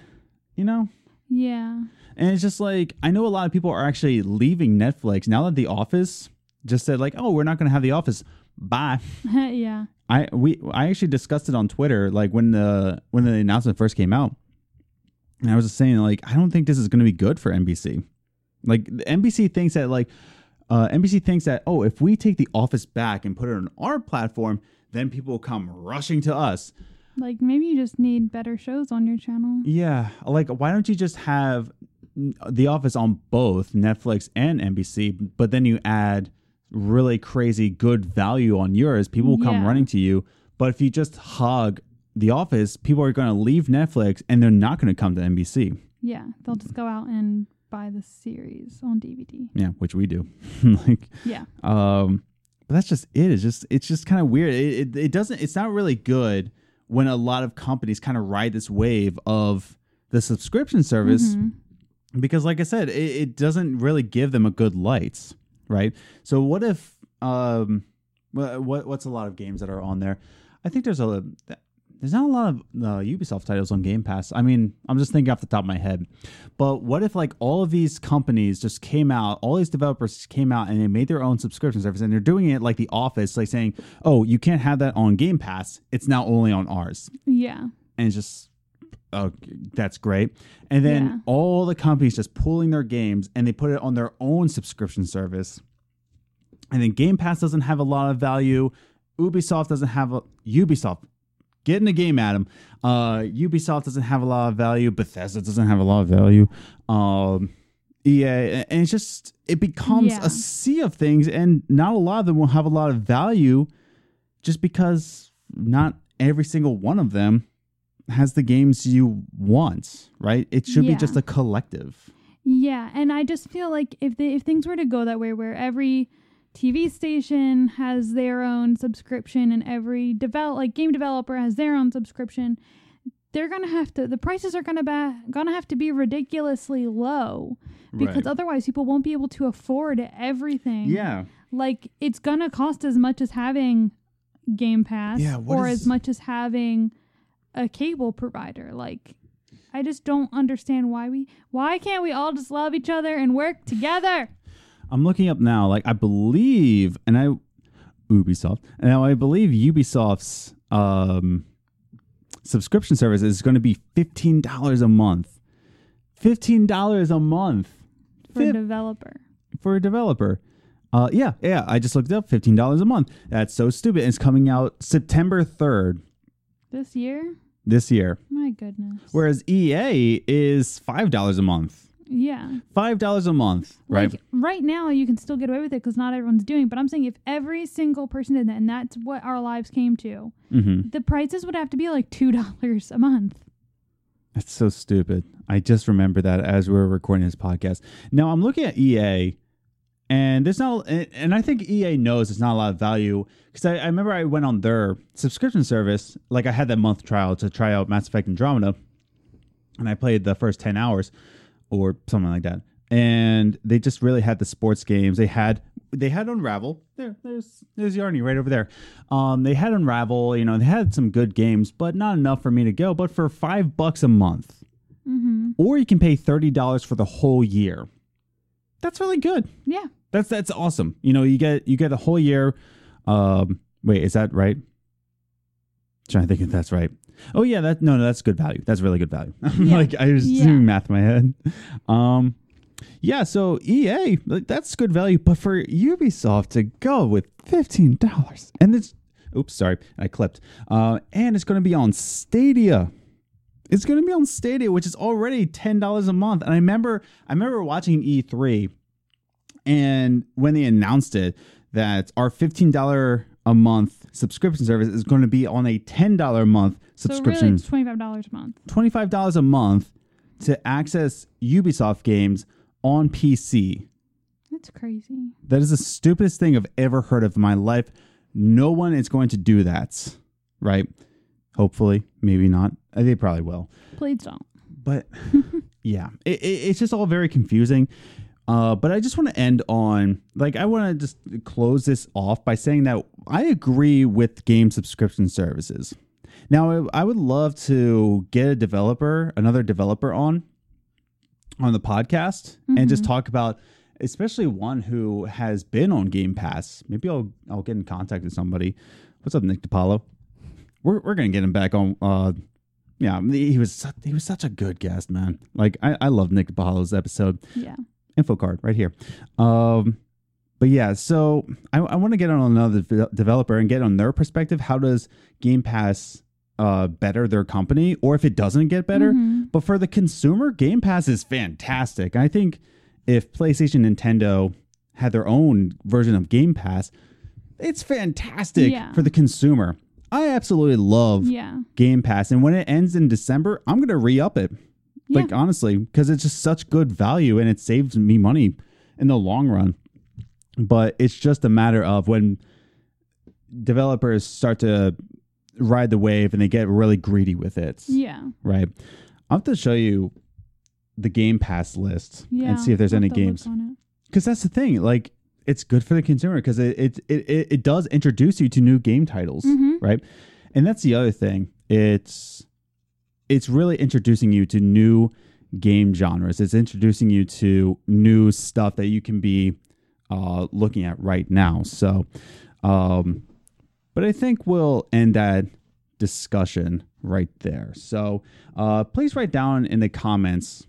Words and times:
You 0.55 0.65
know? 0.65 0.89
yeah. 1.29 1.83
And 2.17 2.31
it's 2.31 2.43
just 2.43 2.61
like 2.61 2.95
I 3.03 3.11
know 3.11 3.27
a 3.27 3.29
lot 3.29 3.47
of 3.47 3.53
people 3.53 3.71
are 3.71 3.87
actually 3.87 4.23
leaving 4.23 4.79
Netflix 4.79 5.27
now 5.27 5.45
that 5.45 5.55
The 5.55 5.67
Office 5.67 6.29
just 6.67 6.85
said 6.85 7.01
like, 7.01 7.15
"Oh, 7.17 7.31
we're 7.31 7.45
not 7.45 7.59
going 7.59 7.69
to 7.69 7.73
have 7.73 7.83
The 7.83 7.93
Office. 7.93 8.23
Bye." 8.59 9.01
yeah. 9.25 9.87
I 10.09 10.29
we 10.33 10.61
I 10.73 10.89
actually 10.89 11.09
discussed 11.09 11.49
it 11.49 11.55
on 11.55 11.69
Twitter 11.69 12.11
like 12.11 12.31
when 12.31 12.51
the 12.51 13.03
when 13.11 13.25
the 13.25 13.33
announcement 13.33 13.79
first 13.79 13.97
came 13.97 14.13
out. 14.13 14.37
And 15.41 15.51
I 15.51 15.57
was 15.57 15.65
just 15.65 15.77
saying 15.77 15.97
like 15.99 16.21
I 16.25 16.35
don't 16.35 16.51
think 16.51 16.67
this 16.67 16.79
is 16.79 16.89
going 16.89 17.01
to 17.01 17.05
be 17.05 17.13
good 17.13 17.41
for 17.41 17.51
NBC. 17.51 18.05
Like 18.65 18.85
the 18.85 19.05
NBC 19.05 19.53
thinks 19.53 19.75
that 19.75 19.89
like 19.89 20.09
uh, 20.71 20.89
NBC 20.89 21.23
thinks 21.25 21.45
that 21.45 21.63
oh 21.67 21.83
if 21.83 22.01
we 22.01 22.17
take 22.17 22.37
The 22.37 22.49
Office 22.55 22.87
back 22.87 23.25
and 23.25 23.37
put 23.37 23.49
it 23.49 23.53
on 23.55 23.69
our 23.79 23.99
platform, 24.01 24.61
then 24.93 25.11
people 25.11 25.33
will 25.33 25.39
come 25.39 25.71
rushing 25.71 26.21
to 26.23 26.35
us. 26.35 26.73
Like 27.17 27.41
maybe 27.43 27.67
you 27.67 27.77
just 27.77 27.99
need 27.99 28.33
better 28.33 28.57
shows 28.57 28.91
on 28.91 29.07
your 29.07 29.17
channel. 29.19 29.61
Yeah, 29.65 30.09
like 30.27 30.49
why 30.49 30.73
don't 30.73 30.89
you 30.89 30.95
just 30.95 31.17
have 31.17 31.71
The 32.17 32.67
Office 32.67 32.97
on 32.97 33.21
both 33.31 33.73
Netflix 33.73 34.29
and 34.35 34.61
NBC, 34.61 35.31
but 35.37 35.51
then 35.51 35.65
you 35.65 35.79
add 35.85 36.31
really 36.71 37.19
crazy 37.19 37.69
good 37.69 38.07
value 38.07 38.59
on 38.59 38.75
yours, 38.75 39.09
people 39.09 39.31
will 39.37 39.45
come 39.45 39.57
Yeah. 39.57 39.67
running 39.67 39.85
to 39.87 39.99
you. 39.99 40.25
But 40.57 40.71
if 40.71 40.81
you 40.81 40.89
just 40.89 41.17
hug 41.17 41.81
The 42.17 42.31
Office, 42.31 42.77
people 42.79 43.03
are 43.05 43.13
going 43.13 43.29
to 43.29 43.35
leave 43.35 43.67
Netflix 43.67 44.23
and 44.29 44.43
they're 44.43 44.51
not 44.51 44.79
going 44.79 44.89
to 44.95 44.99
come 44.99 45.15
to 45.17 45.21
NBC. 45.23 45.77
Yeah, 46.01 46.25
they'll 46.45 46.57
just 46.57 46.75
go 46.75 46.87
out 46.87 47.07
and 47.09 47.47
buy 47.73 47.91
the 47.91 48.03
series 48.03 48.79
on 48.85 49.01
DVD. 49.01 49.49
Yeah, 49.55 49.69
which 49.79 49.95
we 49.97 50.07
do. 50.07 50.27
like, 50.63 51.09
Yeah. 51.25 51.47
um, 51.65 52.23
but 52.69 52.75
that's 52.75 52.87
just 52.89 53.07
it. 53.15 53.31
It's 53.33 53.43
just 53.43 53.67
it's 53.71 53.89
just 53.89 54.07
kind 54.07 54.21
of 54.21 54.29
weird. 54.29 54.55
It, 54.55 54.79
it 54.95 54.97
it 55.07 55.13
doesn't. 55.13 55.41
It's 55.41 55.57
not 55.57 55.71
really 55.73 55.95
good 55.97 56.53
when 56.87 57.07
a 57.09 57.17
lot 57.17 57.43
of 57.43 57.55
companies 57.57 57.99
kind 57.99 58.17
of 58.17 58.29
ride 58.29 58.53
this 58.53 58.69
wave 58.71 59.19
of 59.27 59.77
the 60.11 60.21
subscription 60.21 60.83
service 60.83 61.35
Mhm. 61.35 61.53
because 62.21 62.45
like 62.45 62.61
i 62.61 62.65
said 62.65 62.91
it, 62.91 63.11
it 63.23 63.35
doesn't 63.35 63.79
really 63.79 64.03
give 64.03 64.31
them 64.31 64.45
a 64.45 64.51
good 64.51 64.75
light 64.75 65.33
right 65.69 65.95
so 66.23 66.43
what 66.43 66.63
if 66.63 66.95
um 67.23 67.83
what 68.33 68.85
what's 68.87 69.07
a 69.07 69.11
lot 69.11 69.27
of 69.27 69.37
games 69.37 69.61
that 69.63 69.71
are 69.71 69.81
on 69.81 70.01
there 70.01 70.19
i 70.67 70.69
think 70.69 70.85
there's 70.85 71.01
a 71.01 71.25
there's 72.03 72.13
not 72.13 72.25
a 72.25 72.33
lot 72.33 72.49
of 72.49 72.57
uh, 72.83 72.99
ubisoft 72.99 73.45
titles 73.45 73.71
on 73.71 73.81
game 73.81 74.03
pass. 74.03 74.33
I 74.35 74.43
mean 74.43 74.75
i'm 74.89 74.99
just 74.99 75.13
thinking 75.13 75.31
off 75.31 75.41
the 75.41 75.47
top 75.47 75.61
of 75.63 75.67
my 75.67 75.79
head. 75.79 76.05
But 76.59 76.83
what 76.83 77.03
if 77.05 77.15
like 77.15 77.33
all 77.39 77.63
of 77.63 77.71
these 77.71 77.99
companies 78.01 78.61
just 78.61 78.81
came 78.83 79.11
out 79.13 79.39
all 79.41 79.55
these 79.55 79.71
developers 79.71 80.27
came 80.27 80.51
out 80.51 80.69
and 80.69 80.81
they 80.81 80.89
made 80.89 81.07
their 81.09 81.23
own 81.23 81.39
subscription 81.39 81.81
service 81.81 82.01
and 82.01 82.13
they're 82.13 82.19
doing 82.21 82.51
it 82.51 82.61
like 82.61 82.77
the 82.77 82.89
office 82.93 83.37
like 83.37 83.47
saying 83.49 83.75
oh 84.05 84.25
you 84.25 84.39
can't 84.39 84.61
have 84.61 84.81
that 84.81 84.97
on 84.97 85.15
game 85.17 85.39
pass. 85.39 85.81
It's 85.93 86.09
now 86.09 86.27
only 86.27 86.51
on 86.51 86.67
ours. 86.67 87.09
Yeah. 87.25 87.69
and 87.97 88.07
it's 88.09 88.17
just 88.17 88.49
oh 89.13 89.31
that's 89.75 89.97
great. 89.97 90.37
And 90.73 90.85
then 90.85 91.05
Yeah. 91.07 91.17
all 91.27 91.67
the 91.67 91.77
companies 91.77 92.17
just 92.17 92.35
pulling 92.35 92.71
their 92.71 92.83
games 92.83 93.31
and 93.37 93.47
they 93.47 93.53
put 93.53 93.71
it 93.71 93.81
on 93.81 93.95
their 93.95 94.11
own 94.19 94.49
subscription 94.49 95.07
service. 95.07 95.61
And 96.73 96.83
then 96.83 96.91
game 96.93 97.17
pass 97.17 97.39
doesn't 97.39 97.61
have 97.63 97.79
a 97.79 97.83
lot 97.85 98.11
of 98.11 98.17
value. 98.19 98.71
Ubisoft 99.21 99.69
doesn't 99.69 99.89
have 99.89 100.13
a 100.15 100.23
ubisoft 100.47 101.05
get 101.65 101.77
in 101.77 101.85
the 101.85 101.93
game 101.93 102.19
adam 102.19 102.47
uh 102.85 103.19
ubisoft 103.19 103.85
doesn't 103.85 104.03
have 104.03 104.23
a 104.23 104.25
lot 104.25 104.49
of 104.49 104.55
value 104.57 104.91
bethesda 104.91 105.41
doesn't 105.41 105.69
have 105.69 105.79
a 105.79 105.83
lot 105.85 106.01
of 106.03 106.09
value 106.09 106.47
um 106.89 107.51
yeah 108.05 108.65
and 108.69 108.83
it's 108.83 108.91
just 108.91 109.35
it 109.47 109.61
becomes 109.61 110.13
Yeah. 110.13 110.25
a 110.25 110.31
sea 110.31 110.81
of 110.81 110.95
things 110.95 111.29
and 111.29 111.63
not 111.69 111.93
a 111.95 111.99
lot 111.99 112.21
of 112.21 112.27
them 112.27 112.39
will 112.39 112.49
have 112.49 112.65
a 112.67 112.71
lot 112.71 112.91
of 112.91 112.97
value 113.03 113.67
just 114.43 114.61
because 114.61 115.31
not 115.55 115.95
every 116.19 116.45
single 116.45 116.77
one 116.77 116.99
of 116.99 117.13
them 117.13 117.47
has 118.09 118.33
the 118.33 118.43
games 118.43 118.85
you 118.85 119.23
want, 119.39 120.11
right? 120.19 120.49
It 120.51 120.67
should 120.67 120.85
be 120.87 120.97
just 120.97 121.17
a 121.17 121.23
collective. 121.23 122.11
Yeah, 122.43 122.91
and 122.95 123.13
I 123.13 123.23
just 123.23 123.49
feel 123.51 123.71
like 123.71 123.95
if 124.01 124.17
they, 124.17 124.35
if 124.35 124.43
things 124.43 124.67
were 124.67 124.75
to 124.75 124.85
go 124.85 125.05
that 125.05 125.21
way, 125.21 125.33
where 125.33 125.55
every 125.55 126.11
TV 126.55 126.91
station 126.91 127.69
has 127.69 128.13
their 128.13 128.43
own 128.43 128.77
subscription 128.77 129.51
and 129.53 129.63
every 129.67 130.13
develop 130.13 130.57
like 130.57 130.75
game 130.75 130.93
developer 130.93 131.37
has 131.37 131.55
their 131.57 131.75
own 131.75 131.91
subscription, 131.91 132.59
they're 133.33 133.49
gonna 133.49 133.69
have 133.69 133.93
to 133.95 134.07
the 134.07 134.19
prices 134.19 134.55
are 134.55 134.63
gonna 134.63 134.83
be 134.83 135.31
gonna 135.31 135.53
have 135.53 135.67
to 135.69 135.77
be 135.77 135.91
ridiculously 135.91 136.87
low 136.87 137.57
because 137.97 138.17
Right. 138.17 138.27
otherwise 138.27 138.67
people 138.67 138.85
won't 138.85 139.05
be 139.05 139.13
able 139.13 139.29
to 139.29 139.47
afford 139.47 140.01
everything. 140.17 140.89
Yeah. 140.89 141.25
like 141.55 141.91
it's 142.01 142.19
gonna 142.19 142.49
cost 142.49 142.83
as 142.85 142.97
much 142.97 143.21
as 143.21 143.33
having 143.33 143.91
Game 144.57 144.85
Pass 144.85 145.21
Yeah, 145.21 145.39
or 145.47 145.67
is- 145.69 145.83
as 145.83 145.87
much 145.87 146.09
as 146.09 146.21
having 146.21 146.91
a 147.55 147.69
cable 147.69 148.13
provider. 148.13 148.73
Like 148.73 149.15
I 149.75 149.83
just 149.83 150.05
don't 150.05 150.31
understand 150.33 150.91
why 150.91 151.09
we 151.09 151.29
why 151.51 151.79
can't 151.79 152.03
we 152.03 152.13
all 152.13 152.33
just 152.33 152.51
love 152.51 152.75
each 152.75 152.91
other 152.91 153.15
and 153.17 153.35
work 153.35 153.65
together? 153.65 154.31
I'm 154.93 155.05
looking 155.05 155.29
up 155.29 155.41
now. 155.41 155.67
Like 155.69 155.83
I 155.87 155.93
believe, 155.95 156.97
and 157.07 157.17
I 157.19 157.29
Ubisoft. 158.11 158.59
Now 158.81 159.05
I 159.05 159.15
believe 159.15 159.51
Ubisoft's 159.51 160.55
um, 160.71 161.45
subscription 162.45 162.97
service 162.97 163.23
is 163.23 163.43
going 163.43 163.55
to 163.55 163.61
be 163.61 163.79
fifteen 163.95 164.41
dollars 164.41 164.83
a 164.83 164.89
month. 164.89 165.41
Fifteen 166.15 166.67
dollars 166.67 167.11
a 167.11 167.19
month 167.19 167.71
For 168.35 168.43
a 168.43 168.53
developer. 168.53 169.21
for 169.61 169.77
a 169.77 169.81
developer. 169.81 170.41
Uh, 170.93 171.09
yeah, 171.11 171.33
yeah. 171.41 171.65
I 171.67 171.79
just 171.79 171.97
looked 171.97 172.11
it 172.11 172.15
up. 172.15 172.29
Fifteen 172.29 172.55
dollars 172.55 172.81
a 172.81 172.85
month. 172.85 173.11
That's 173.31 173.55
so 173.55 173.71
stupid. 173.71 174.05
It's 174.05 174.19
coming 174.19 174.49
out 174.49 174.77
September 174.81 175.43
third 175.43 176.03
This 176.71 176.95
year? 176.95 177.37
this 177.65 177.91
year. 177.91 178.19
My 178.29 178.51
goodness. 178.51 179.01
Whereas 179.13 179.43
EA 179.49 180.23
is 180.29 180.79
five 180.81 181.11
dollars 181.11 181.39
a 181.39 181.43
month. 181.43 181.92
Yeah. 182.13 182.59
Five 182.75 182.99
dollars 182.99 183.27
a 183.27 183.33
month, 183.33 183.79
right? 183.89 184.11
Like 184.11 184.21
right 184.33 184.63
now 184.63 184.89
you 184.89 185.07
can 185.07 185.17
still 185.17 185.37
get 185.37 185.49
away 185.49 185.61
with 185.61 185.73
it 185.73 185.83
because 185.83 185.97
not 185.97 186.15
everyone's 186.15 186.45
doing. 186.45 186.69
But 186.69 186.79
I'm 186.79 186.89
saying 186.89 187.05
if 187.05 187.15
every 187.27 187.67
single 187.67 188.07
person 188.07 188.35
did 188.35 188.49
that, 188.49 188.57
and 188.57 188.69
that's 188.69 188.97
what 188.97 189.25
our 189.25 189.41
lives 189.41 189.71
came 189.71 189.97
to, 189.99 190.33
mm-hmm. 190.53 190.91
the 190.91 191.01
prices 191.01 191.47
would 191.47 191.55
have 191.55 191.71
to 191.71 191.77
be 191.77 191.89
like 191.89 192.11
two 192.11 192.33
dollars 192.63 192.91
a 192.91 192.99
month. 192.99 193.39
That's 194.35 194.53
so 194.53 194.69
stupid. 194.69 195.25
I 195.49 195.61
just 195.61 195.89
remember 195.89 196.23
that 196.23 196.41
as 196.41 196.69
we 196.69 196.75
were 196.75 196.89
recording 196.89 197.27
this 197.27 197.35
podcast. 197.35 197.81
Now 198.11 198.31
I'm 198.31 198.43
looking 198.43 198.65
at 198.65 198.79
EA, 198.79 199.37
And 200.09 200.47
there's 200.47 200.59
not, 200.59 200.89
and 200.89 201.35
I 201.35 201.43
think 201.43 201.69
EA 201.69 201.97
knows 201.97 202.31
it's 202.31 202.41
not 202.41 202.55
a 202.55 202.57
lot 202.57 202.71
of 202.71 202.79
value 202.79 203.27
because 203.47 203.67
I, 203.67 203.77
I 203.77 203.87
remember 203.87 204.13
I 204.13 204.25
went 204.25 204.47
on 204.47 204.63
their 204.63 204.97
subscription 205.15 205.65
service, 205.65 206.17
like 206.31 206.47
I 206.47 206.53
had 206.53 206.69
that 206.69 206.79
month 206.79 207.03
trial 207.03 207.37
to 207.37 207.51
try 207.51 207.75
out 207.75 207.89
Mass 207.91 208.09
Effect 208.09 208.27
Andromeda, 208.27 208.75
and 209.79 209.89
I 209.89 209.95
played 209.95 210.25
the 210.25 210.35
first 210.35 210.61
10 210.61 210.77
hours 210.77 211.13
or 211.73 211.97
something 212.07 212.31
like 212.31 212.43
that. 212.43 212.61
And 212.91 213.59
they 213.65 213.79
just 213.79 214.03
really 214.03 214.21
had 214.21 214.39
the 214.39 214.45
sports 214.45 214.85
games. 214.85 215.17
They 215.19 215.27
had 215.27 215.63
they 215.95 216.11
had 216.11 216.29
Unravel. 216.29 216.83
There, 216.97 217.17
there's 217.25 217.65
there's 217.77 217.97
Yarny 217.97 218.23
right 218.23 218.37
over 218.37 218.51
there. 218.51 218.69
Um, 219.11 219.43
they 219.43 219.55
had 219.55 219.73
Unravel. 219.73 220.37
You 220.37 220.45
know, 220.45 220.59
they 220.59 220.65
had 220.67 220.95
some 220.95 221.11
good 221.11 221.35
games, 221.35 221.73
but 221.73 221.95
not 221.95 222.19
enough 222.19 222.43
for 222.43 222.51
me 222.51 222.65
to 222.65 222.73
go. 222.73 222.93
But 222.95 223.11
for 223.11 223.29
five 223.29 223.77
bucks 223.77 224.03
a 224.03 224.09
month, 224.09 224.63
Mm-hmm. 225.09 225.51
or 225.59 225.79
you 225.79 225.85
can 225.87 225.99
pay 225.99 226.15
thirty 226.15 226.51
dollars 226.51 226.85
for 226.85 226.95
the 226.95 227.05
whole 227.05 227.43
year. 227.43 227.89
That's 228.83 229.01
really 229.01 229.17
good. 229.19 229.49
Yeah. 229.67 229.87
That's 230.13 230.29
that's 230.29 230.51
awesome. 230.53 230.95
You 231.03 231.13
know, 231.13 231.25
you 231.25 231.39
get 231.39 231.67
you 231.67 231.77
get 231.77 231.89
the 231.89 231.97
whole 231.97 232.19
year. 232.21 232.55
Um, 233.07 233.59
wait, 233.83 234.05
is 234.05 234.13
that 234.13 234.33
right? 234.33 234.59
trying 236.09 236.25
to 236.25 236.29
think 236.29 236.41
if 236.41 236.51
that's 236.51 236.71
right. 236.73 236.91
Oh 237.35 237.43
yeah, 237.43 237.61
that 237.61 237.83
no, 237.83 237.97
no, 237.97 238.05
that's 238.05 238.23
good 238.23 238.37
value. 238.37 238.63
That's 238.67 238.81
really 238.81 238.99
good 238.99 239.11
value. 239.11 239.33
Yeah. 239.59 239.77
like 239.77 239.95
I 239.95 240.13
was 240.13 240.29
Yeah. 240.31 240.45
doing 240.45 240.65
math 240.65 240.89
in 240.91 240.95
my 240.97 241.03
head. 241.03 241.35
Um, 241.89 242.35
yeah, 243.01 243.23
so 243.25 243.59
EA, 243.63 244.19
like, 244.27 244.47
that's 244.49 244.75
good 244.77 244.93
value, 244.93 245.19
but 245.19 245.39
for 245.39 245.63
Ubisoft 245.65 246.49
to 246.51 246.65
go 246.65 247.07
with 247.07 247.27
fifteen 247.45 247.97
dollars, 247.97 248.53
and 248.61 248.75
it's 248.75 248.95
oops, 249.37 249.55
sorry, 249.55 249.79
I 249.99 250.09
clipped. 250.09 250.41
Uh, 250.69 250.99
and 251.13 251.35
it's 251.37 251.45
going 251.45 251.57
to 251.63 251.69
be 251.69 251.75
on 251.75 251.93
Stadia. 251.93 252.91
It's 253.71 253.85
going 253.87 254.01
to 254.01 254.07
be 254.07 254.13
on 254.13 254.27
Stadia, 254.27 254.71
which 254.71 254.85
is 254.87 254.95
already 254.95 255.47
ten 255.47 255.81
dollars 255.81 256.07
a 256.09 256.13
month. 256.13 256.43
And 256.43 256.51
I 256.53 256.57
remember, 256.57 257.03
I 257.29 257.33
remember 257.33 257.63
watching 257.65 258.03
E3, 258.03 258.69
and 259.65 260.25
when 260.35 260.55
they 260.55 260.65
announced 260.65 261.15
it, 261.15 261.37
that 261.73 262.11
our 262.17 262.31
fifteen 262.31 262.71
dollar 262.71 263.27
a 263.47 263.55
month 263.55 264.02
subscription 264.13 264.65
service 264.65 264.89
is 264.89 265.03
going 265.05 265.23
to 265.23 265.27
be 265.27 265.47
on 265.47 265.67
a 265.67 265.79
ten 265.79 266.17
dollar 266.17 266.43
a 266.43 266.47
month 266.47 266.79
So 266.95 267.09
really, 267.19 267.55
it's 267.55 267.67
twenty 267.67 267.85
five 267.85 267.99
dollars 267.99 268.27
a 268.33 268.35
month. 268.35 268.59
twenty 268.69 268.91
five 268.91 269.11
dollars 269.11 269.37
a 269.37 269.43
month 269.43 269.91
to 270.41 270.67
access 270.67 271.27
Ubisoft 271.43 272.03
games 272.03 272.47
on 272.83 273.09
PC. 273.09 273.87
That's 274.51 274.71
crazy. 274.71 275.31
That 275.49 275.61
is 275.63 275.71
the 275.71 275.77
stupidest 275.77 276.39
thing 276.39 276.57
I've 276.57 276.67
ever 276.77 277.01
heard 277.03 277.25
of 277.25 277.37
in 277.37 277.43
my 277.43 277.55
life. 277.55 277.91
No 278.35 278.71
one 278.71 278.93
is 278.93 279.09
going 279.09 279.29
to 279.31 279.37
do 279.37 279.63
that, 279.63 280.17
right? 280.61 280.87
Hopefully, 281.57 282.03
maybe 282.21 282.49
not. 282.49 282.73
Uh, 282.95 283.03
They 283.03 283.15
probably 283.15 283.43
will. 283.43 283.71
Please 283.97 284.19
don't. 284.19 284.45
But 284.85 285.07
yeah, 285.83 286.09
it, 286.25 286.43
it, 286.43 286.47
it's 286.47 286.79
just 286.79 286.93
all 286.93 287.07
very 287.07 287.29
confusing. 287.29 287.89
Uh, 288.53 288.77
but 288.77 288.93
I 288.93 289.01
just 289.01 289.17
want 289.17 289.31
to 289.31 289.41
end 289.41 289.63
on 289.67 290.21
like 290.35 290.57
I 290.57 290.67
want 290.67 290.87
to 290.87 290.95
just 290.95 291.17
close 291.45 291.87
this 291.87 292.07
off 292.13 292.45
by 292.45 292.55
saying 292.55 292.83
that 292.83 293.03
I 293.27 293.45
agree 293.45 294.05
with 294.05 294.45
game 294.45 294.71
subscription 294.71 295.31
services. 295.31 295.95
Now 296.51 296.71
I, 296.71 297.01
I 297.01 297.05
would 297.05 297.17
love 297.17 297.55
to 297.63 298.27
get 298.31 298.49
a 298.49 298.55
developer, 298.55 299.33
another 299.39 299.63
developer 299.63 300.13
on 300.13 300.43
on 301.61 301.73
the 301.73 301.81
podcast 301.81 302.59
and 302.77 302.91
just 302.91 303.05
talk 303.05 303.27
about 303.29 303.59
especially 304.01 304.47
one 304.47 304.83
who 304.83 305.25
has 305.25 305.65
been 305.65 305.91
on 305.91 306.07
Game 306.07 306.35
Pass. 306.35 306.85
Maybe 306.89 307.09
I'll 307.09 307.33
I'll 307.51 307.63
get 307.63 307.77
in 307.77 307.85
contact 307.85 308.23
with 308.23 308.35
somebody. 308.35 308.75
What's 309.23 309.35
up, 309.35 309.45
Nick 309.45 309.63
DiPaolo? 309.63 310.03
We're 310.83 311.01
we're 311.01 311.15
gonna 311.15 311.31
get 311.31 311.43
him 311.43 311.53
back 311.53 311.73
on. 311.73 311.97
Uh, 312.03 312.33
yeah, 312.99 313.19
he 313.23 313.57
was 313.57 313.87
he 314.05 314.13
was 314.13 314.25
such 314.25 314.45
a 314.45 314.51
good 314.51 314.79
guest, 314.79 315.09
man. 315.09 315.39
Like 315.55 315.79
I 315.83 315.97
I 316.03 316.09
love 316.09 316.33
Nick 316.33 316.49
DiPaolo's 316.49 316.93
episode. 316.93 317.39
Yeah. 317.55 317.77
Info 318.17 318.37
card 318.37 318.59
right 318.63 318.77
here. 318.77 318.93
Um, 319.39 319.99
but 320.59 320.69
yeah, 320.69 320.93
so 320.93 321.47
I, 321.73 321.79
I 321.81 321.97
want 321.97 322.13
to 322.13 322.17
get 322.17 322.31
on 322.31 322.41
another 322.53 322.83
de- 322.83 323.09
developer 323.15 323.57
and 323.59 323.69
get 323.69 323.83
on 323.83 323.97
their 323.97 324.13
perspective. 324.13 324.61
How 324.63 324.79
does 324.79 325.09
Game 325.41 325.63
Pass 325.63 326.23
uh 326.59 326.87
better 326.87 327.27
their 327.27 327.45
company, 327.45 327.97
or 328.03 328.15
if 328.15 328.25
it 328.25 328.37
doesn't 328.37 328.69
get 328.69 328.87
better? 328.87 329.13
Mhm. 329.13 329.51
But 329.51 329.65
for 329.65 329.79
the 329.79 329.87
consumer, 329.89 330.51
Game 330.53 330.81
Pass 330.81 331.09
is 331.09 331.25
fantastic. 331.25 332.15
I 332.15 332.29
think 332.29 332.61
if 333.07 333.33
PlayStation, 333.33 333.85
Nintendo 333.87 334.55
had 334.95 335.11
their 335.13 335.27
own 335.27 335.73
version 335.85 336.15
of 336.15 336.29
Game 336.29 336.55
Pass, 336.55 336.93
it's 337.59 337.83
fantastic 337.83 338.71
Yeah. 338.71 338.93
for 338.93 339.03
the 339.03 339.11
consumer. 339.11 339.77
I 340.13 340.29
absolutely 340.29 340.77
love 340.77 341.27
Yeah. 341.27 341.63
Game 341.75 342.03
Pass, 342.03 342.31
and 342.31 342.43
when 342.43 342.53
it 342.55 342.69
ends 342.69 342.95
in 342.95 343.09
December, 343.09 343.63
I'm 343.67 343.81
gonna 343.81 343.97
re 343.97 344.21
up 344.21 344.37
it. 344.37 344.53
Yeah. 345.13 345.21
Like 345.23 345.33
honestly, 345.33 345.77
because 345.77 346.09
it's 346.11 346.23
just 346.23 346.41
such 346.41 346.69
good 346.71 346.91
value 346.93 347.39
and 347.39 347.49
it 347.49 347.61
saves 347.61 347.97
me 347.97 348.19
money 348.19 348.55
in 348.99 349.09
the 349.09 349.17
long 349.17 349.49
run. 349.49 349.75
But 350.59 350.97
it's 350.99 351.15
just 351.15 351.45
a 351.45 351.49
matter 351.49 351.83
of 351.85 352.09
when 352.09 352.39
developers 353.63 354.25
start 354.25 354.59
to 354.61 354.95
ride 355.59 355.91
the 355.91 355.99
wave 355.99 356.33
and 356.33 356.41
they 356.43 356.49
get 356.49 356.69
really 356.69 356.97
greedy 356.97 357.35
with 357.35 357.59
it 357.59 357.85
Yeah. 357.89 358.23
right? 358.43 358.69
I'll 359.29 359.39
have 359.39 359.45
to 359.45 359.57
show 359.57 359.75
you 359.75 360.13
the 360.97 361.09
Game 361.09 361.39
Pass 361.39 361.77
list 361.77 362.27
Yeah. 362.31 362.51
and 362.51 362.61
see 362.61 362.73
if 362.73 362.79
there's 362.79 362.95
any 362.95 363.09
have 363.09 363.15
to 363.15 363.21
look 363.21 363.27
games. 363.37 363.49
Because 364.07 364.25
that's 364.25 364.43
the 364.43 364.49
thing, 364.49 364.81
like 364.83 365.13
it's 365.47 365.65
good 365.65 365.83
for 365.85 365.95
the 365.95 366.03
consumer 366.03 366.37
because 366.37 366.59
it 366.59 366.79
it, 366.79 366.99
it 367.09 367.47
it 367.51 367.63
does 367.63 367.87
introduce 367.89 368.41
you 368.41 368.49
to 368.51 368.61
new 368.61 368.79
game 368.79 369.05
titles, 369.07 369.45
Mhm. 369.45 369.79
right? 369.81 370.01
And 370.55 370.67
that's 370.67 370.83
the 370.83 370.95
other 370.95 371.11
thing. 371.11 371.49
It's 371.69 372.47
it's 373.33 373.49
really 373.49 373.77
introducing 373.77 374.31
you 374.31 374.45
to 374.47 374.61
new 374.61 375.11
game 375.59 375.95
genres. 375.95 376.39
It's 376.39 376.55
introducing 376.55 377.09
you 377.09 377.25
to 377.25 377.79
new 377.87 378.31
stuff 378.31 378.77
that 378.77 378.87
you 378.87 379.01
can 379.01 379.21
be 379.21 379.55
uh, 380.11 380.49
looking 380.53 380.85
at 380.85 381.01
right 381.01 381.31
now. 381.31 381.63
So, 381.65 382.07
um, 382.63 383.23
but 383.95 384.05
I 384.05 384.13
think 384.13 384.47
we'll 384.47 384.87
end 384.93 385.15
that 385.15 385.47
discussion 385.99 386.85
right 387.03 387.29
there. 387.41 387.73
So, 387.75 388.23
uh, 388.55 388.85
please 388.85 389.17
write 389.17 389.31
down 389.31 389.65
in 389.65 389.81
the 389.81 389.89
comments. 389.89 390.67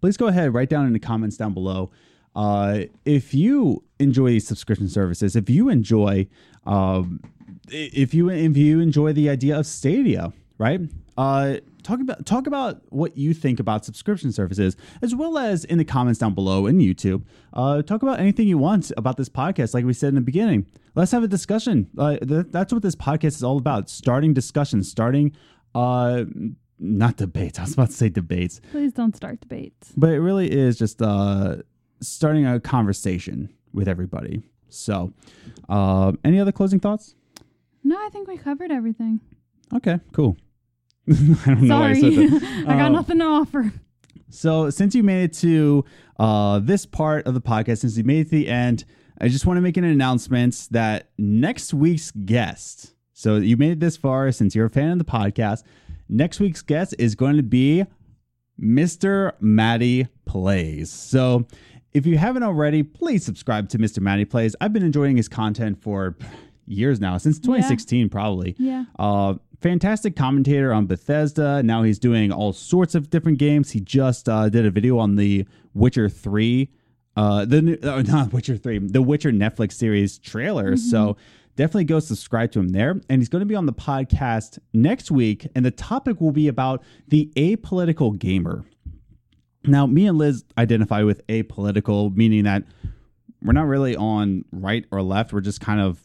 Please 0.00 0.16
go 0.16 0.26
ahead, 0.26 0.52
write 0.52 0.68
down 0.68 0.86
in 0.86 0.92
the 0.92 0.98
comments 0.98 1.36
down 1.36 1.54
below. 1.54 1.92
Uh, 2.34 2.82
if 3.04 3.34
you 3.34 3.84
enjoy 4.00 4.30
these 4.30 4.46
subscription 4.46 4.88
services, 4.88 5.36
if 5.36 5.48
you 5.48 5.68
enjoy, 5.68 6.26
um, 6.66 7.20
if 7.68 8.14
you 8.14 8.30
if 8.30 8.56
you 8.56 8.80
enjoy 8.80 9.12
the 9.12 9.28
idea 9.28 9.56
of 9.56 9.66
Stadia, 9.66 10.32
right? 10.58 10.80
Uh, 11.16 11.56
talk 11.82 12.00
about 12.00 12.24
talk 12.26 12.46
about 12.46 12.82
what 12.90 13.16
you 13.16 13.34
think 13.34 13.60
about 13.60 13.84
subscription 13.84 14.32
services, 14.32 14.76
as 15.02 15.14
well 15.14 15.38
as 15.38 15.64
in 15.64 15.78
the 15.78 15.84
comments 15.84 16.18
down 16.18 16.34
below 16.34 16.66
in 16.66 16.78
YouTube. 16.78 17.24
Uh, 17.52 17.82
talk 17.82 18.02
about 18.02 18.20
anything 18.20 18.48
you 18.48 18.58
want 18.58 18.90
about 18.96 19.16
this 19.16 19.28
podcast, 19.28 19.74
like 19.74 19.84
we 19.84 19.92
said 19.92 20.08
in 20.10 20.14
the 20.14 20.20
beginning. 20.20 20.66
Let's 20.94 21.12
have 21.12 21.22
a 21.22 21.28
discussion. 21.28 21.88
Uh, 21.96 22.16
th- 22.16 22.46
that's 22.50 22.72
what 22.72 22.82
this 22.82 22.94
podcast 22.96 23.36
is 23.36 23.42
all 23.42 23.58
about: 23.58 23.88
starting 23.90 24.32
discussions, 24.34 24.90
starting. 24.90 25.32
Uh, 25.74 26.24
not 26.78 27.16
debates. 27.16 27.58
I 27.60 27.62
was 27.62 27.74
about 27.74 27.88
to 27.90 27.94
say 27.94 28.08
debates, 28.08 28.60
Please 28.72 28.92
don't 28.92 29.14
start 29.14 29.40
debates. 29.40 29.92
but 29.96 30.10
it 30.10 30.18
really 30.20 30.50
is 30.50 30.76
just 30.78 31.00
uh, 31.00 31.56
starting 32.00 32.44
a 32.46 32.58
conversation 32.58 33.50
with 33.72 33.86
everybody. 33.88 34.42
So, 34.68 35.12
uh, 35.68 36.12
any 36.24 36.40
other 36.40 36.50
closing 36.52 36.80
thoughts? 36.80 37.14
No, 37.84 37.96
I 37.96 38.08
think 38.10 38.26
we 38.26 38.36
covered 38.36 38.70
everything. 38.72 39.20
Okay, 39.76 39.98
cool. 40.12 40.36
I 41.10 41.12
don't 41.46 41.62
know 41.62 41.78
why 41.80 41.90
I 41.90 41.94
Sorry. 42.00 42.14
said 42.14 42.30
that. 42.40 42.64
I 42.68 42.76
got 42.76 42.86
Uh, 42.86 42.88
nothing 42.90 43.18
to 43.18 43.24
offer. 43.24 43.72
So, 44.28 44.70
since 44.70 44.94
you 44.94 45.02
made 45.02 45.24
it 45.24 45.32
to 45.38 45.84
uh, 46.18 46.58
this 46.60 46.86
part 46.86 47.26
of 47.26 47.34
the 47.34 47.40
podcast, 47.40 47.78
since 47.78 47.96
you 47.96 48.04
made 48.04 48.20
it 48.20 48.24
to 48.24 48.36
the 48.36 48.48
end, 48.48 48.84
I 49.20 49.28
just 49.28 49.44
want 49.46 49.56
to 49.58 49.60
make 49.60 49.76
an 49.76 49.84
announcement 49.84 50.68
that 50.70 51.10
next 51.18 51.74
week's 51.74 52.10
guest, 52.12 52.94
so 53.12 53.36
you 53.36 53.56
made 53.56 53.72
it 53.72 53.80
this 53.80 53.96
far 53.96 54.32
since 54.32 54.54
you're 54.54 54.66
a 54.66 54.70
fan 54.70 54.90
of 54.90 54.98
the 54.98 55.04
podcast, 55.04 55.64
next 56.08 56.40
week's 56.40 56.62
guest 56.62 56.94
is 56.98 57.14
going 57.14 57.36
to 57.36 57.42
be 57.42 57.84
Mr. 58.60 59.32
Matty 59.40 60.06
Plays. 60.24 60.90
So, 60.90 61.46
if 61.92 62.06
you 62.06 62.16
haven't 62.16 62.42
already, 62.42 62.82
please 62.82 63.24
subscribe 63.24 63.68
to 63.70 63.78
Mr. 63.78 64.00
Matty 64.00 64.24
Plays. 64.24 64.56
I've 64.62 64.72
been 64.72 64.82
enjoying 64.84 65.16
his 65.18 65.28
content 65.28 65.82
for 65.82 66.16
years 66.66 67.00
now, 67.00 67.18
since 67.18 67.38
2016, 67.38 68.08
probably. 68.08 68.54
Yeah. 68.58 68.84
Uh, 68.98 69.34
fantastic 69.60 70.16
commentator 70.16 70.72
on 70.72 70.86
Bethesda. 70.86 71.62
Now 71.62 71.82
he's 71.82 71.98
doing 71.98 72.32
all 72.32 72.52
sorts 72.52 72.94
of 72.94 73.10
different 73.10 73.38
games. 73.38 73.70
He 73.70 73.80
just 73.80 74.28
uh, 74.28 74.48
did 74.48 74.66
a 74.66 74.70
video 74.70 74.98
on 74.98 75.16
the 75.16 75.46
Witcher 75.74 76.08
Three, 76.08 76.70
uh, 77.16 77.44
the 77.44 77.62
new, 77.62 77.78
uh, 77.82 78.02
not 78.06 78.32
Witcher 78.32 78.56
Three, 78.56 78.78
the 78.78 79.02
Witcher 79.02 79.30
Netflix 79.32 79.72
series 79.72 80.18
trailer. 80.18 80.76
So 80.76 81.16
definitely 81.56 81.84
go 81.84 82.00
subscribe 82.00 82.52
to 82.52 82.60
him 82.60 82.70
there. 82.70 83.00
And 83.08 83.20
he's 83.20 83.28
going 83.28 83.40
to 83.40 83.46
be 83.46 83.54
on 83.54 83.66
the 83.66 83.72
podcast 83.72 84.58
next 84.72 85.10
week, 85.10 85.46
and 85.54 85.64
the 85.64 85.70
topic 85.70 86.20
will 86.20 86.32
be 86.32 86.48
about 86.48 86.82
the 87.08 87.30
apolitical 87.36 88.18
gamer. 88.18 88.64
Now, 89.64 89.86
me 89.86 90.06
and 90.08 90.18
Liz 90.18 90.44
identify 90.58 91.02
with 91.02 91.24
apolitical, 91.28 92.14
meaning 92.16 92.44
that 92.44 92.64
we're 93.44 93.52
not 93.52 93.66
really 93.66 93.96
on 93.96 94.44
right 94.52 94.84
or 94.90 95.02
left. 95.02 95.32
We're 95.32 95.40
just 95.40 95.60
kind 95.60 95.80
of 95.80 96.00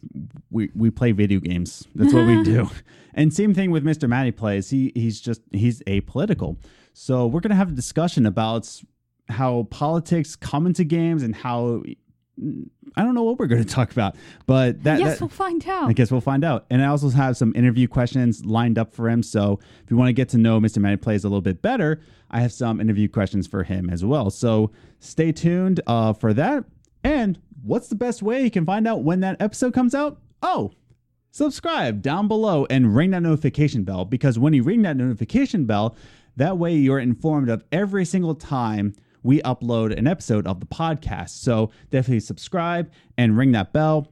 we 0.49 0.69
we 0.75 0.89
play 0.89 1.11
video 1.11 1.39
games. 1.39 1.87
That's 1.95 2.13
what 2.13 2.25
we 2.25 2.43
do. 2.43 2.69
And 3.13 3.33
same 3.33 3.55
thing 3.55 3.71
with 3.71 3.83
Mr. 3.83 4.07
Matty 4.07 4.29
plays. 4.31 4.69
He 4.69 4.91
he's 4.93 5.19
just 5.19 5.41
he's 5.51 5.81
apolitical. 5.87 6.57
So 6.93 7.25
we're 7.25 7.39
gonna 7.39 7.55
have 7.55 7.69
a 7.69 7.73
discussion 7.75 8.27
about 8.27 8.69
how 9.27 9.63
politics 9.71 10.35
come 10.35 10.67
into 10.67 10.83
games 10.83 11.23
and 11.23 11.33
how 11.35 11.81
I 12.95 13.01
don't 13.03 13.15
know 13.15 13.23
what 13.23 13.39
we're 13.39 13.47
going 13.47 13.63
to 13.65 13.67
talk 13.67 13.91
about, 13.91 14.15
but 14.45 14.83
that, 14.83 14.99
yes, 14.99 15.13
that- 15.13 15.21
we'll 15.21 15.29
find 15.29 15.67
out. 15.67 15.89
I 15.89 15.93
guess 15.93 16.11
we'll 16.11 16.21
find 16.21 16.43
out. 16.43 16.65
And 16.69 16.83
I 16.83 16.87
also 16.87 17.09
have 17.09 17.35
some 17.37 17.53
interview 17.55 17.87
questions 17.87 18.45
lined 18.45 18.77
up 18.77 18.93
for 18.93 19.09
him. 19.09 19.23
So 19.23 19.59
if 19.83 19.89
you 19.89 19.97
want 19.97 20.09
to 20.09 20.13
get 20.13 20.29
to 20.29 20.37
know 20.37 20.59
Mr. 20.59 20.77
Matty 20.77 20.97
Plays 20.97 21.23
a 21.23 21.27
little 21.27 21.41
bit 21.41 21.61
better, 21.63 22.01
I 22.29 22.41
have 22.41 22.51
some 22.51 22.79
interview 22.79 23.07
questions 23.07 23.47
for 23.47 23.63
him 23.63 23.89
as 23.89 24.05
well. 24.05 24.29
So 24.29 24.71
stay 24.99 25.31
tuned 25.31 25.81
uh, 25.87 26.13
for 26.13 26.33
that. 26.33 26.65
And 27.07 27.39
what's 27.63 27.87
the 27.87 27.95
best 27.95 28.21
way 28.21 28.43
you 28.43 28.51
can 28.51 28.65
find 28.65 28.85
out 28.85 29.01
when 29.01 29.21
that 29.21 29.41
episode 29.41 29.73
comes 29.73 29.95
out? 29.95 30.19
Oh, 30.41 30.73
subscribe 31.31 32.01
down 32.01 32.27
below 32.27 32.67
and 32.69 32.93
ring 32.93 33.11
that 33.11 33.21
notification 33.21 33.85
bell 33.85 34.03
because 34.03 34.37
when 34.37 34.51
you 34.51 34.61
ring 34.61 34.81
that 34.81 34.97
notification 34.97 35.63
bell, 35.63 35.95
that 36.35 36.57
way 36.57 36.75
you're 36.75 36.99
informed 36.99 37.47
of 37.47 37.63
every 37.71 38.03
single 38.03 38.35
time 38.35 38.93
we 39.23 39.41
upload 39.43 39.97
an 39.97 40.05
episode 40.05 40.45
of 40.47 40.59
the 40.59 40.65
podcast. 40.65 41.29
So 41.29 41.71
definitely 41.91 42.19
subscribe 42.19 42.91
and 43.17 43.37
ring 43.37 43.53
that 43.53 43.71
bell. 43.71 44.11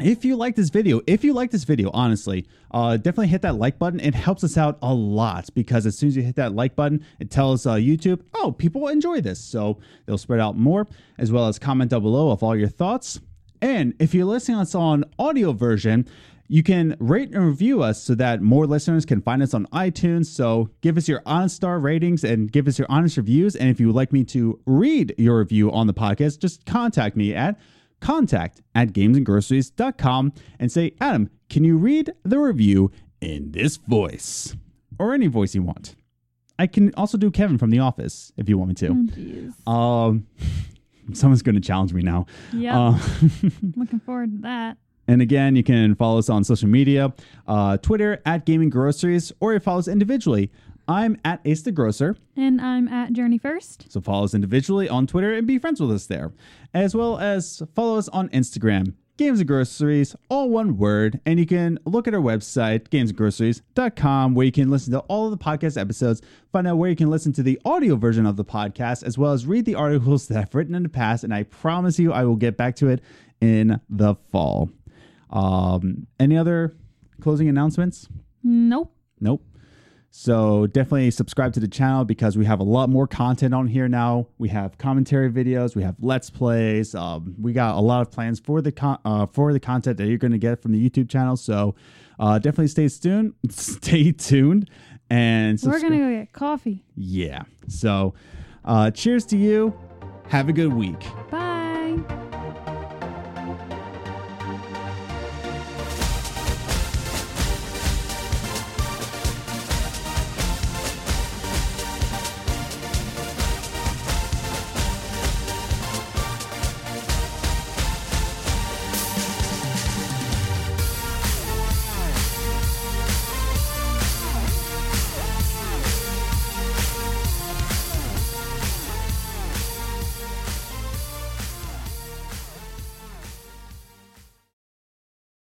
If 0.00 0.24
you 0.24 0.36
like 0.36 0.56
this 0.56 0.70
video, 0.70 1.00
if 1.06 1.22
you 1.22 1.34
like 1.34 1.50
this 1.50 1.64
video, 1.64 1.90
honestly, 1.92 2.46
uh, 2.70 2.96
definitely 2.96 3.28
hit 3.28 3.42
that 3.42 3.56
like 3.56 3.78
button. 3.78 4.00
It 4.00 4.14
helps 4.14 4.42
us 4.42 4.56
out 4.56 4.78
a 4.80 4.92
lot 4.92 5.50
because 5.54 5.84
as 5.86 5.98
soon 5.98 6.08
as 6.08 6.16
you 6.16 6.22
hit 6.22 6.36
that 6.36 6.54
like 6.54 6.74
button, 6.74 7.04
it 7.20 7.30
tells 7.30 7.66
uh, 7.66 7.74
YouTube, 7.74 8.22
oh, 8.34 8.52
people 8.52 8.88
enjoy 8.88 9.20
this. 9.20 9.38
So 9.38 9.78
they'll 10.06 10.18
spread 10.18 10.40
out 10.40 10.56
more, 10.56 10.86
as 11.18 11.30
well 11.30 11.46
as 11.46 11.58
comment 11.58 11.90
down 11.90 12.02
below 12.02 12.30
of 12.30 12.42
all 12.42 12.56
your 12.56 12.68
thoughts. 12.68 13.20
And 13.60 13.94
if 13.98 14.14
you're 14.14 14.24
listening 14.24 14.56
to 14.56 14.62
us 14.62 14.74
on 14.74 15.04
audio 15.18 15.52
version, 15.52 16.08
you 16.48 16.62
can 16.62 16.96
rate 16.98 17.30
and 17.32 17.46
review 17.46 17.82
us 17.82 18.02
so 18.02 18.14
that 18.14 18.42
more 18.42 18.66
listeners 18.66 19.06
can 19.06 19.22
find 19.22 19.42
us 19.42 19.54
on 19.54 19.66
iTunes. 19.66 20.26
So 20.26 20.70
give 20.80 20.96
us 20.96 21.06
your 21.06 21.22
honest 21.24 21.56
star 21.56 21.78
ratings 21.78 22.24
and 22.24 22.50
give 22.50 22.66
us 22.66 22.78
your 22.78 22.86
honest 22.90 23.16
reviews. 23.16 23.56
And 23.56 23.70
if 23.70 23.78
you 23.78 23.86
would 23.86 23.96
like 23.96 24.12
me 24.12 24.24
to 24.24 24.58
read 24.66 25.14
your 25.16 25.38
review 25.38 25.70
on 25.70 25.86
the 25.86 25.94
podcast, 25.94 26.40
just 26.40 26.66
contact 26.66 27.16
me 27.16 27.34
at 27.34 27.58
contact 28.02 28.60
at 28.74 28.92
gamesandgroceries.com 28.92 30.32
and 30.58 30.70
say, 30.70 30.92
Adam, 31.00 31.30
can 31.48 31.64
you 31.64 31.78
read 31.78 32.12
the 32.24 32.38
review 32.38 32.90
in 33.20 33.52
this 33.52 33.76
voice? 33.76 34.54
Or 34.98 35.14
any 35.14 35.28
voice 35.28 35.54
you 35.54 35.62
want. 35.62 35.94
I 36.58 36.66
can 36.66 36.92
also 36.96 37.16
do 37.16 37.30
Kevin 37.30 37.56
from 37.58 37.70
The 37.70 37.78
Office 37.78 38.32
if 38.36 38.48
you 38.48 38.58
want 38.58 38.68
me 38.68 38.74
to. 38.74 39.52
Oh. 39.66 39.72
Um, 39.72 40.26
someone's 41.14 41.42
going 41.42 41.54
to 41.54 41.60
challenge 41.60 41.92
me 41.92 42.02
now. 42.02 42.26
Yep. 42.52 42.74
Uh, 42.74 42.98
Looking 43.76 44.00
forward 44.00 44.30
to 44.32 44.38
that. 44.42 44.76
and 45.08 45.22
again, 45.22 45.56
you 45.56 45.62
can 45.64 45.94
follow 45.94 46.18
us 46.18 46.28
on 46.28 46.44
social 46.44 46.68
media, 46.68 47.12
uh, 47.48 47.78
Twitter 47.78 48.20
at 48.26 48.46
Gaming 48.46 48.70
Groceries, 48.70 49.32
or 49.40 49.54
you 49.54 49.60
follow 49.60 49.78
us 49.80 49.88
individually. 49.88 50.50
I'm 50.92 51.16
at 51.24 51.40
Ace 51.46 51.62
the 51.62 51.72
Grocer, 51.72 52.16
And 52.36 52.60
I'm 52.60 52.86
at 52.86 53.14
Journey 53.14 53.38
First. 53.38 53.90
so 53.90 54.00
follow 54.02 54.24
us 54.24 54.34
individually 54.34 54.90
on 54.90 55.06
Twitter 55.06 55.32
and 55.32 55.46
be 55.46 55.56
friends 55.58 55.80
with 55.80 55.90
us 55.90 56.06
there, 56.06 56.32
as 56.74 56.94
well 56.94 57.18
as 57.18 57.62
follow 57.74 57.96
us 57.96 58.08
on 58.10 58.28
Instagram. 58.28 58.92
Games 59.16 59.40
and 59.40 59.48
Groceries, 59.48 60.14
all 60.28 60.50
one 60.50 60.76
word, 60.76 61.20
and 61.24 61.38
you 61.38 61.46
can 61.46 61.78
look 61.86 62.06
at 62.08 62.14
our 62.14 62.20
website, 62.20 62.88
gamesandgroceries.com, 62.88 64.34
where 64.34 64.44
you 64.46 64.52
can 64.52 64.70
listen 64.70 64.92
to 64.92 65.00
all 65.00 65.26
of 65.26 65.30
the 65.38 65.42
podcast 65.42 65.80
episodes, 65.80 66.20
find 66.52 66.66
out 66.66 66.76
where 66.76 66.90
you 66.90 66.96
can 66.96 67.08
listen 67.10 67.32
to 67.34 67.42
the 67.42 67.58
audio 67.64 67.96
version 67.96 68.26
of 68.26 68.36
the 68.36 68.44
podcast, 68.44 69.02
as 69.02 69.16
well 69.16 69.32
as 69.32 69.46
read 69.46 69.64
the 69.64 69.74
articles 69.74 70.26
that 70.28 70.38
I've 70.38 70.54
written 70.54 70.74
in 70.74 70.82
the 70.82 70.88
past, 70.88 71.24
and 71.24 71.32
I 71.32 71.44
promise 71.44 71.98
you 71.98 72.12
I 72.12 72.24
will 72.24 72.36
get 72.36 72.56
back 72.56 72.76
to 72.76 72.88
it 72.88 73.00
in 73.40 73.80
the 73.88 74.14
fall. 74.30 74.70
Um, 75.30 76.06
any 76.20 76.36
other 76.36 76.74
closing 77.20 77.48
announcements? 77.48 78.08
Nope. 78.42 78.94
Nope. 79.20 79.42
So 80.14 80.66
definitely 80.66 81.10
subscribe 81.10 81.54
to 81.54 81.60
the 81.60 81.66
channel 81.66 82.04
because 82.04 82.36
we 82.36 82.44
have 82.44 82.60
a 82.60 82.64
lot 82.64 82.90
more 82.90 83.06
content 83.06 83.54
on 83.54 83.66
here 83.66 83.88
now. 83.88 84.26
We 84.36 84.50
have 84.50 84.76
commentary 84.76 85.30
videos, 85.30 85.74
we 85.74 85.82
have 85.84 85.96
let's 86.00 86.28
plays. 86.28 86.94
Um, 86.94 87.34
we 87.40 87.54
got 87.54 87.76
a 87.76 87.80
lot 87.80 88.02
of 88.02 88.10
plans 88.10 88.38
for 88.38 88.60
the 88.60 88.72
con- 88.72 88.98
uh, 89.06 89.24
for 89.26 89.54
the 89.54 89.60
content 89.60 89.96
that 89.96 90.06
you're 90.08 90.18
going 90.18 90.32
to 90.32 90.38
get 90.38 90.60
from 90.60 90.72
the 90.72 90.90
YouTube 90.90 91.08
channel. 91.08 91.36
So 91.38 91.74
uh, 92.20 92.38
definitely 92.38 92.68
stay 92.68 92.88
tuned. 92.88 93.32
Stay 93.50 94.12
tuned 94.12 94.68
and 95.08 95.58
We're 95.64 95.80
going 95.80 95.92
to 95.92 95.98
go 95.98 96.10
get 96.10 96.32
coffee. 96.32 96.84
yeah. 96.94 97.44
So 97.68 98.12
uh, 98.66 98.90
cheers 98.90 99.24
to 99.26 99.38
you. 99.38 99.72
Have 100.28 100.48
a 100.50 100.52
good 100.52 100.74
week. 100.74 101.00
Bye. 101.30 101.98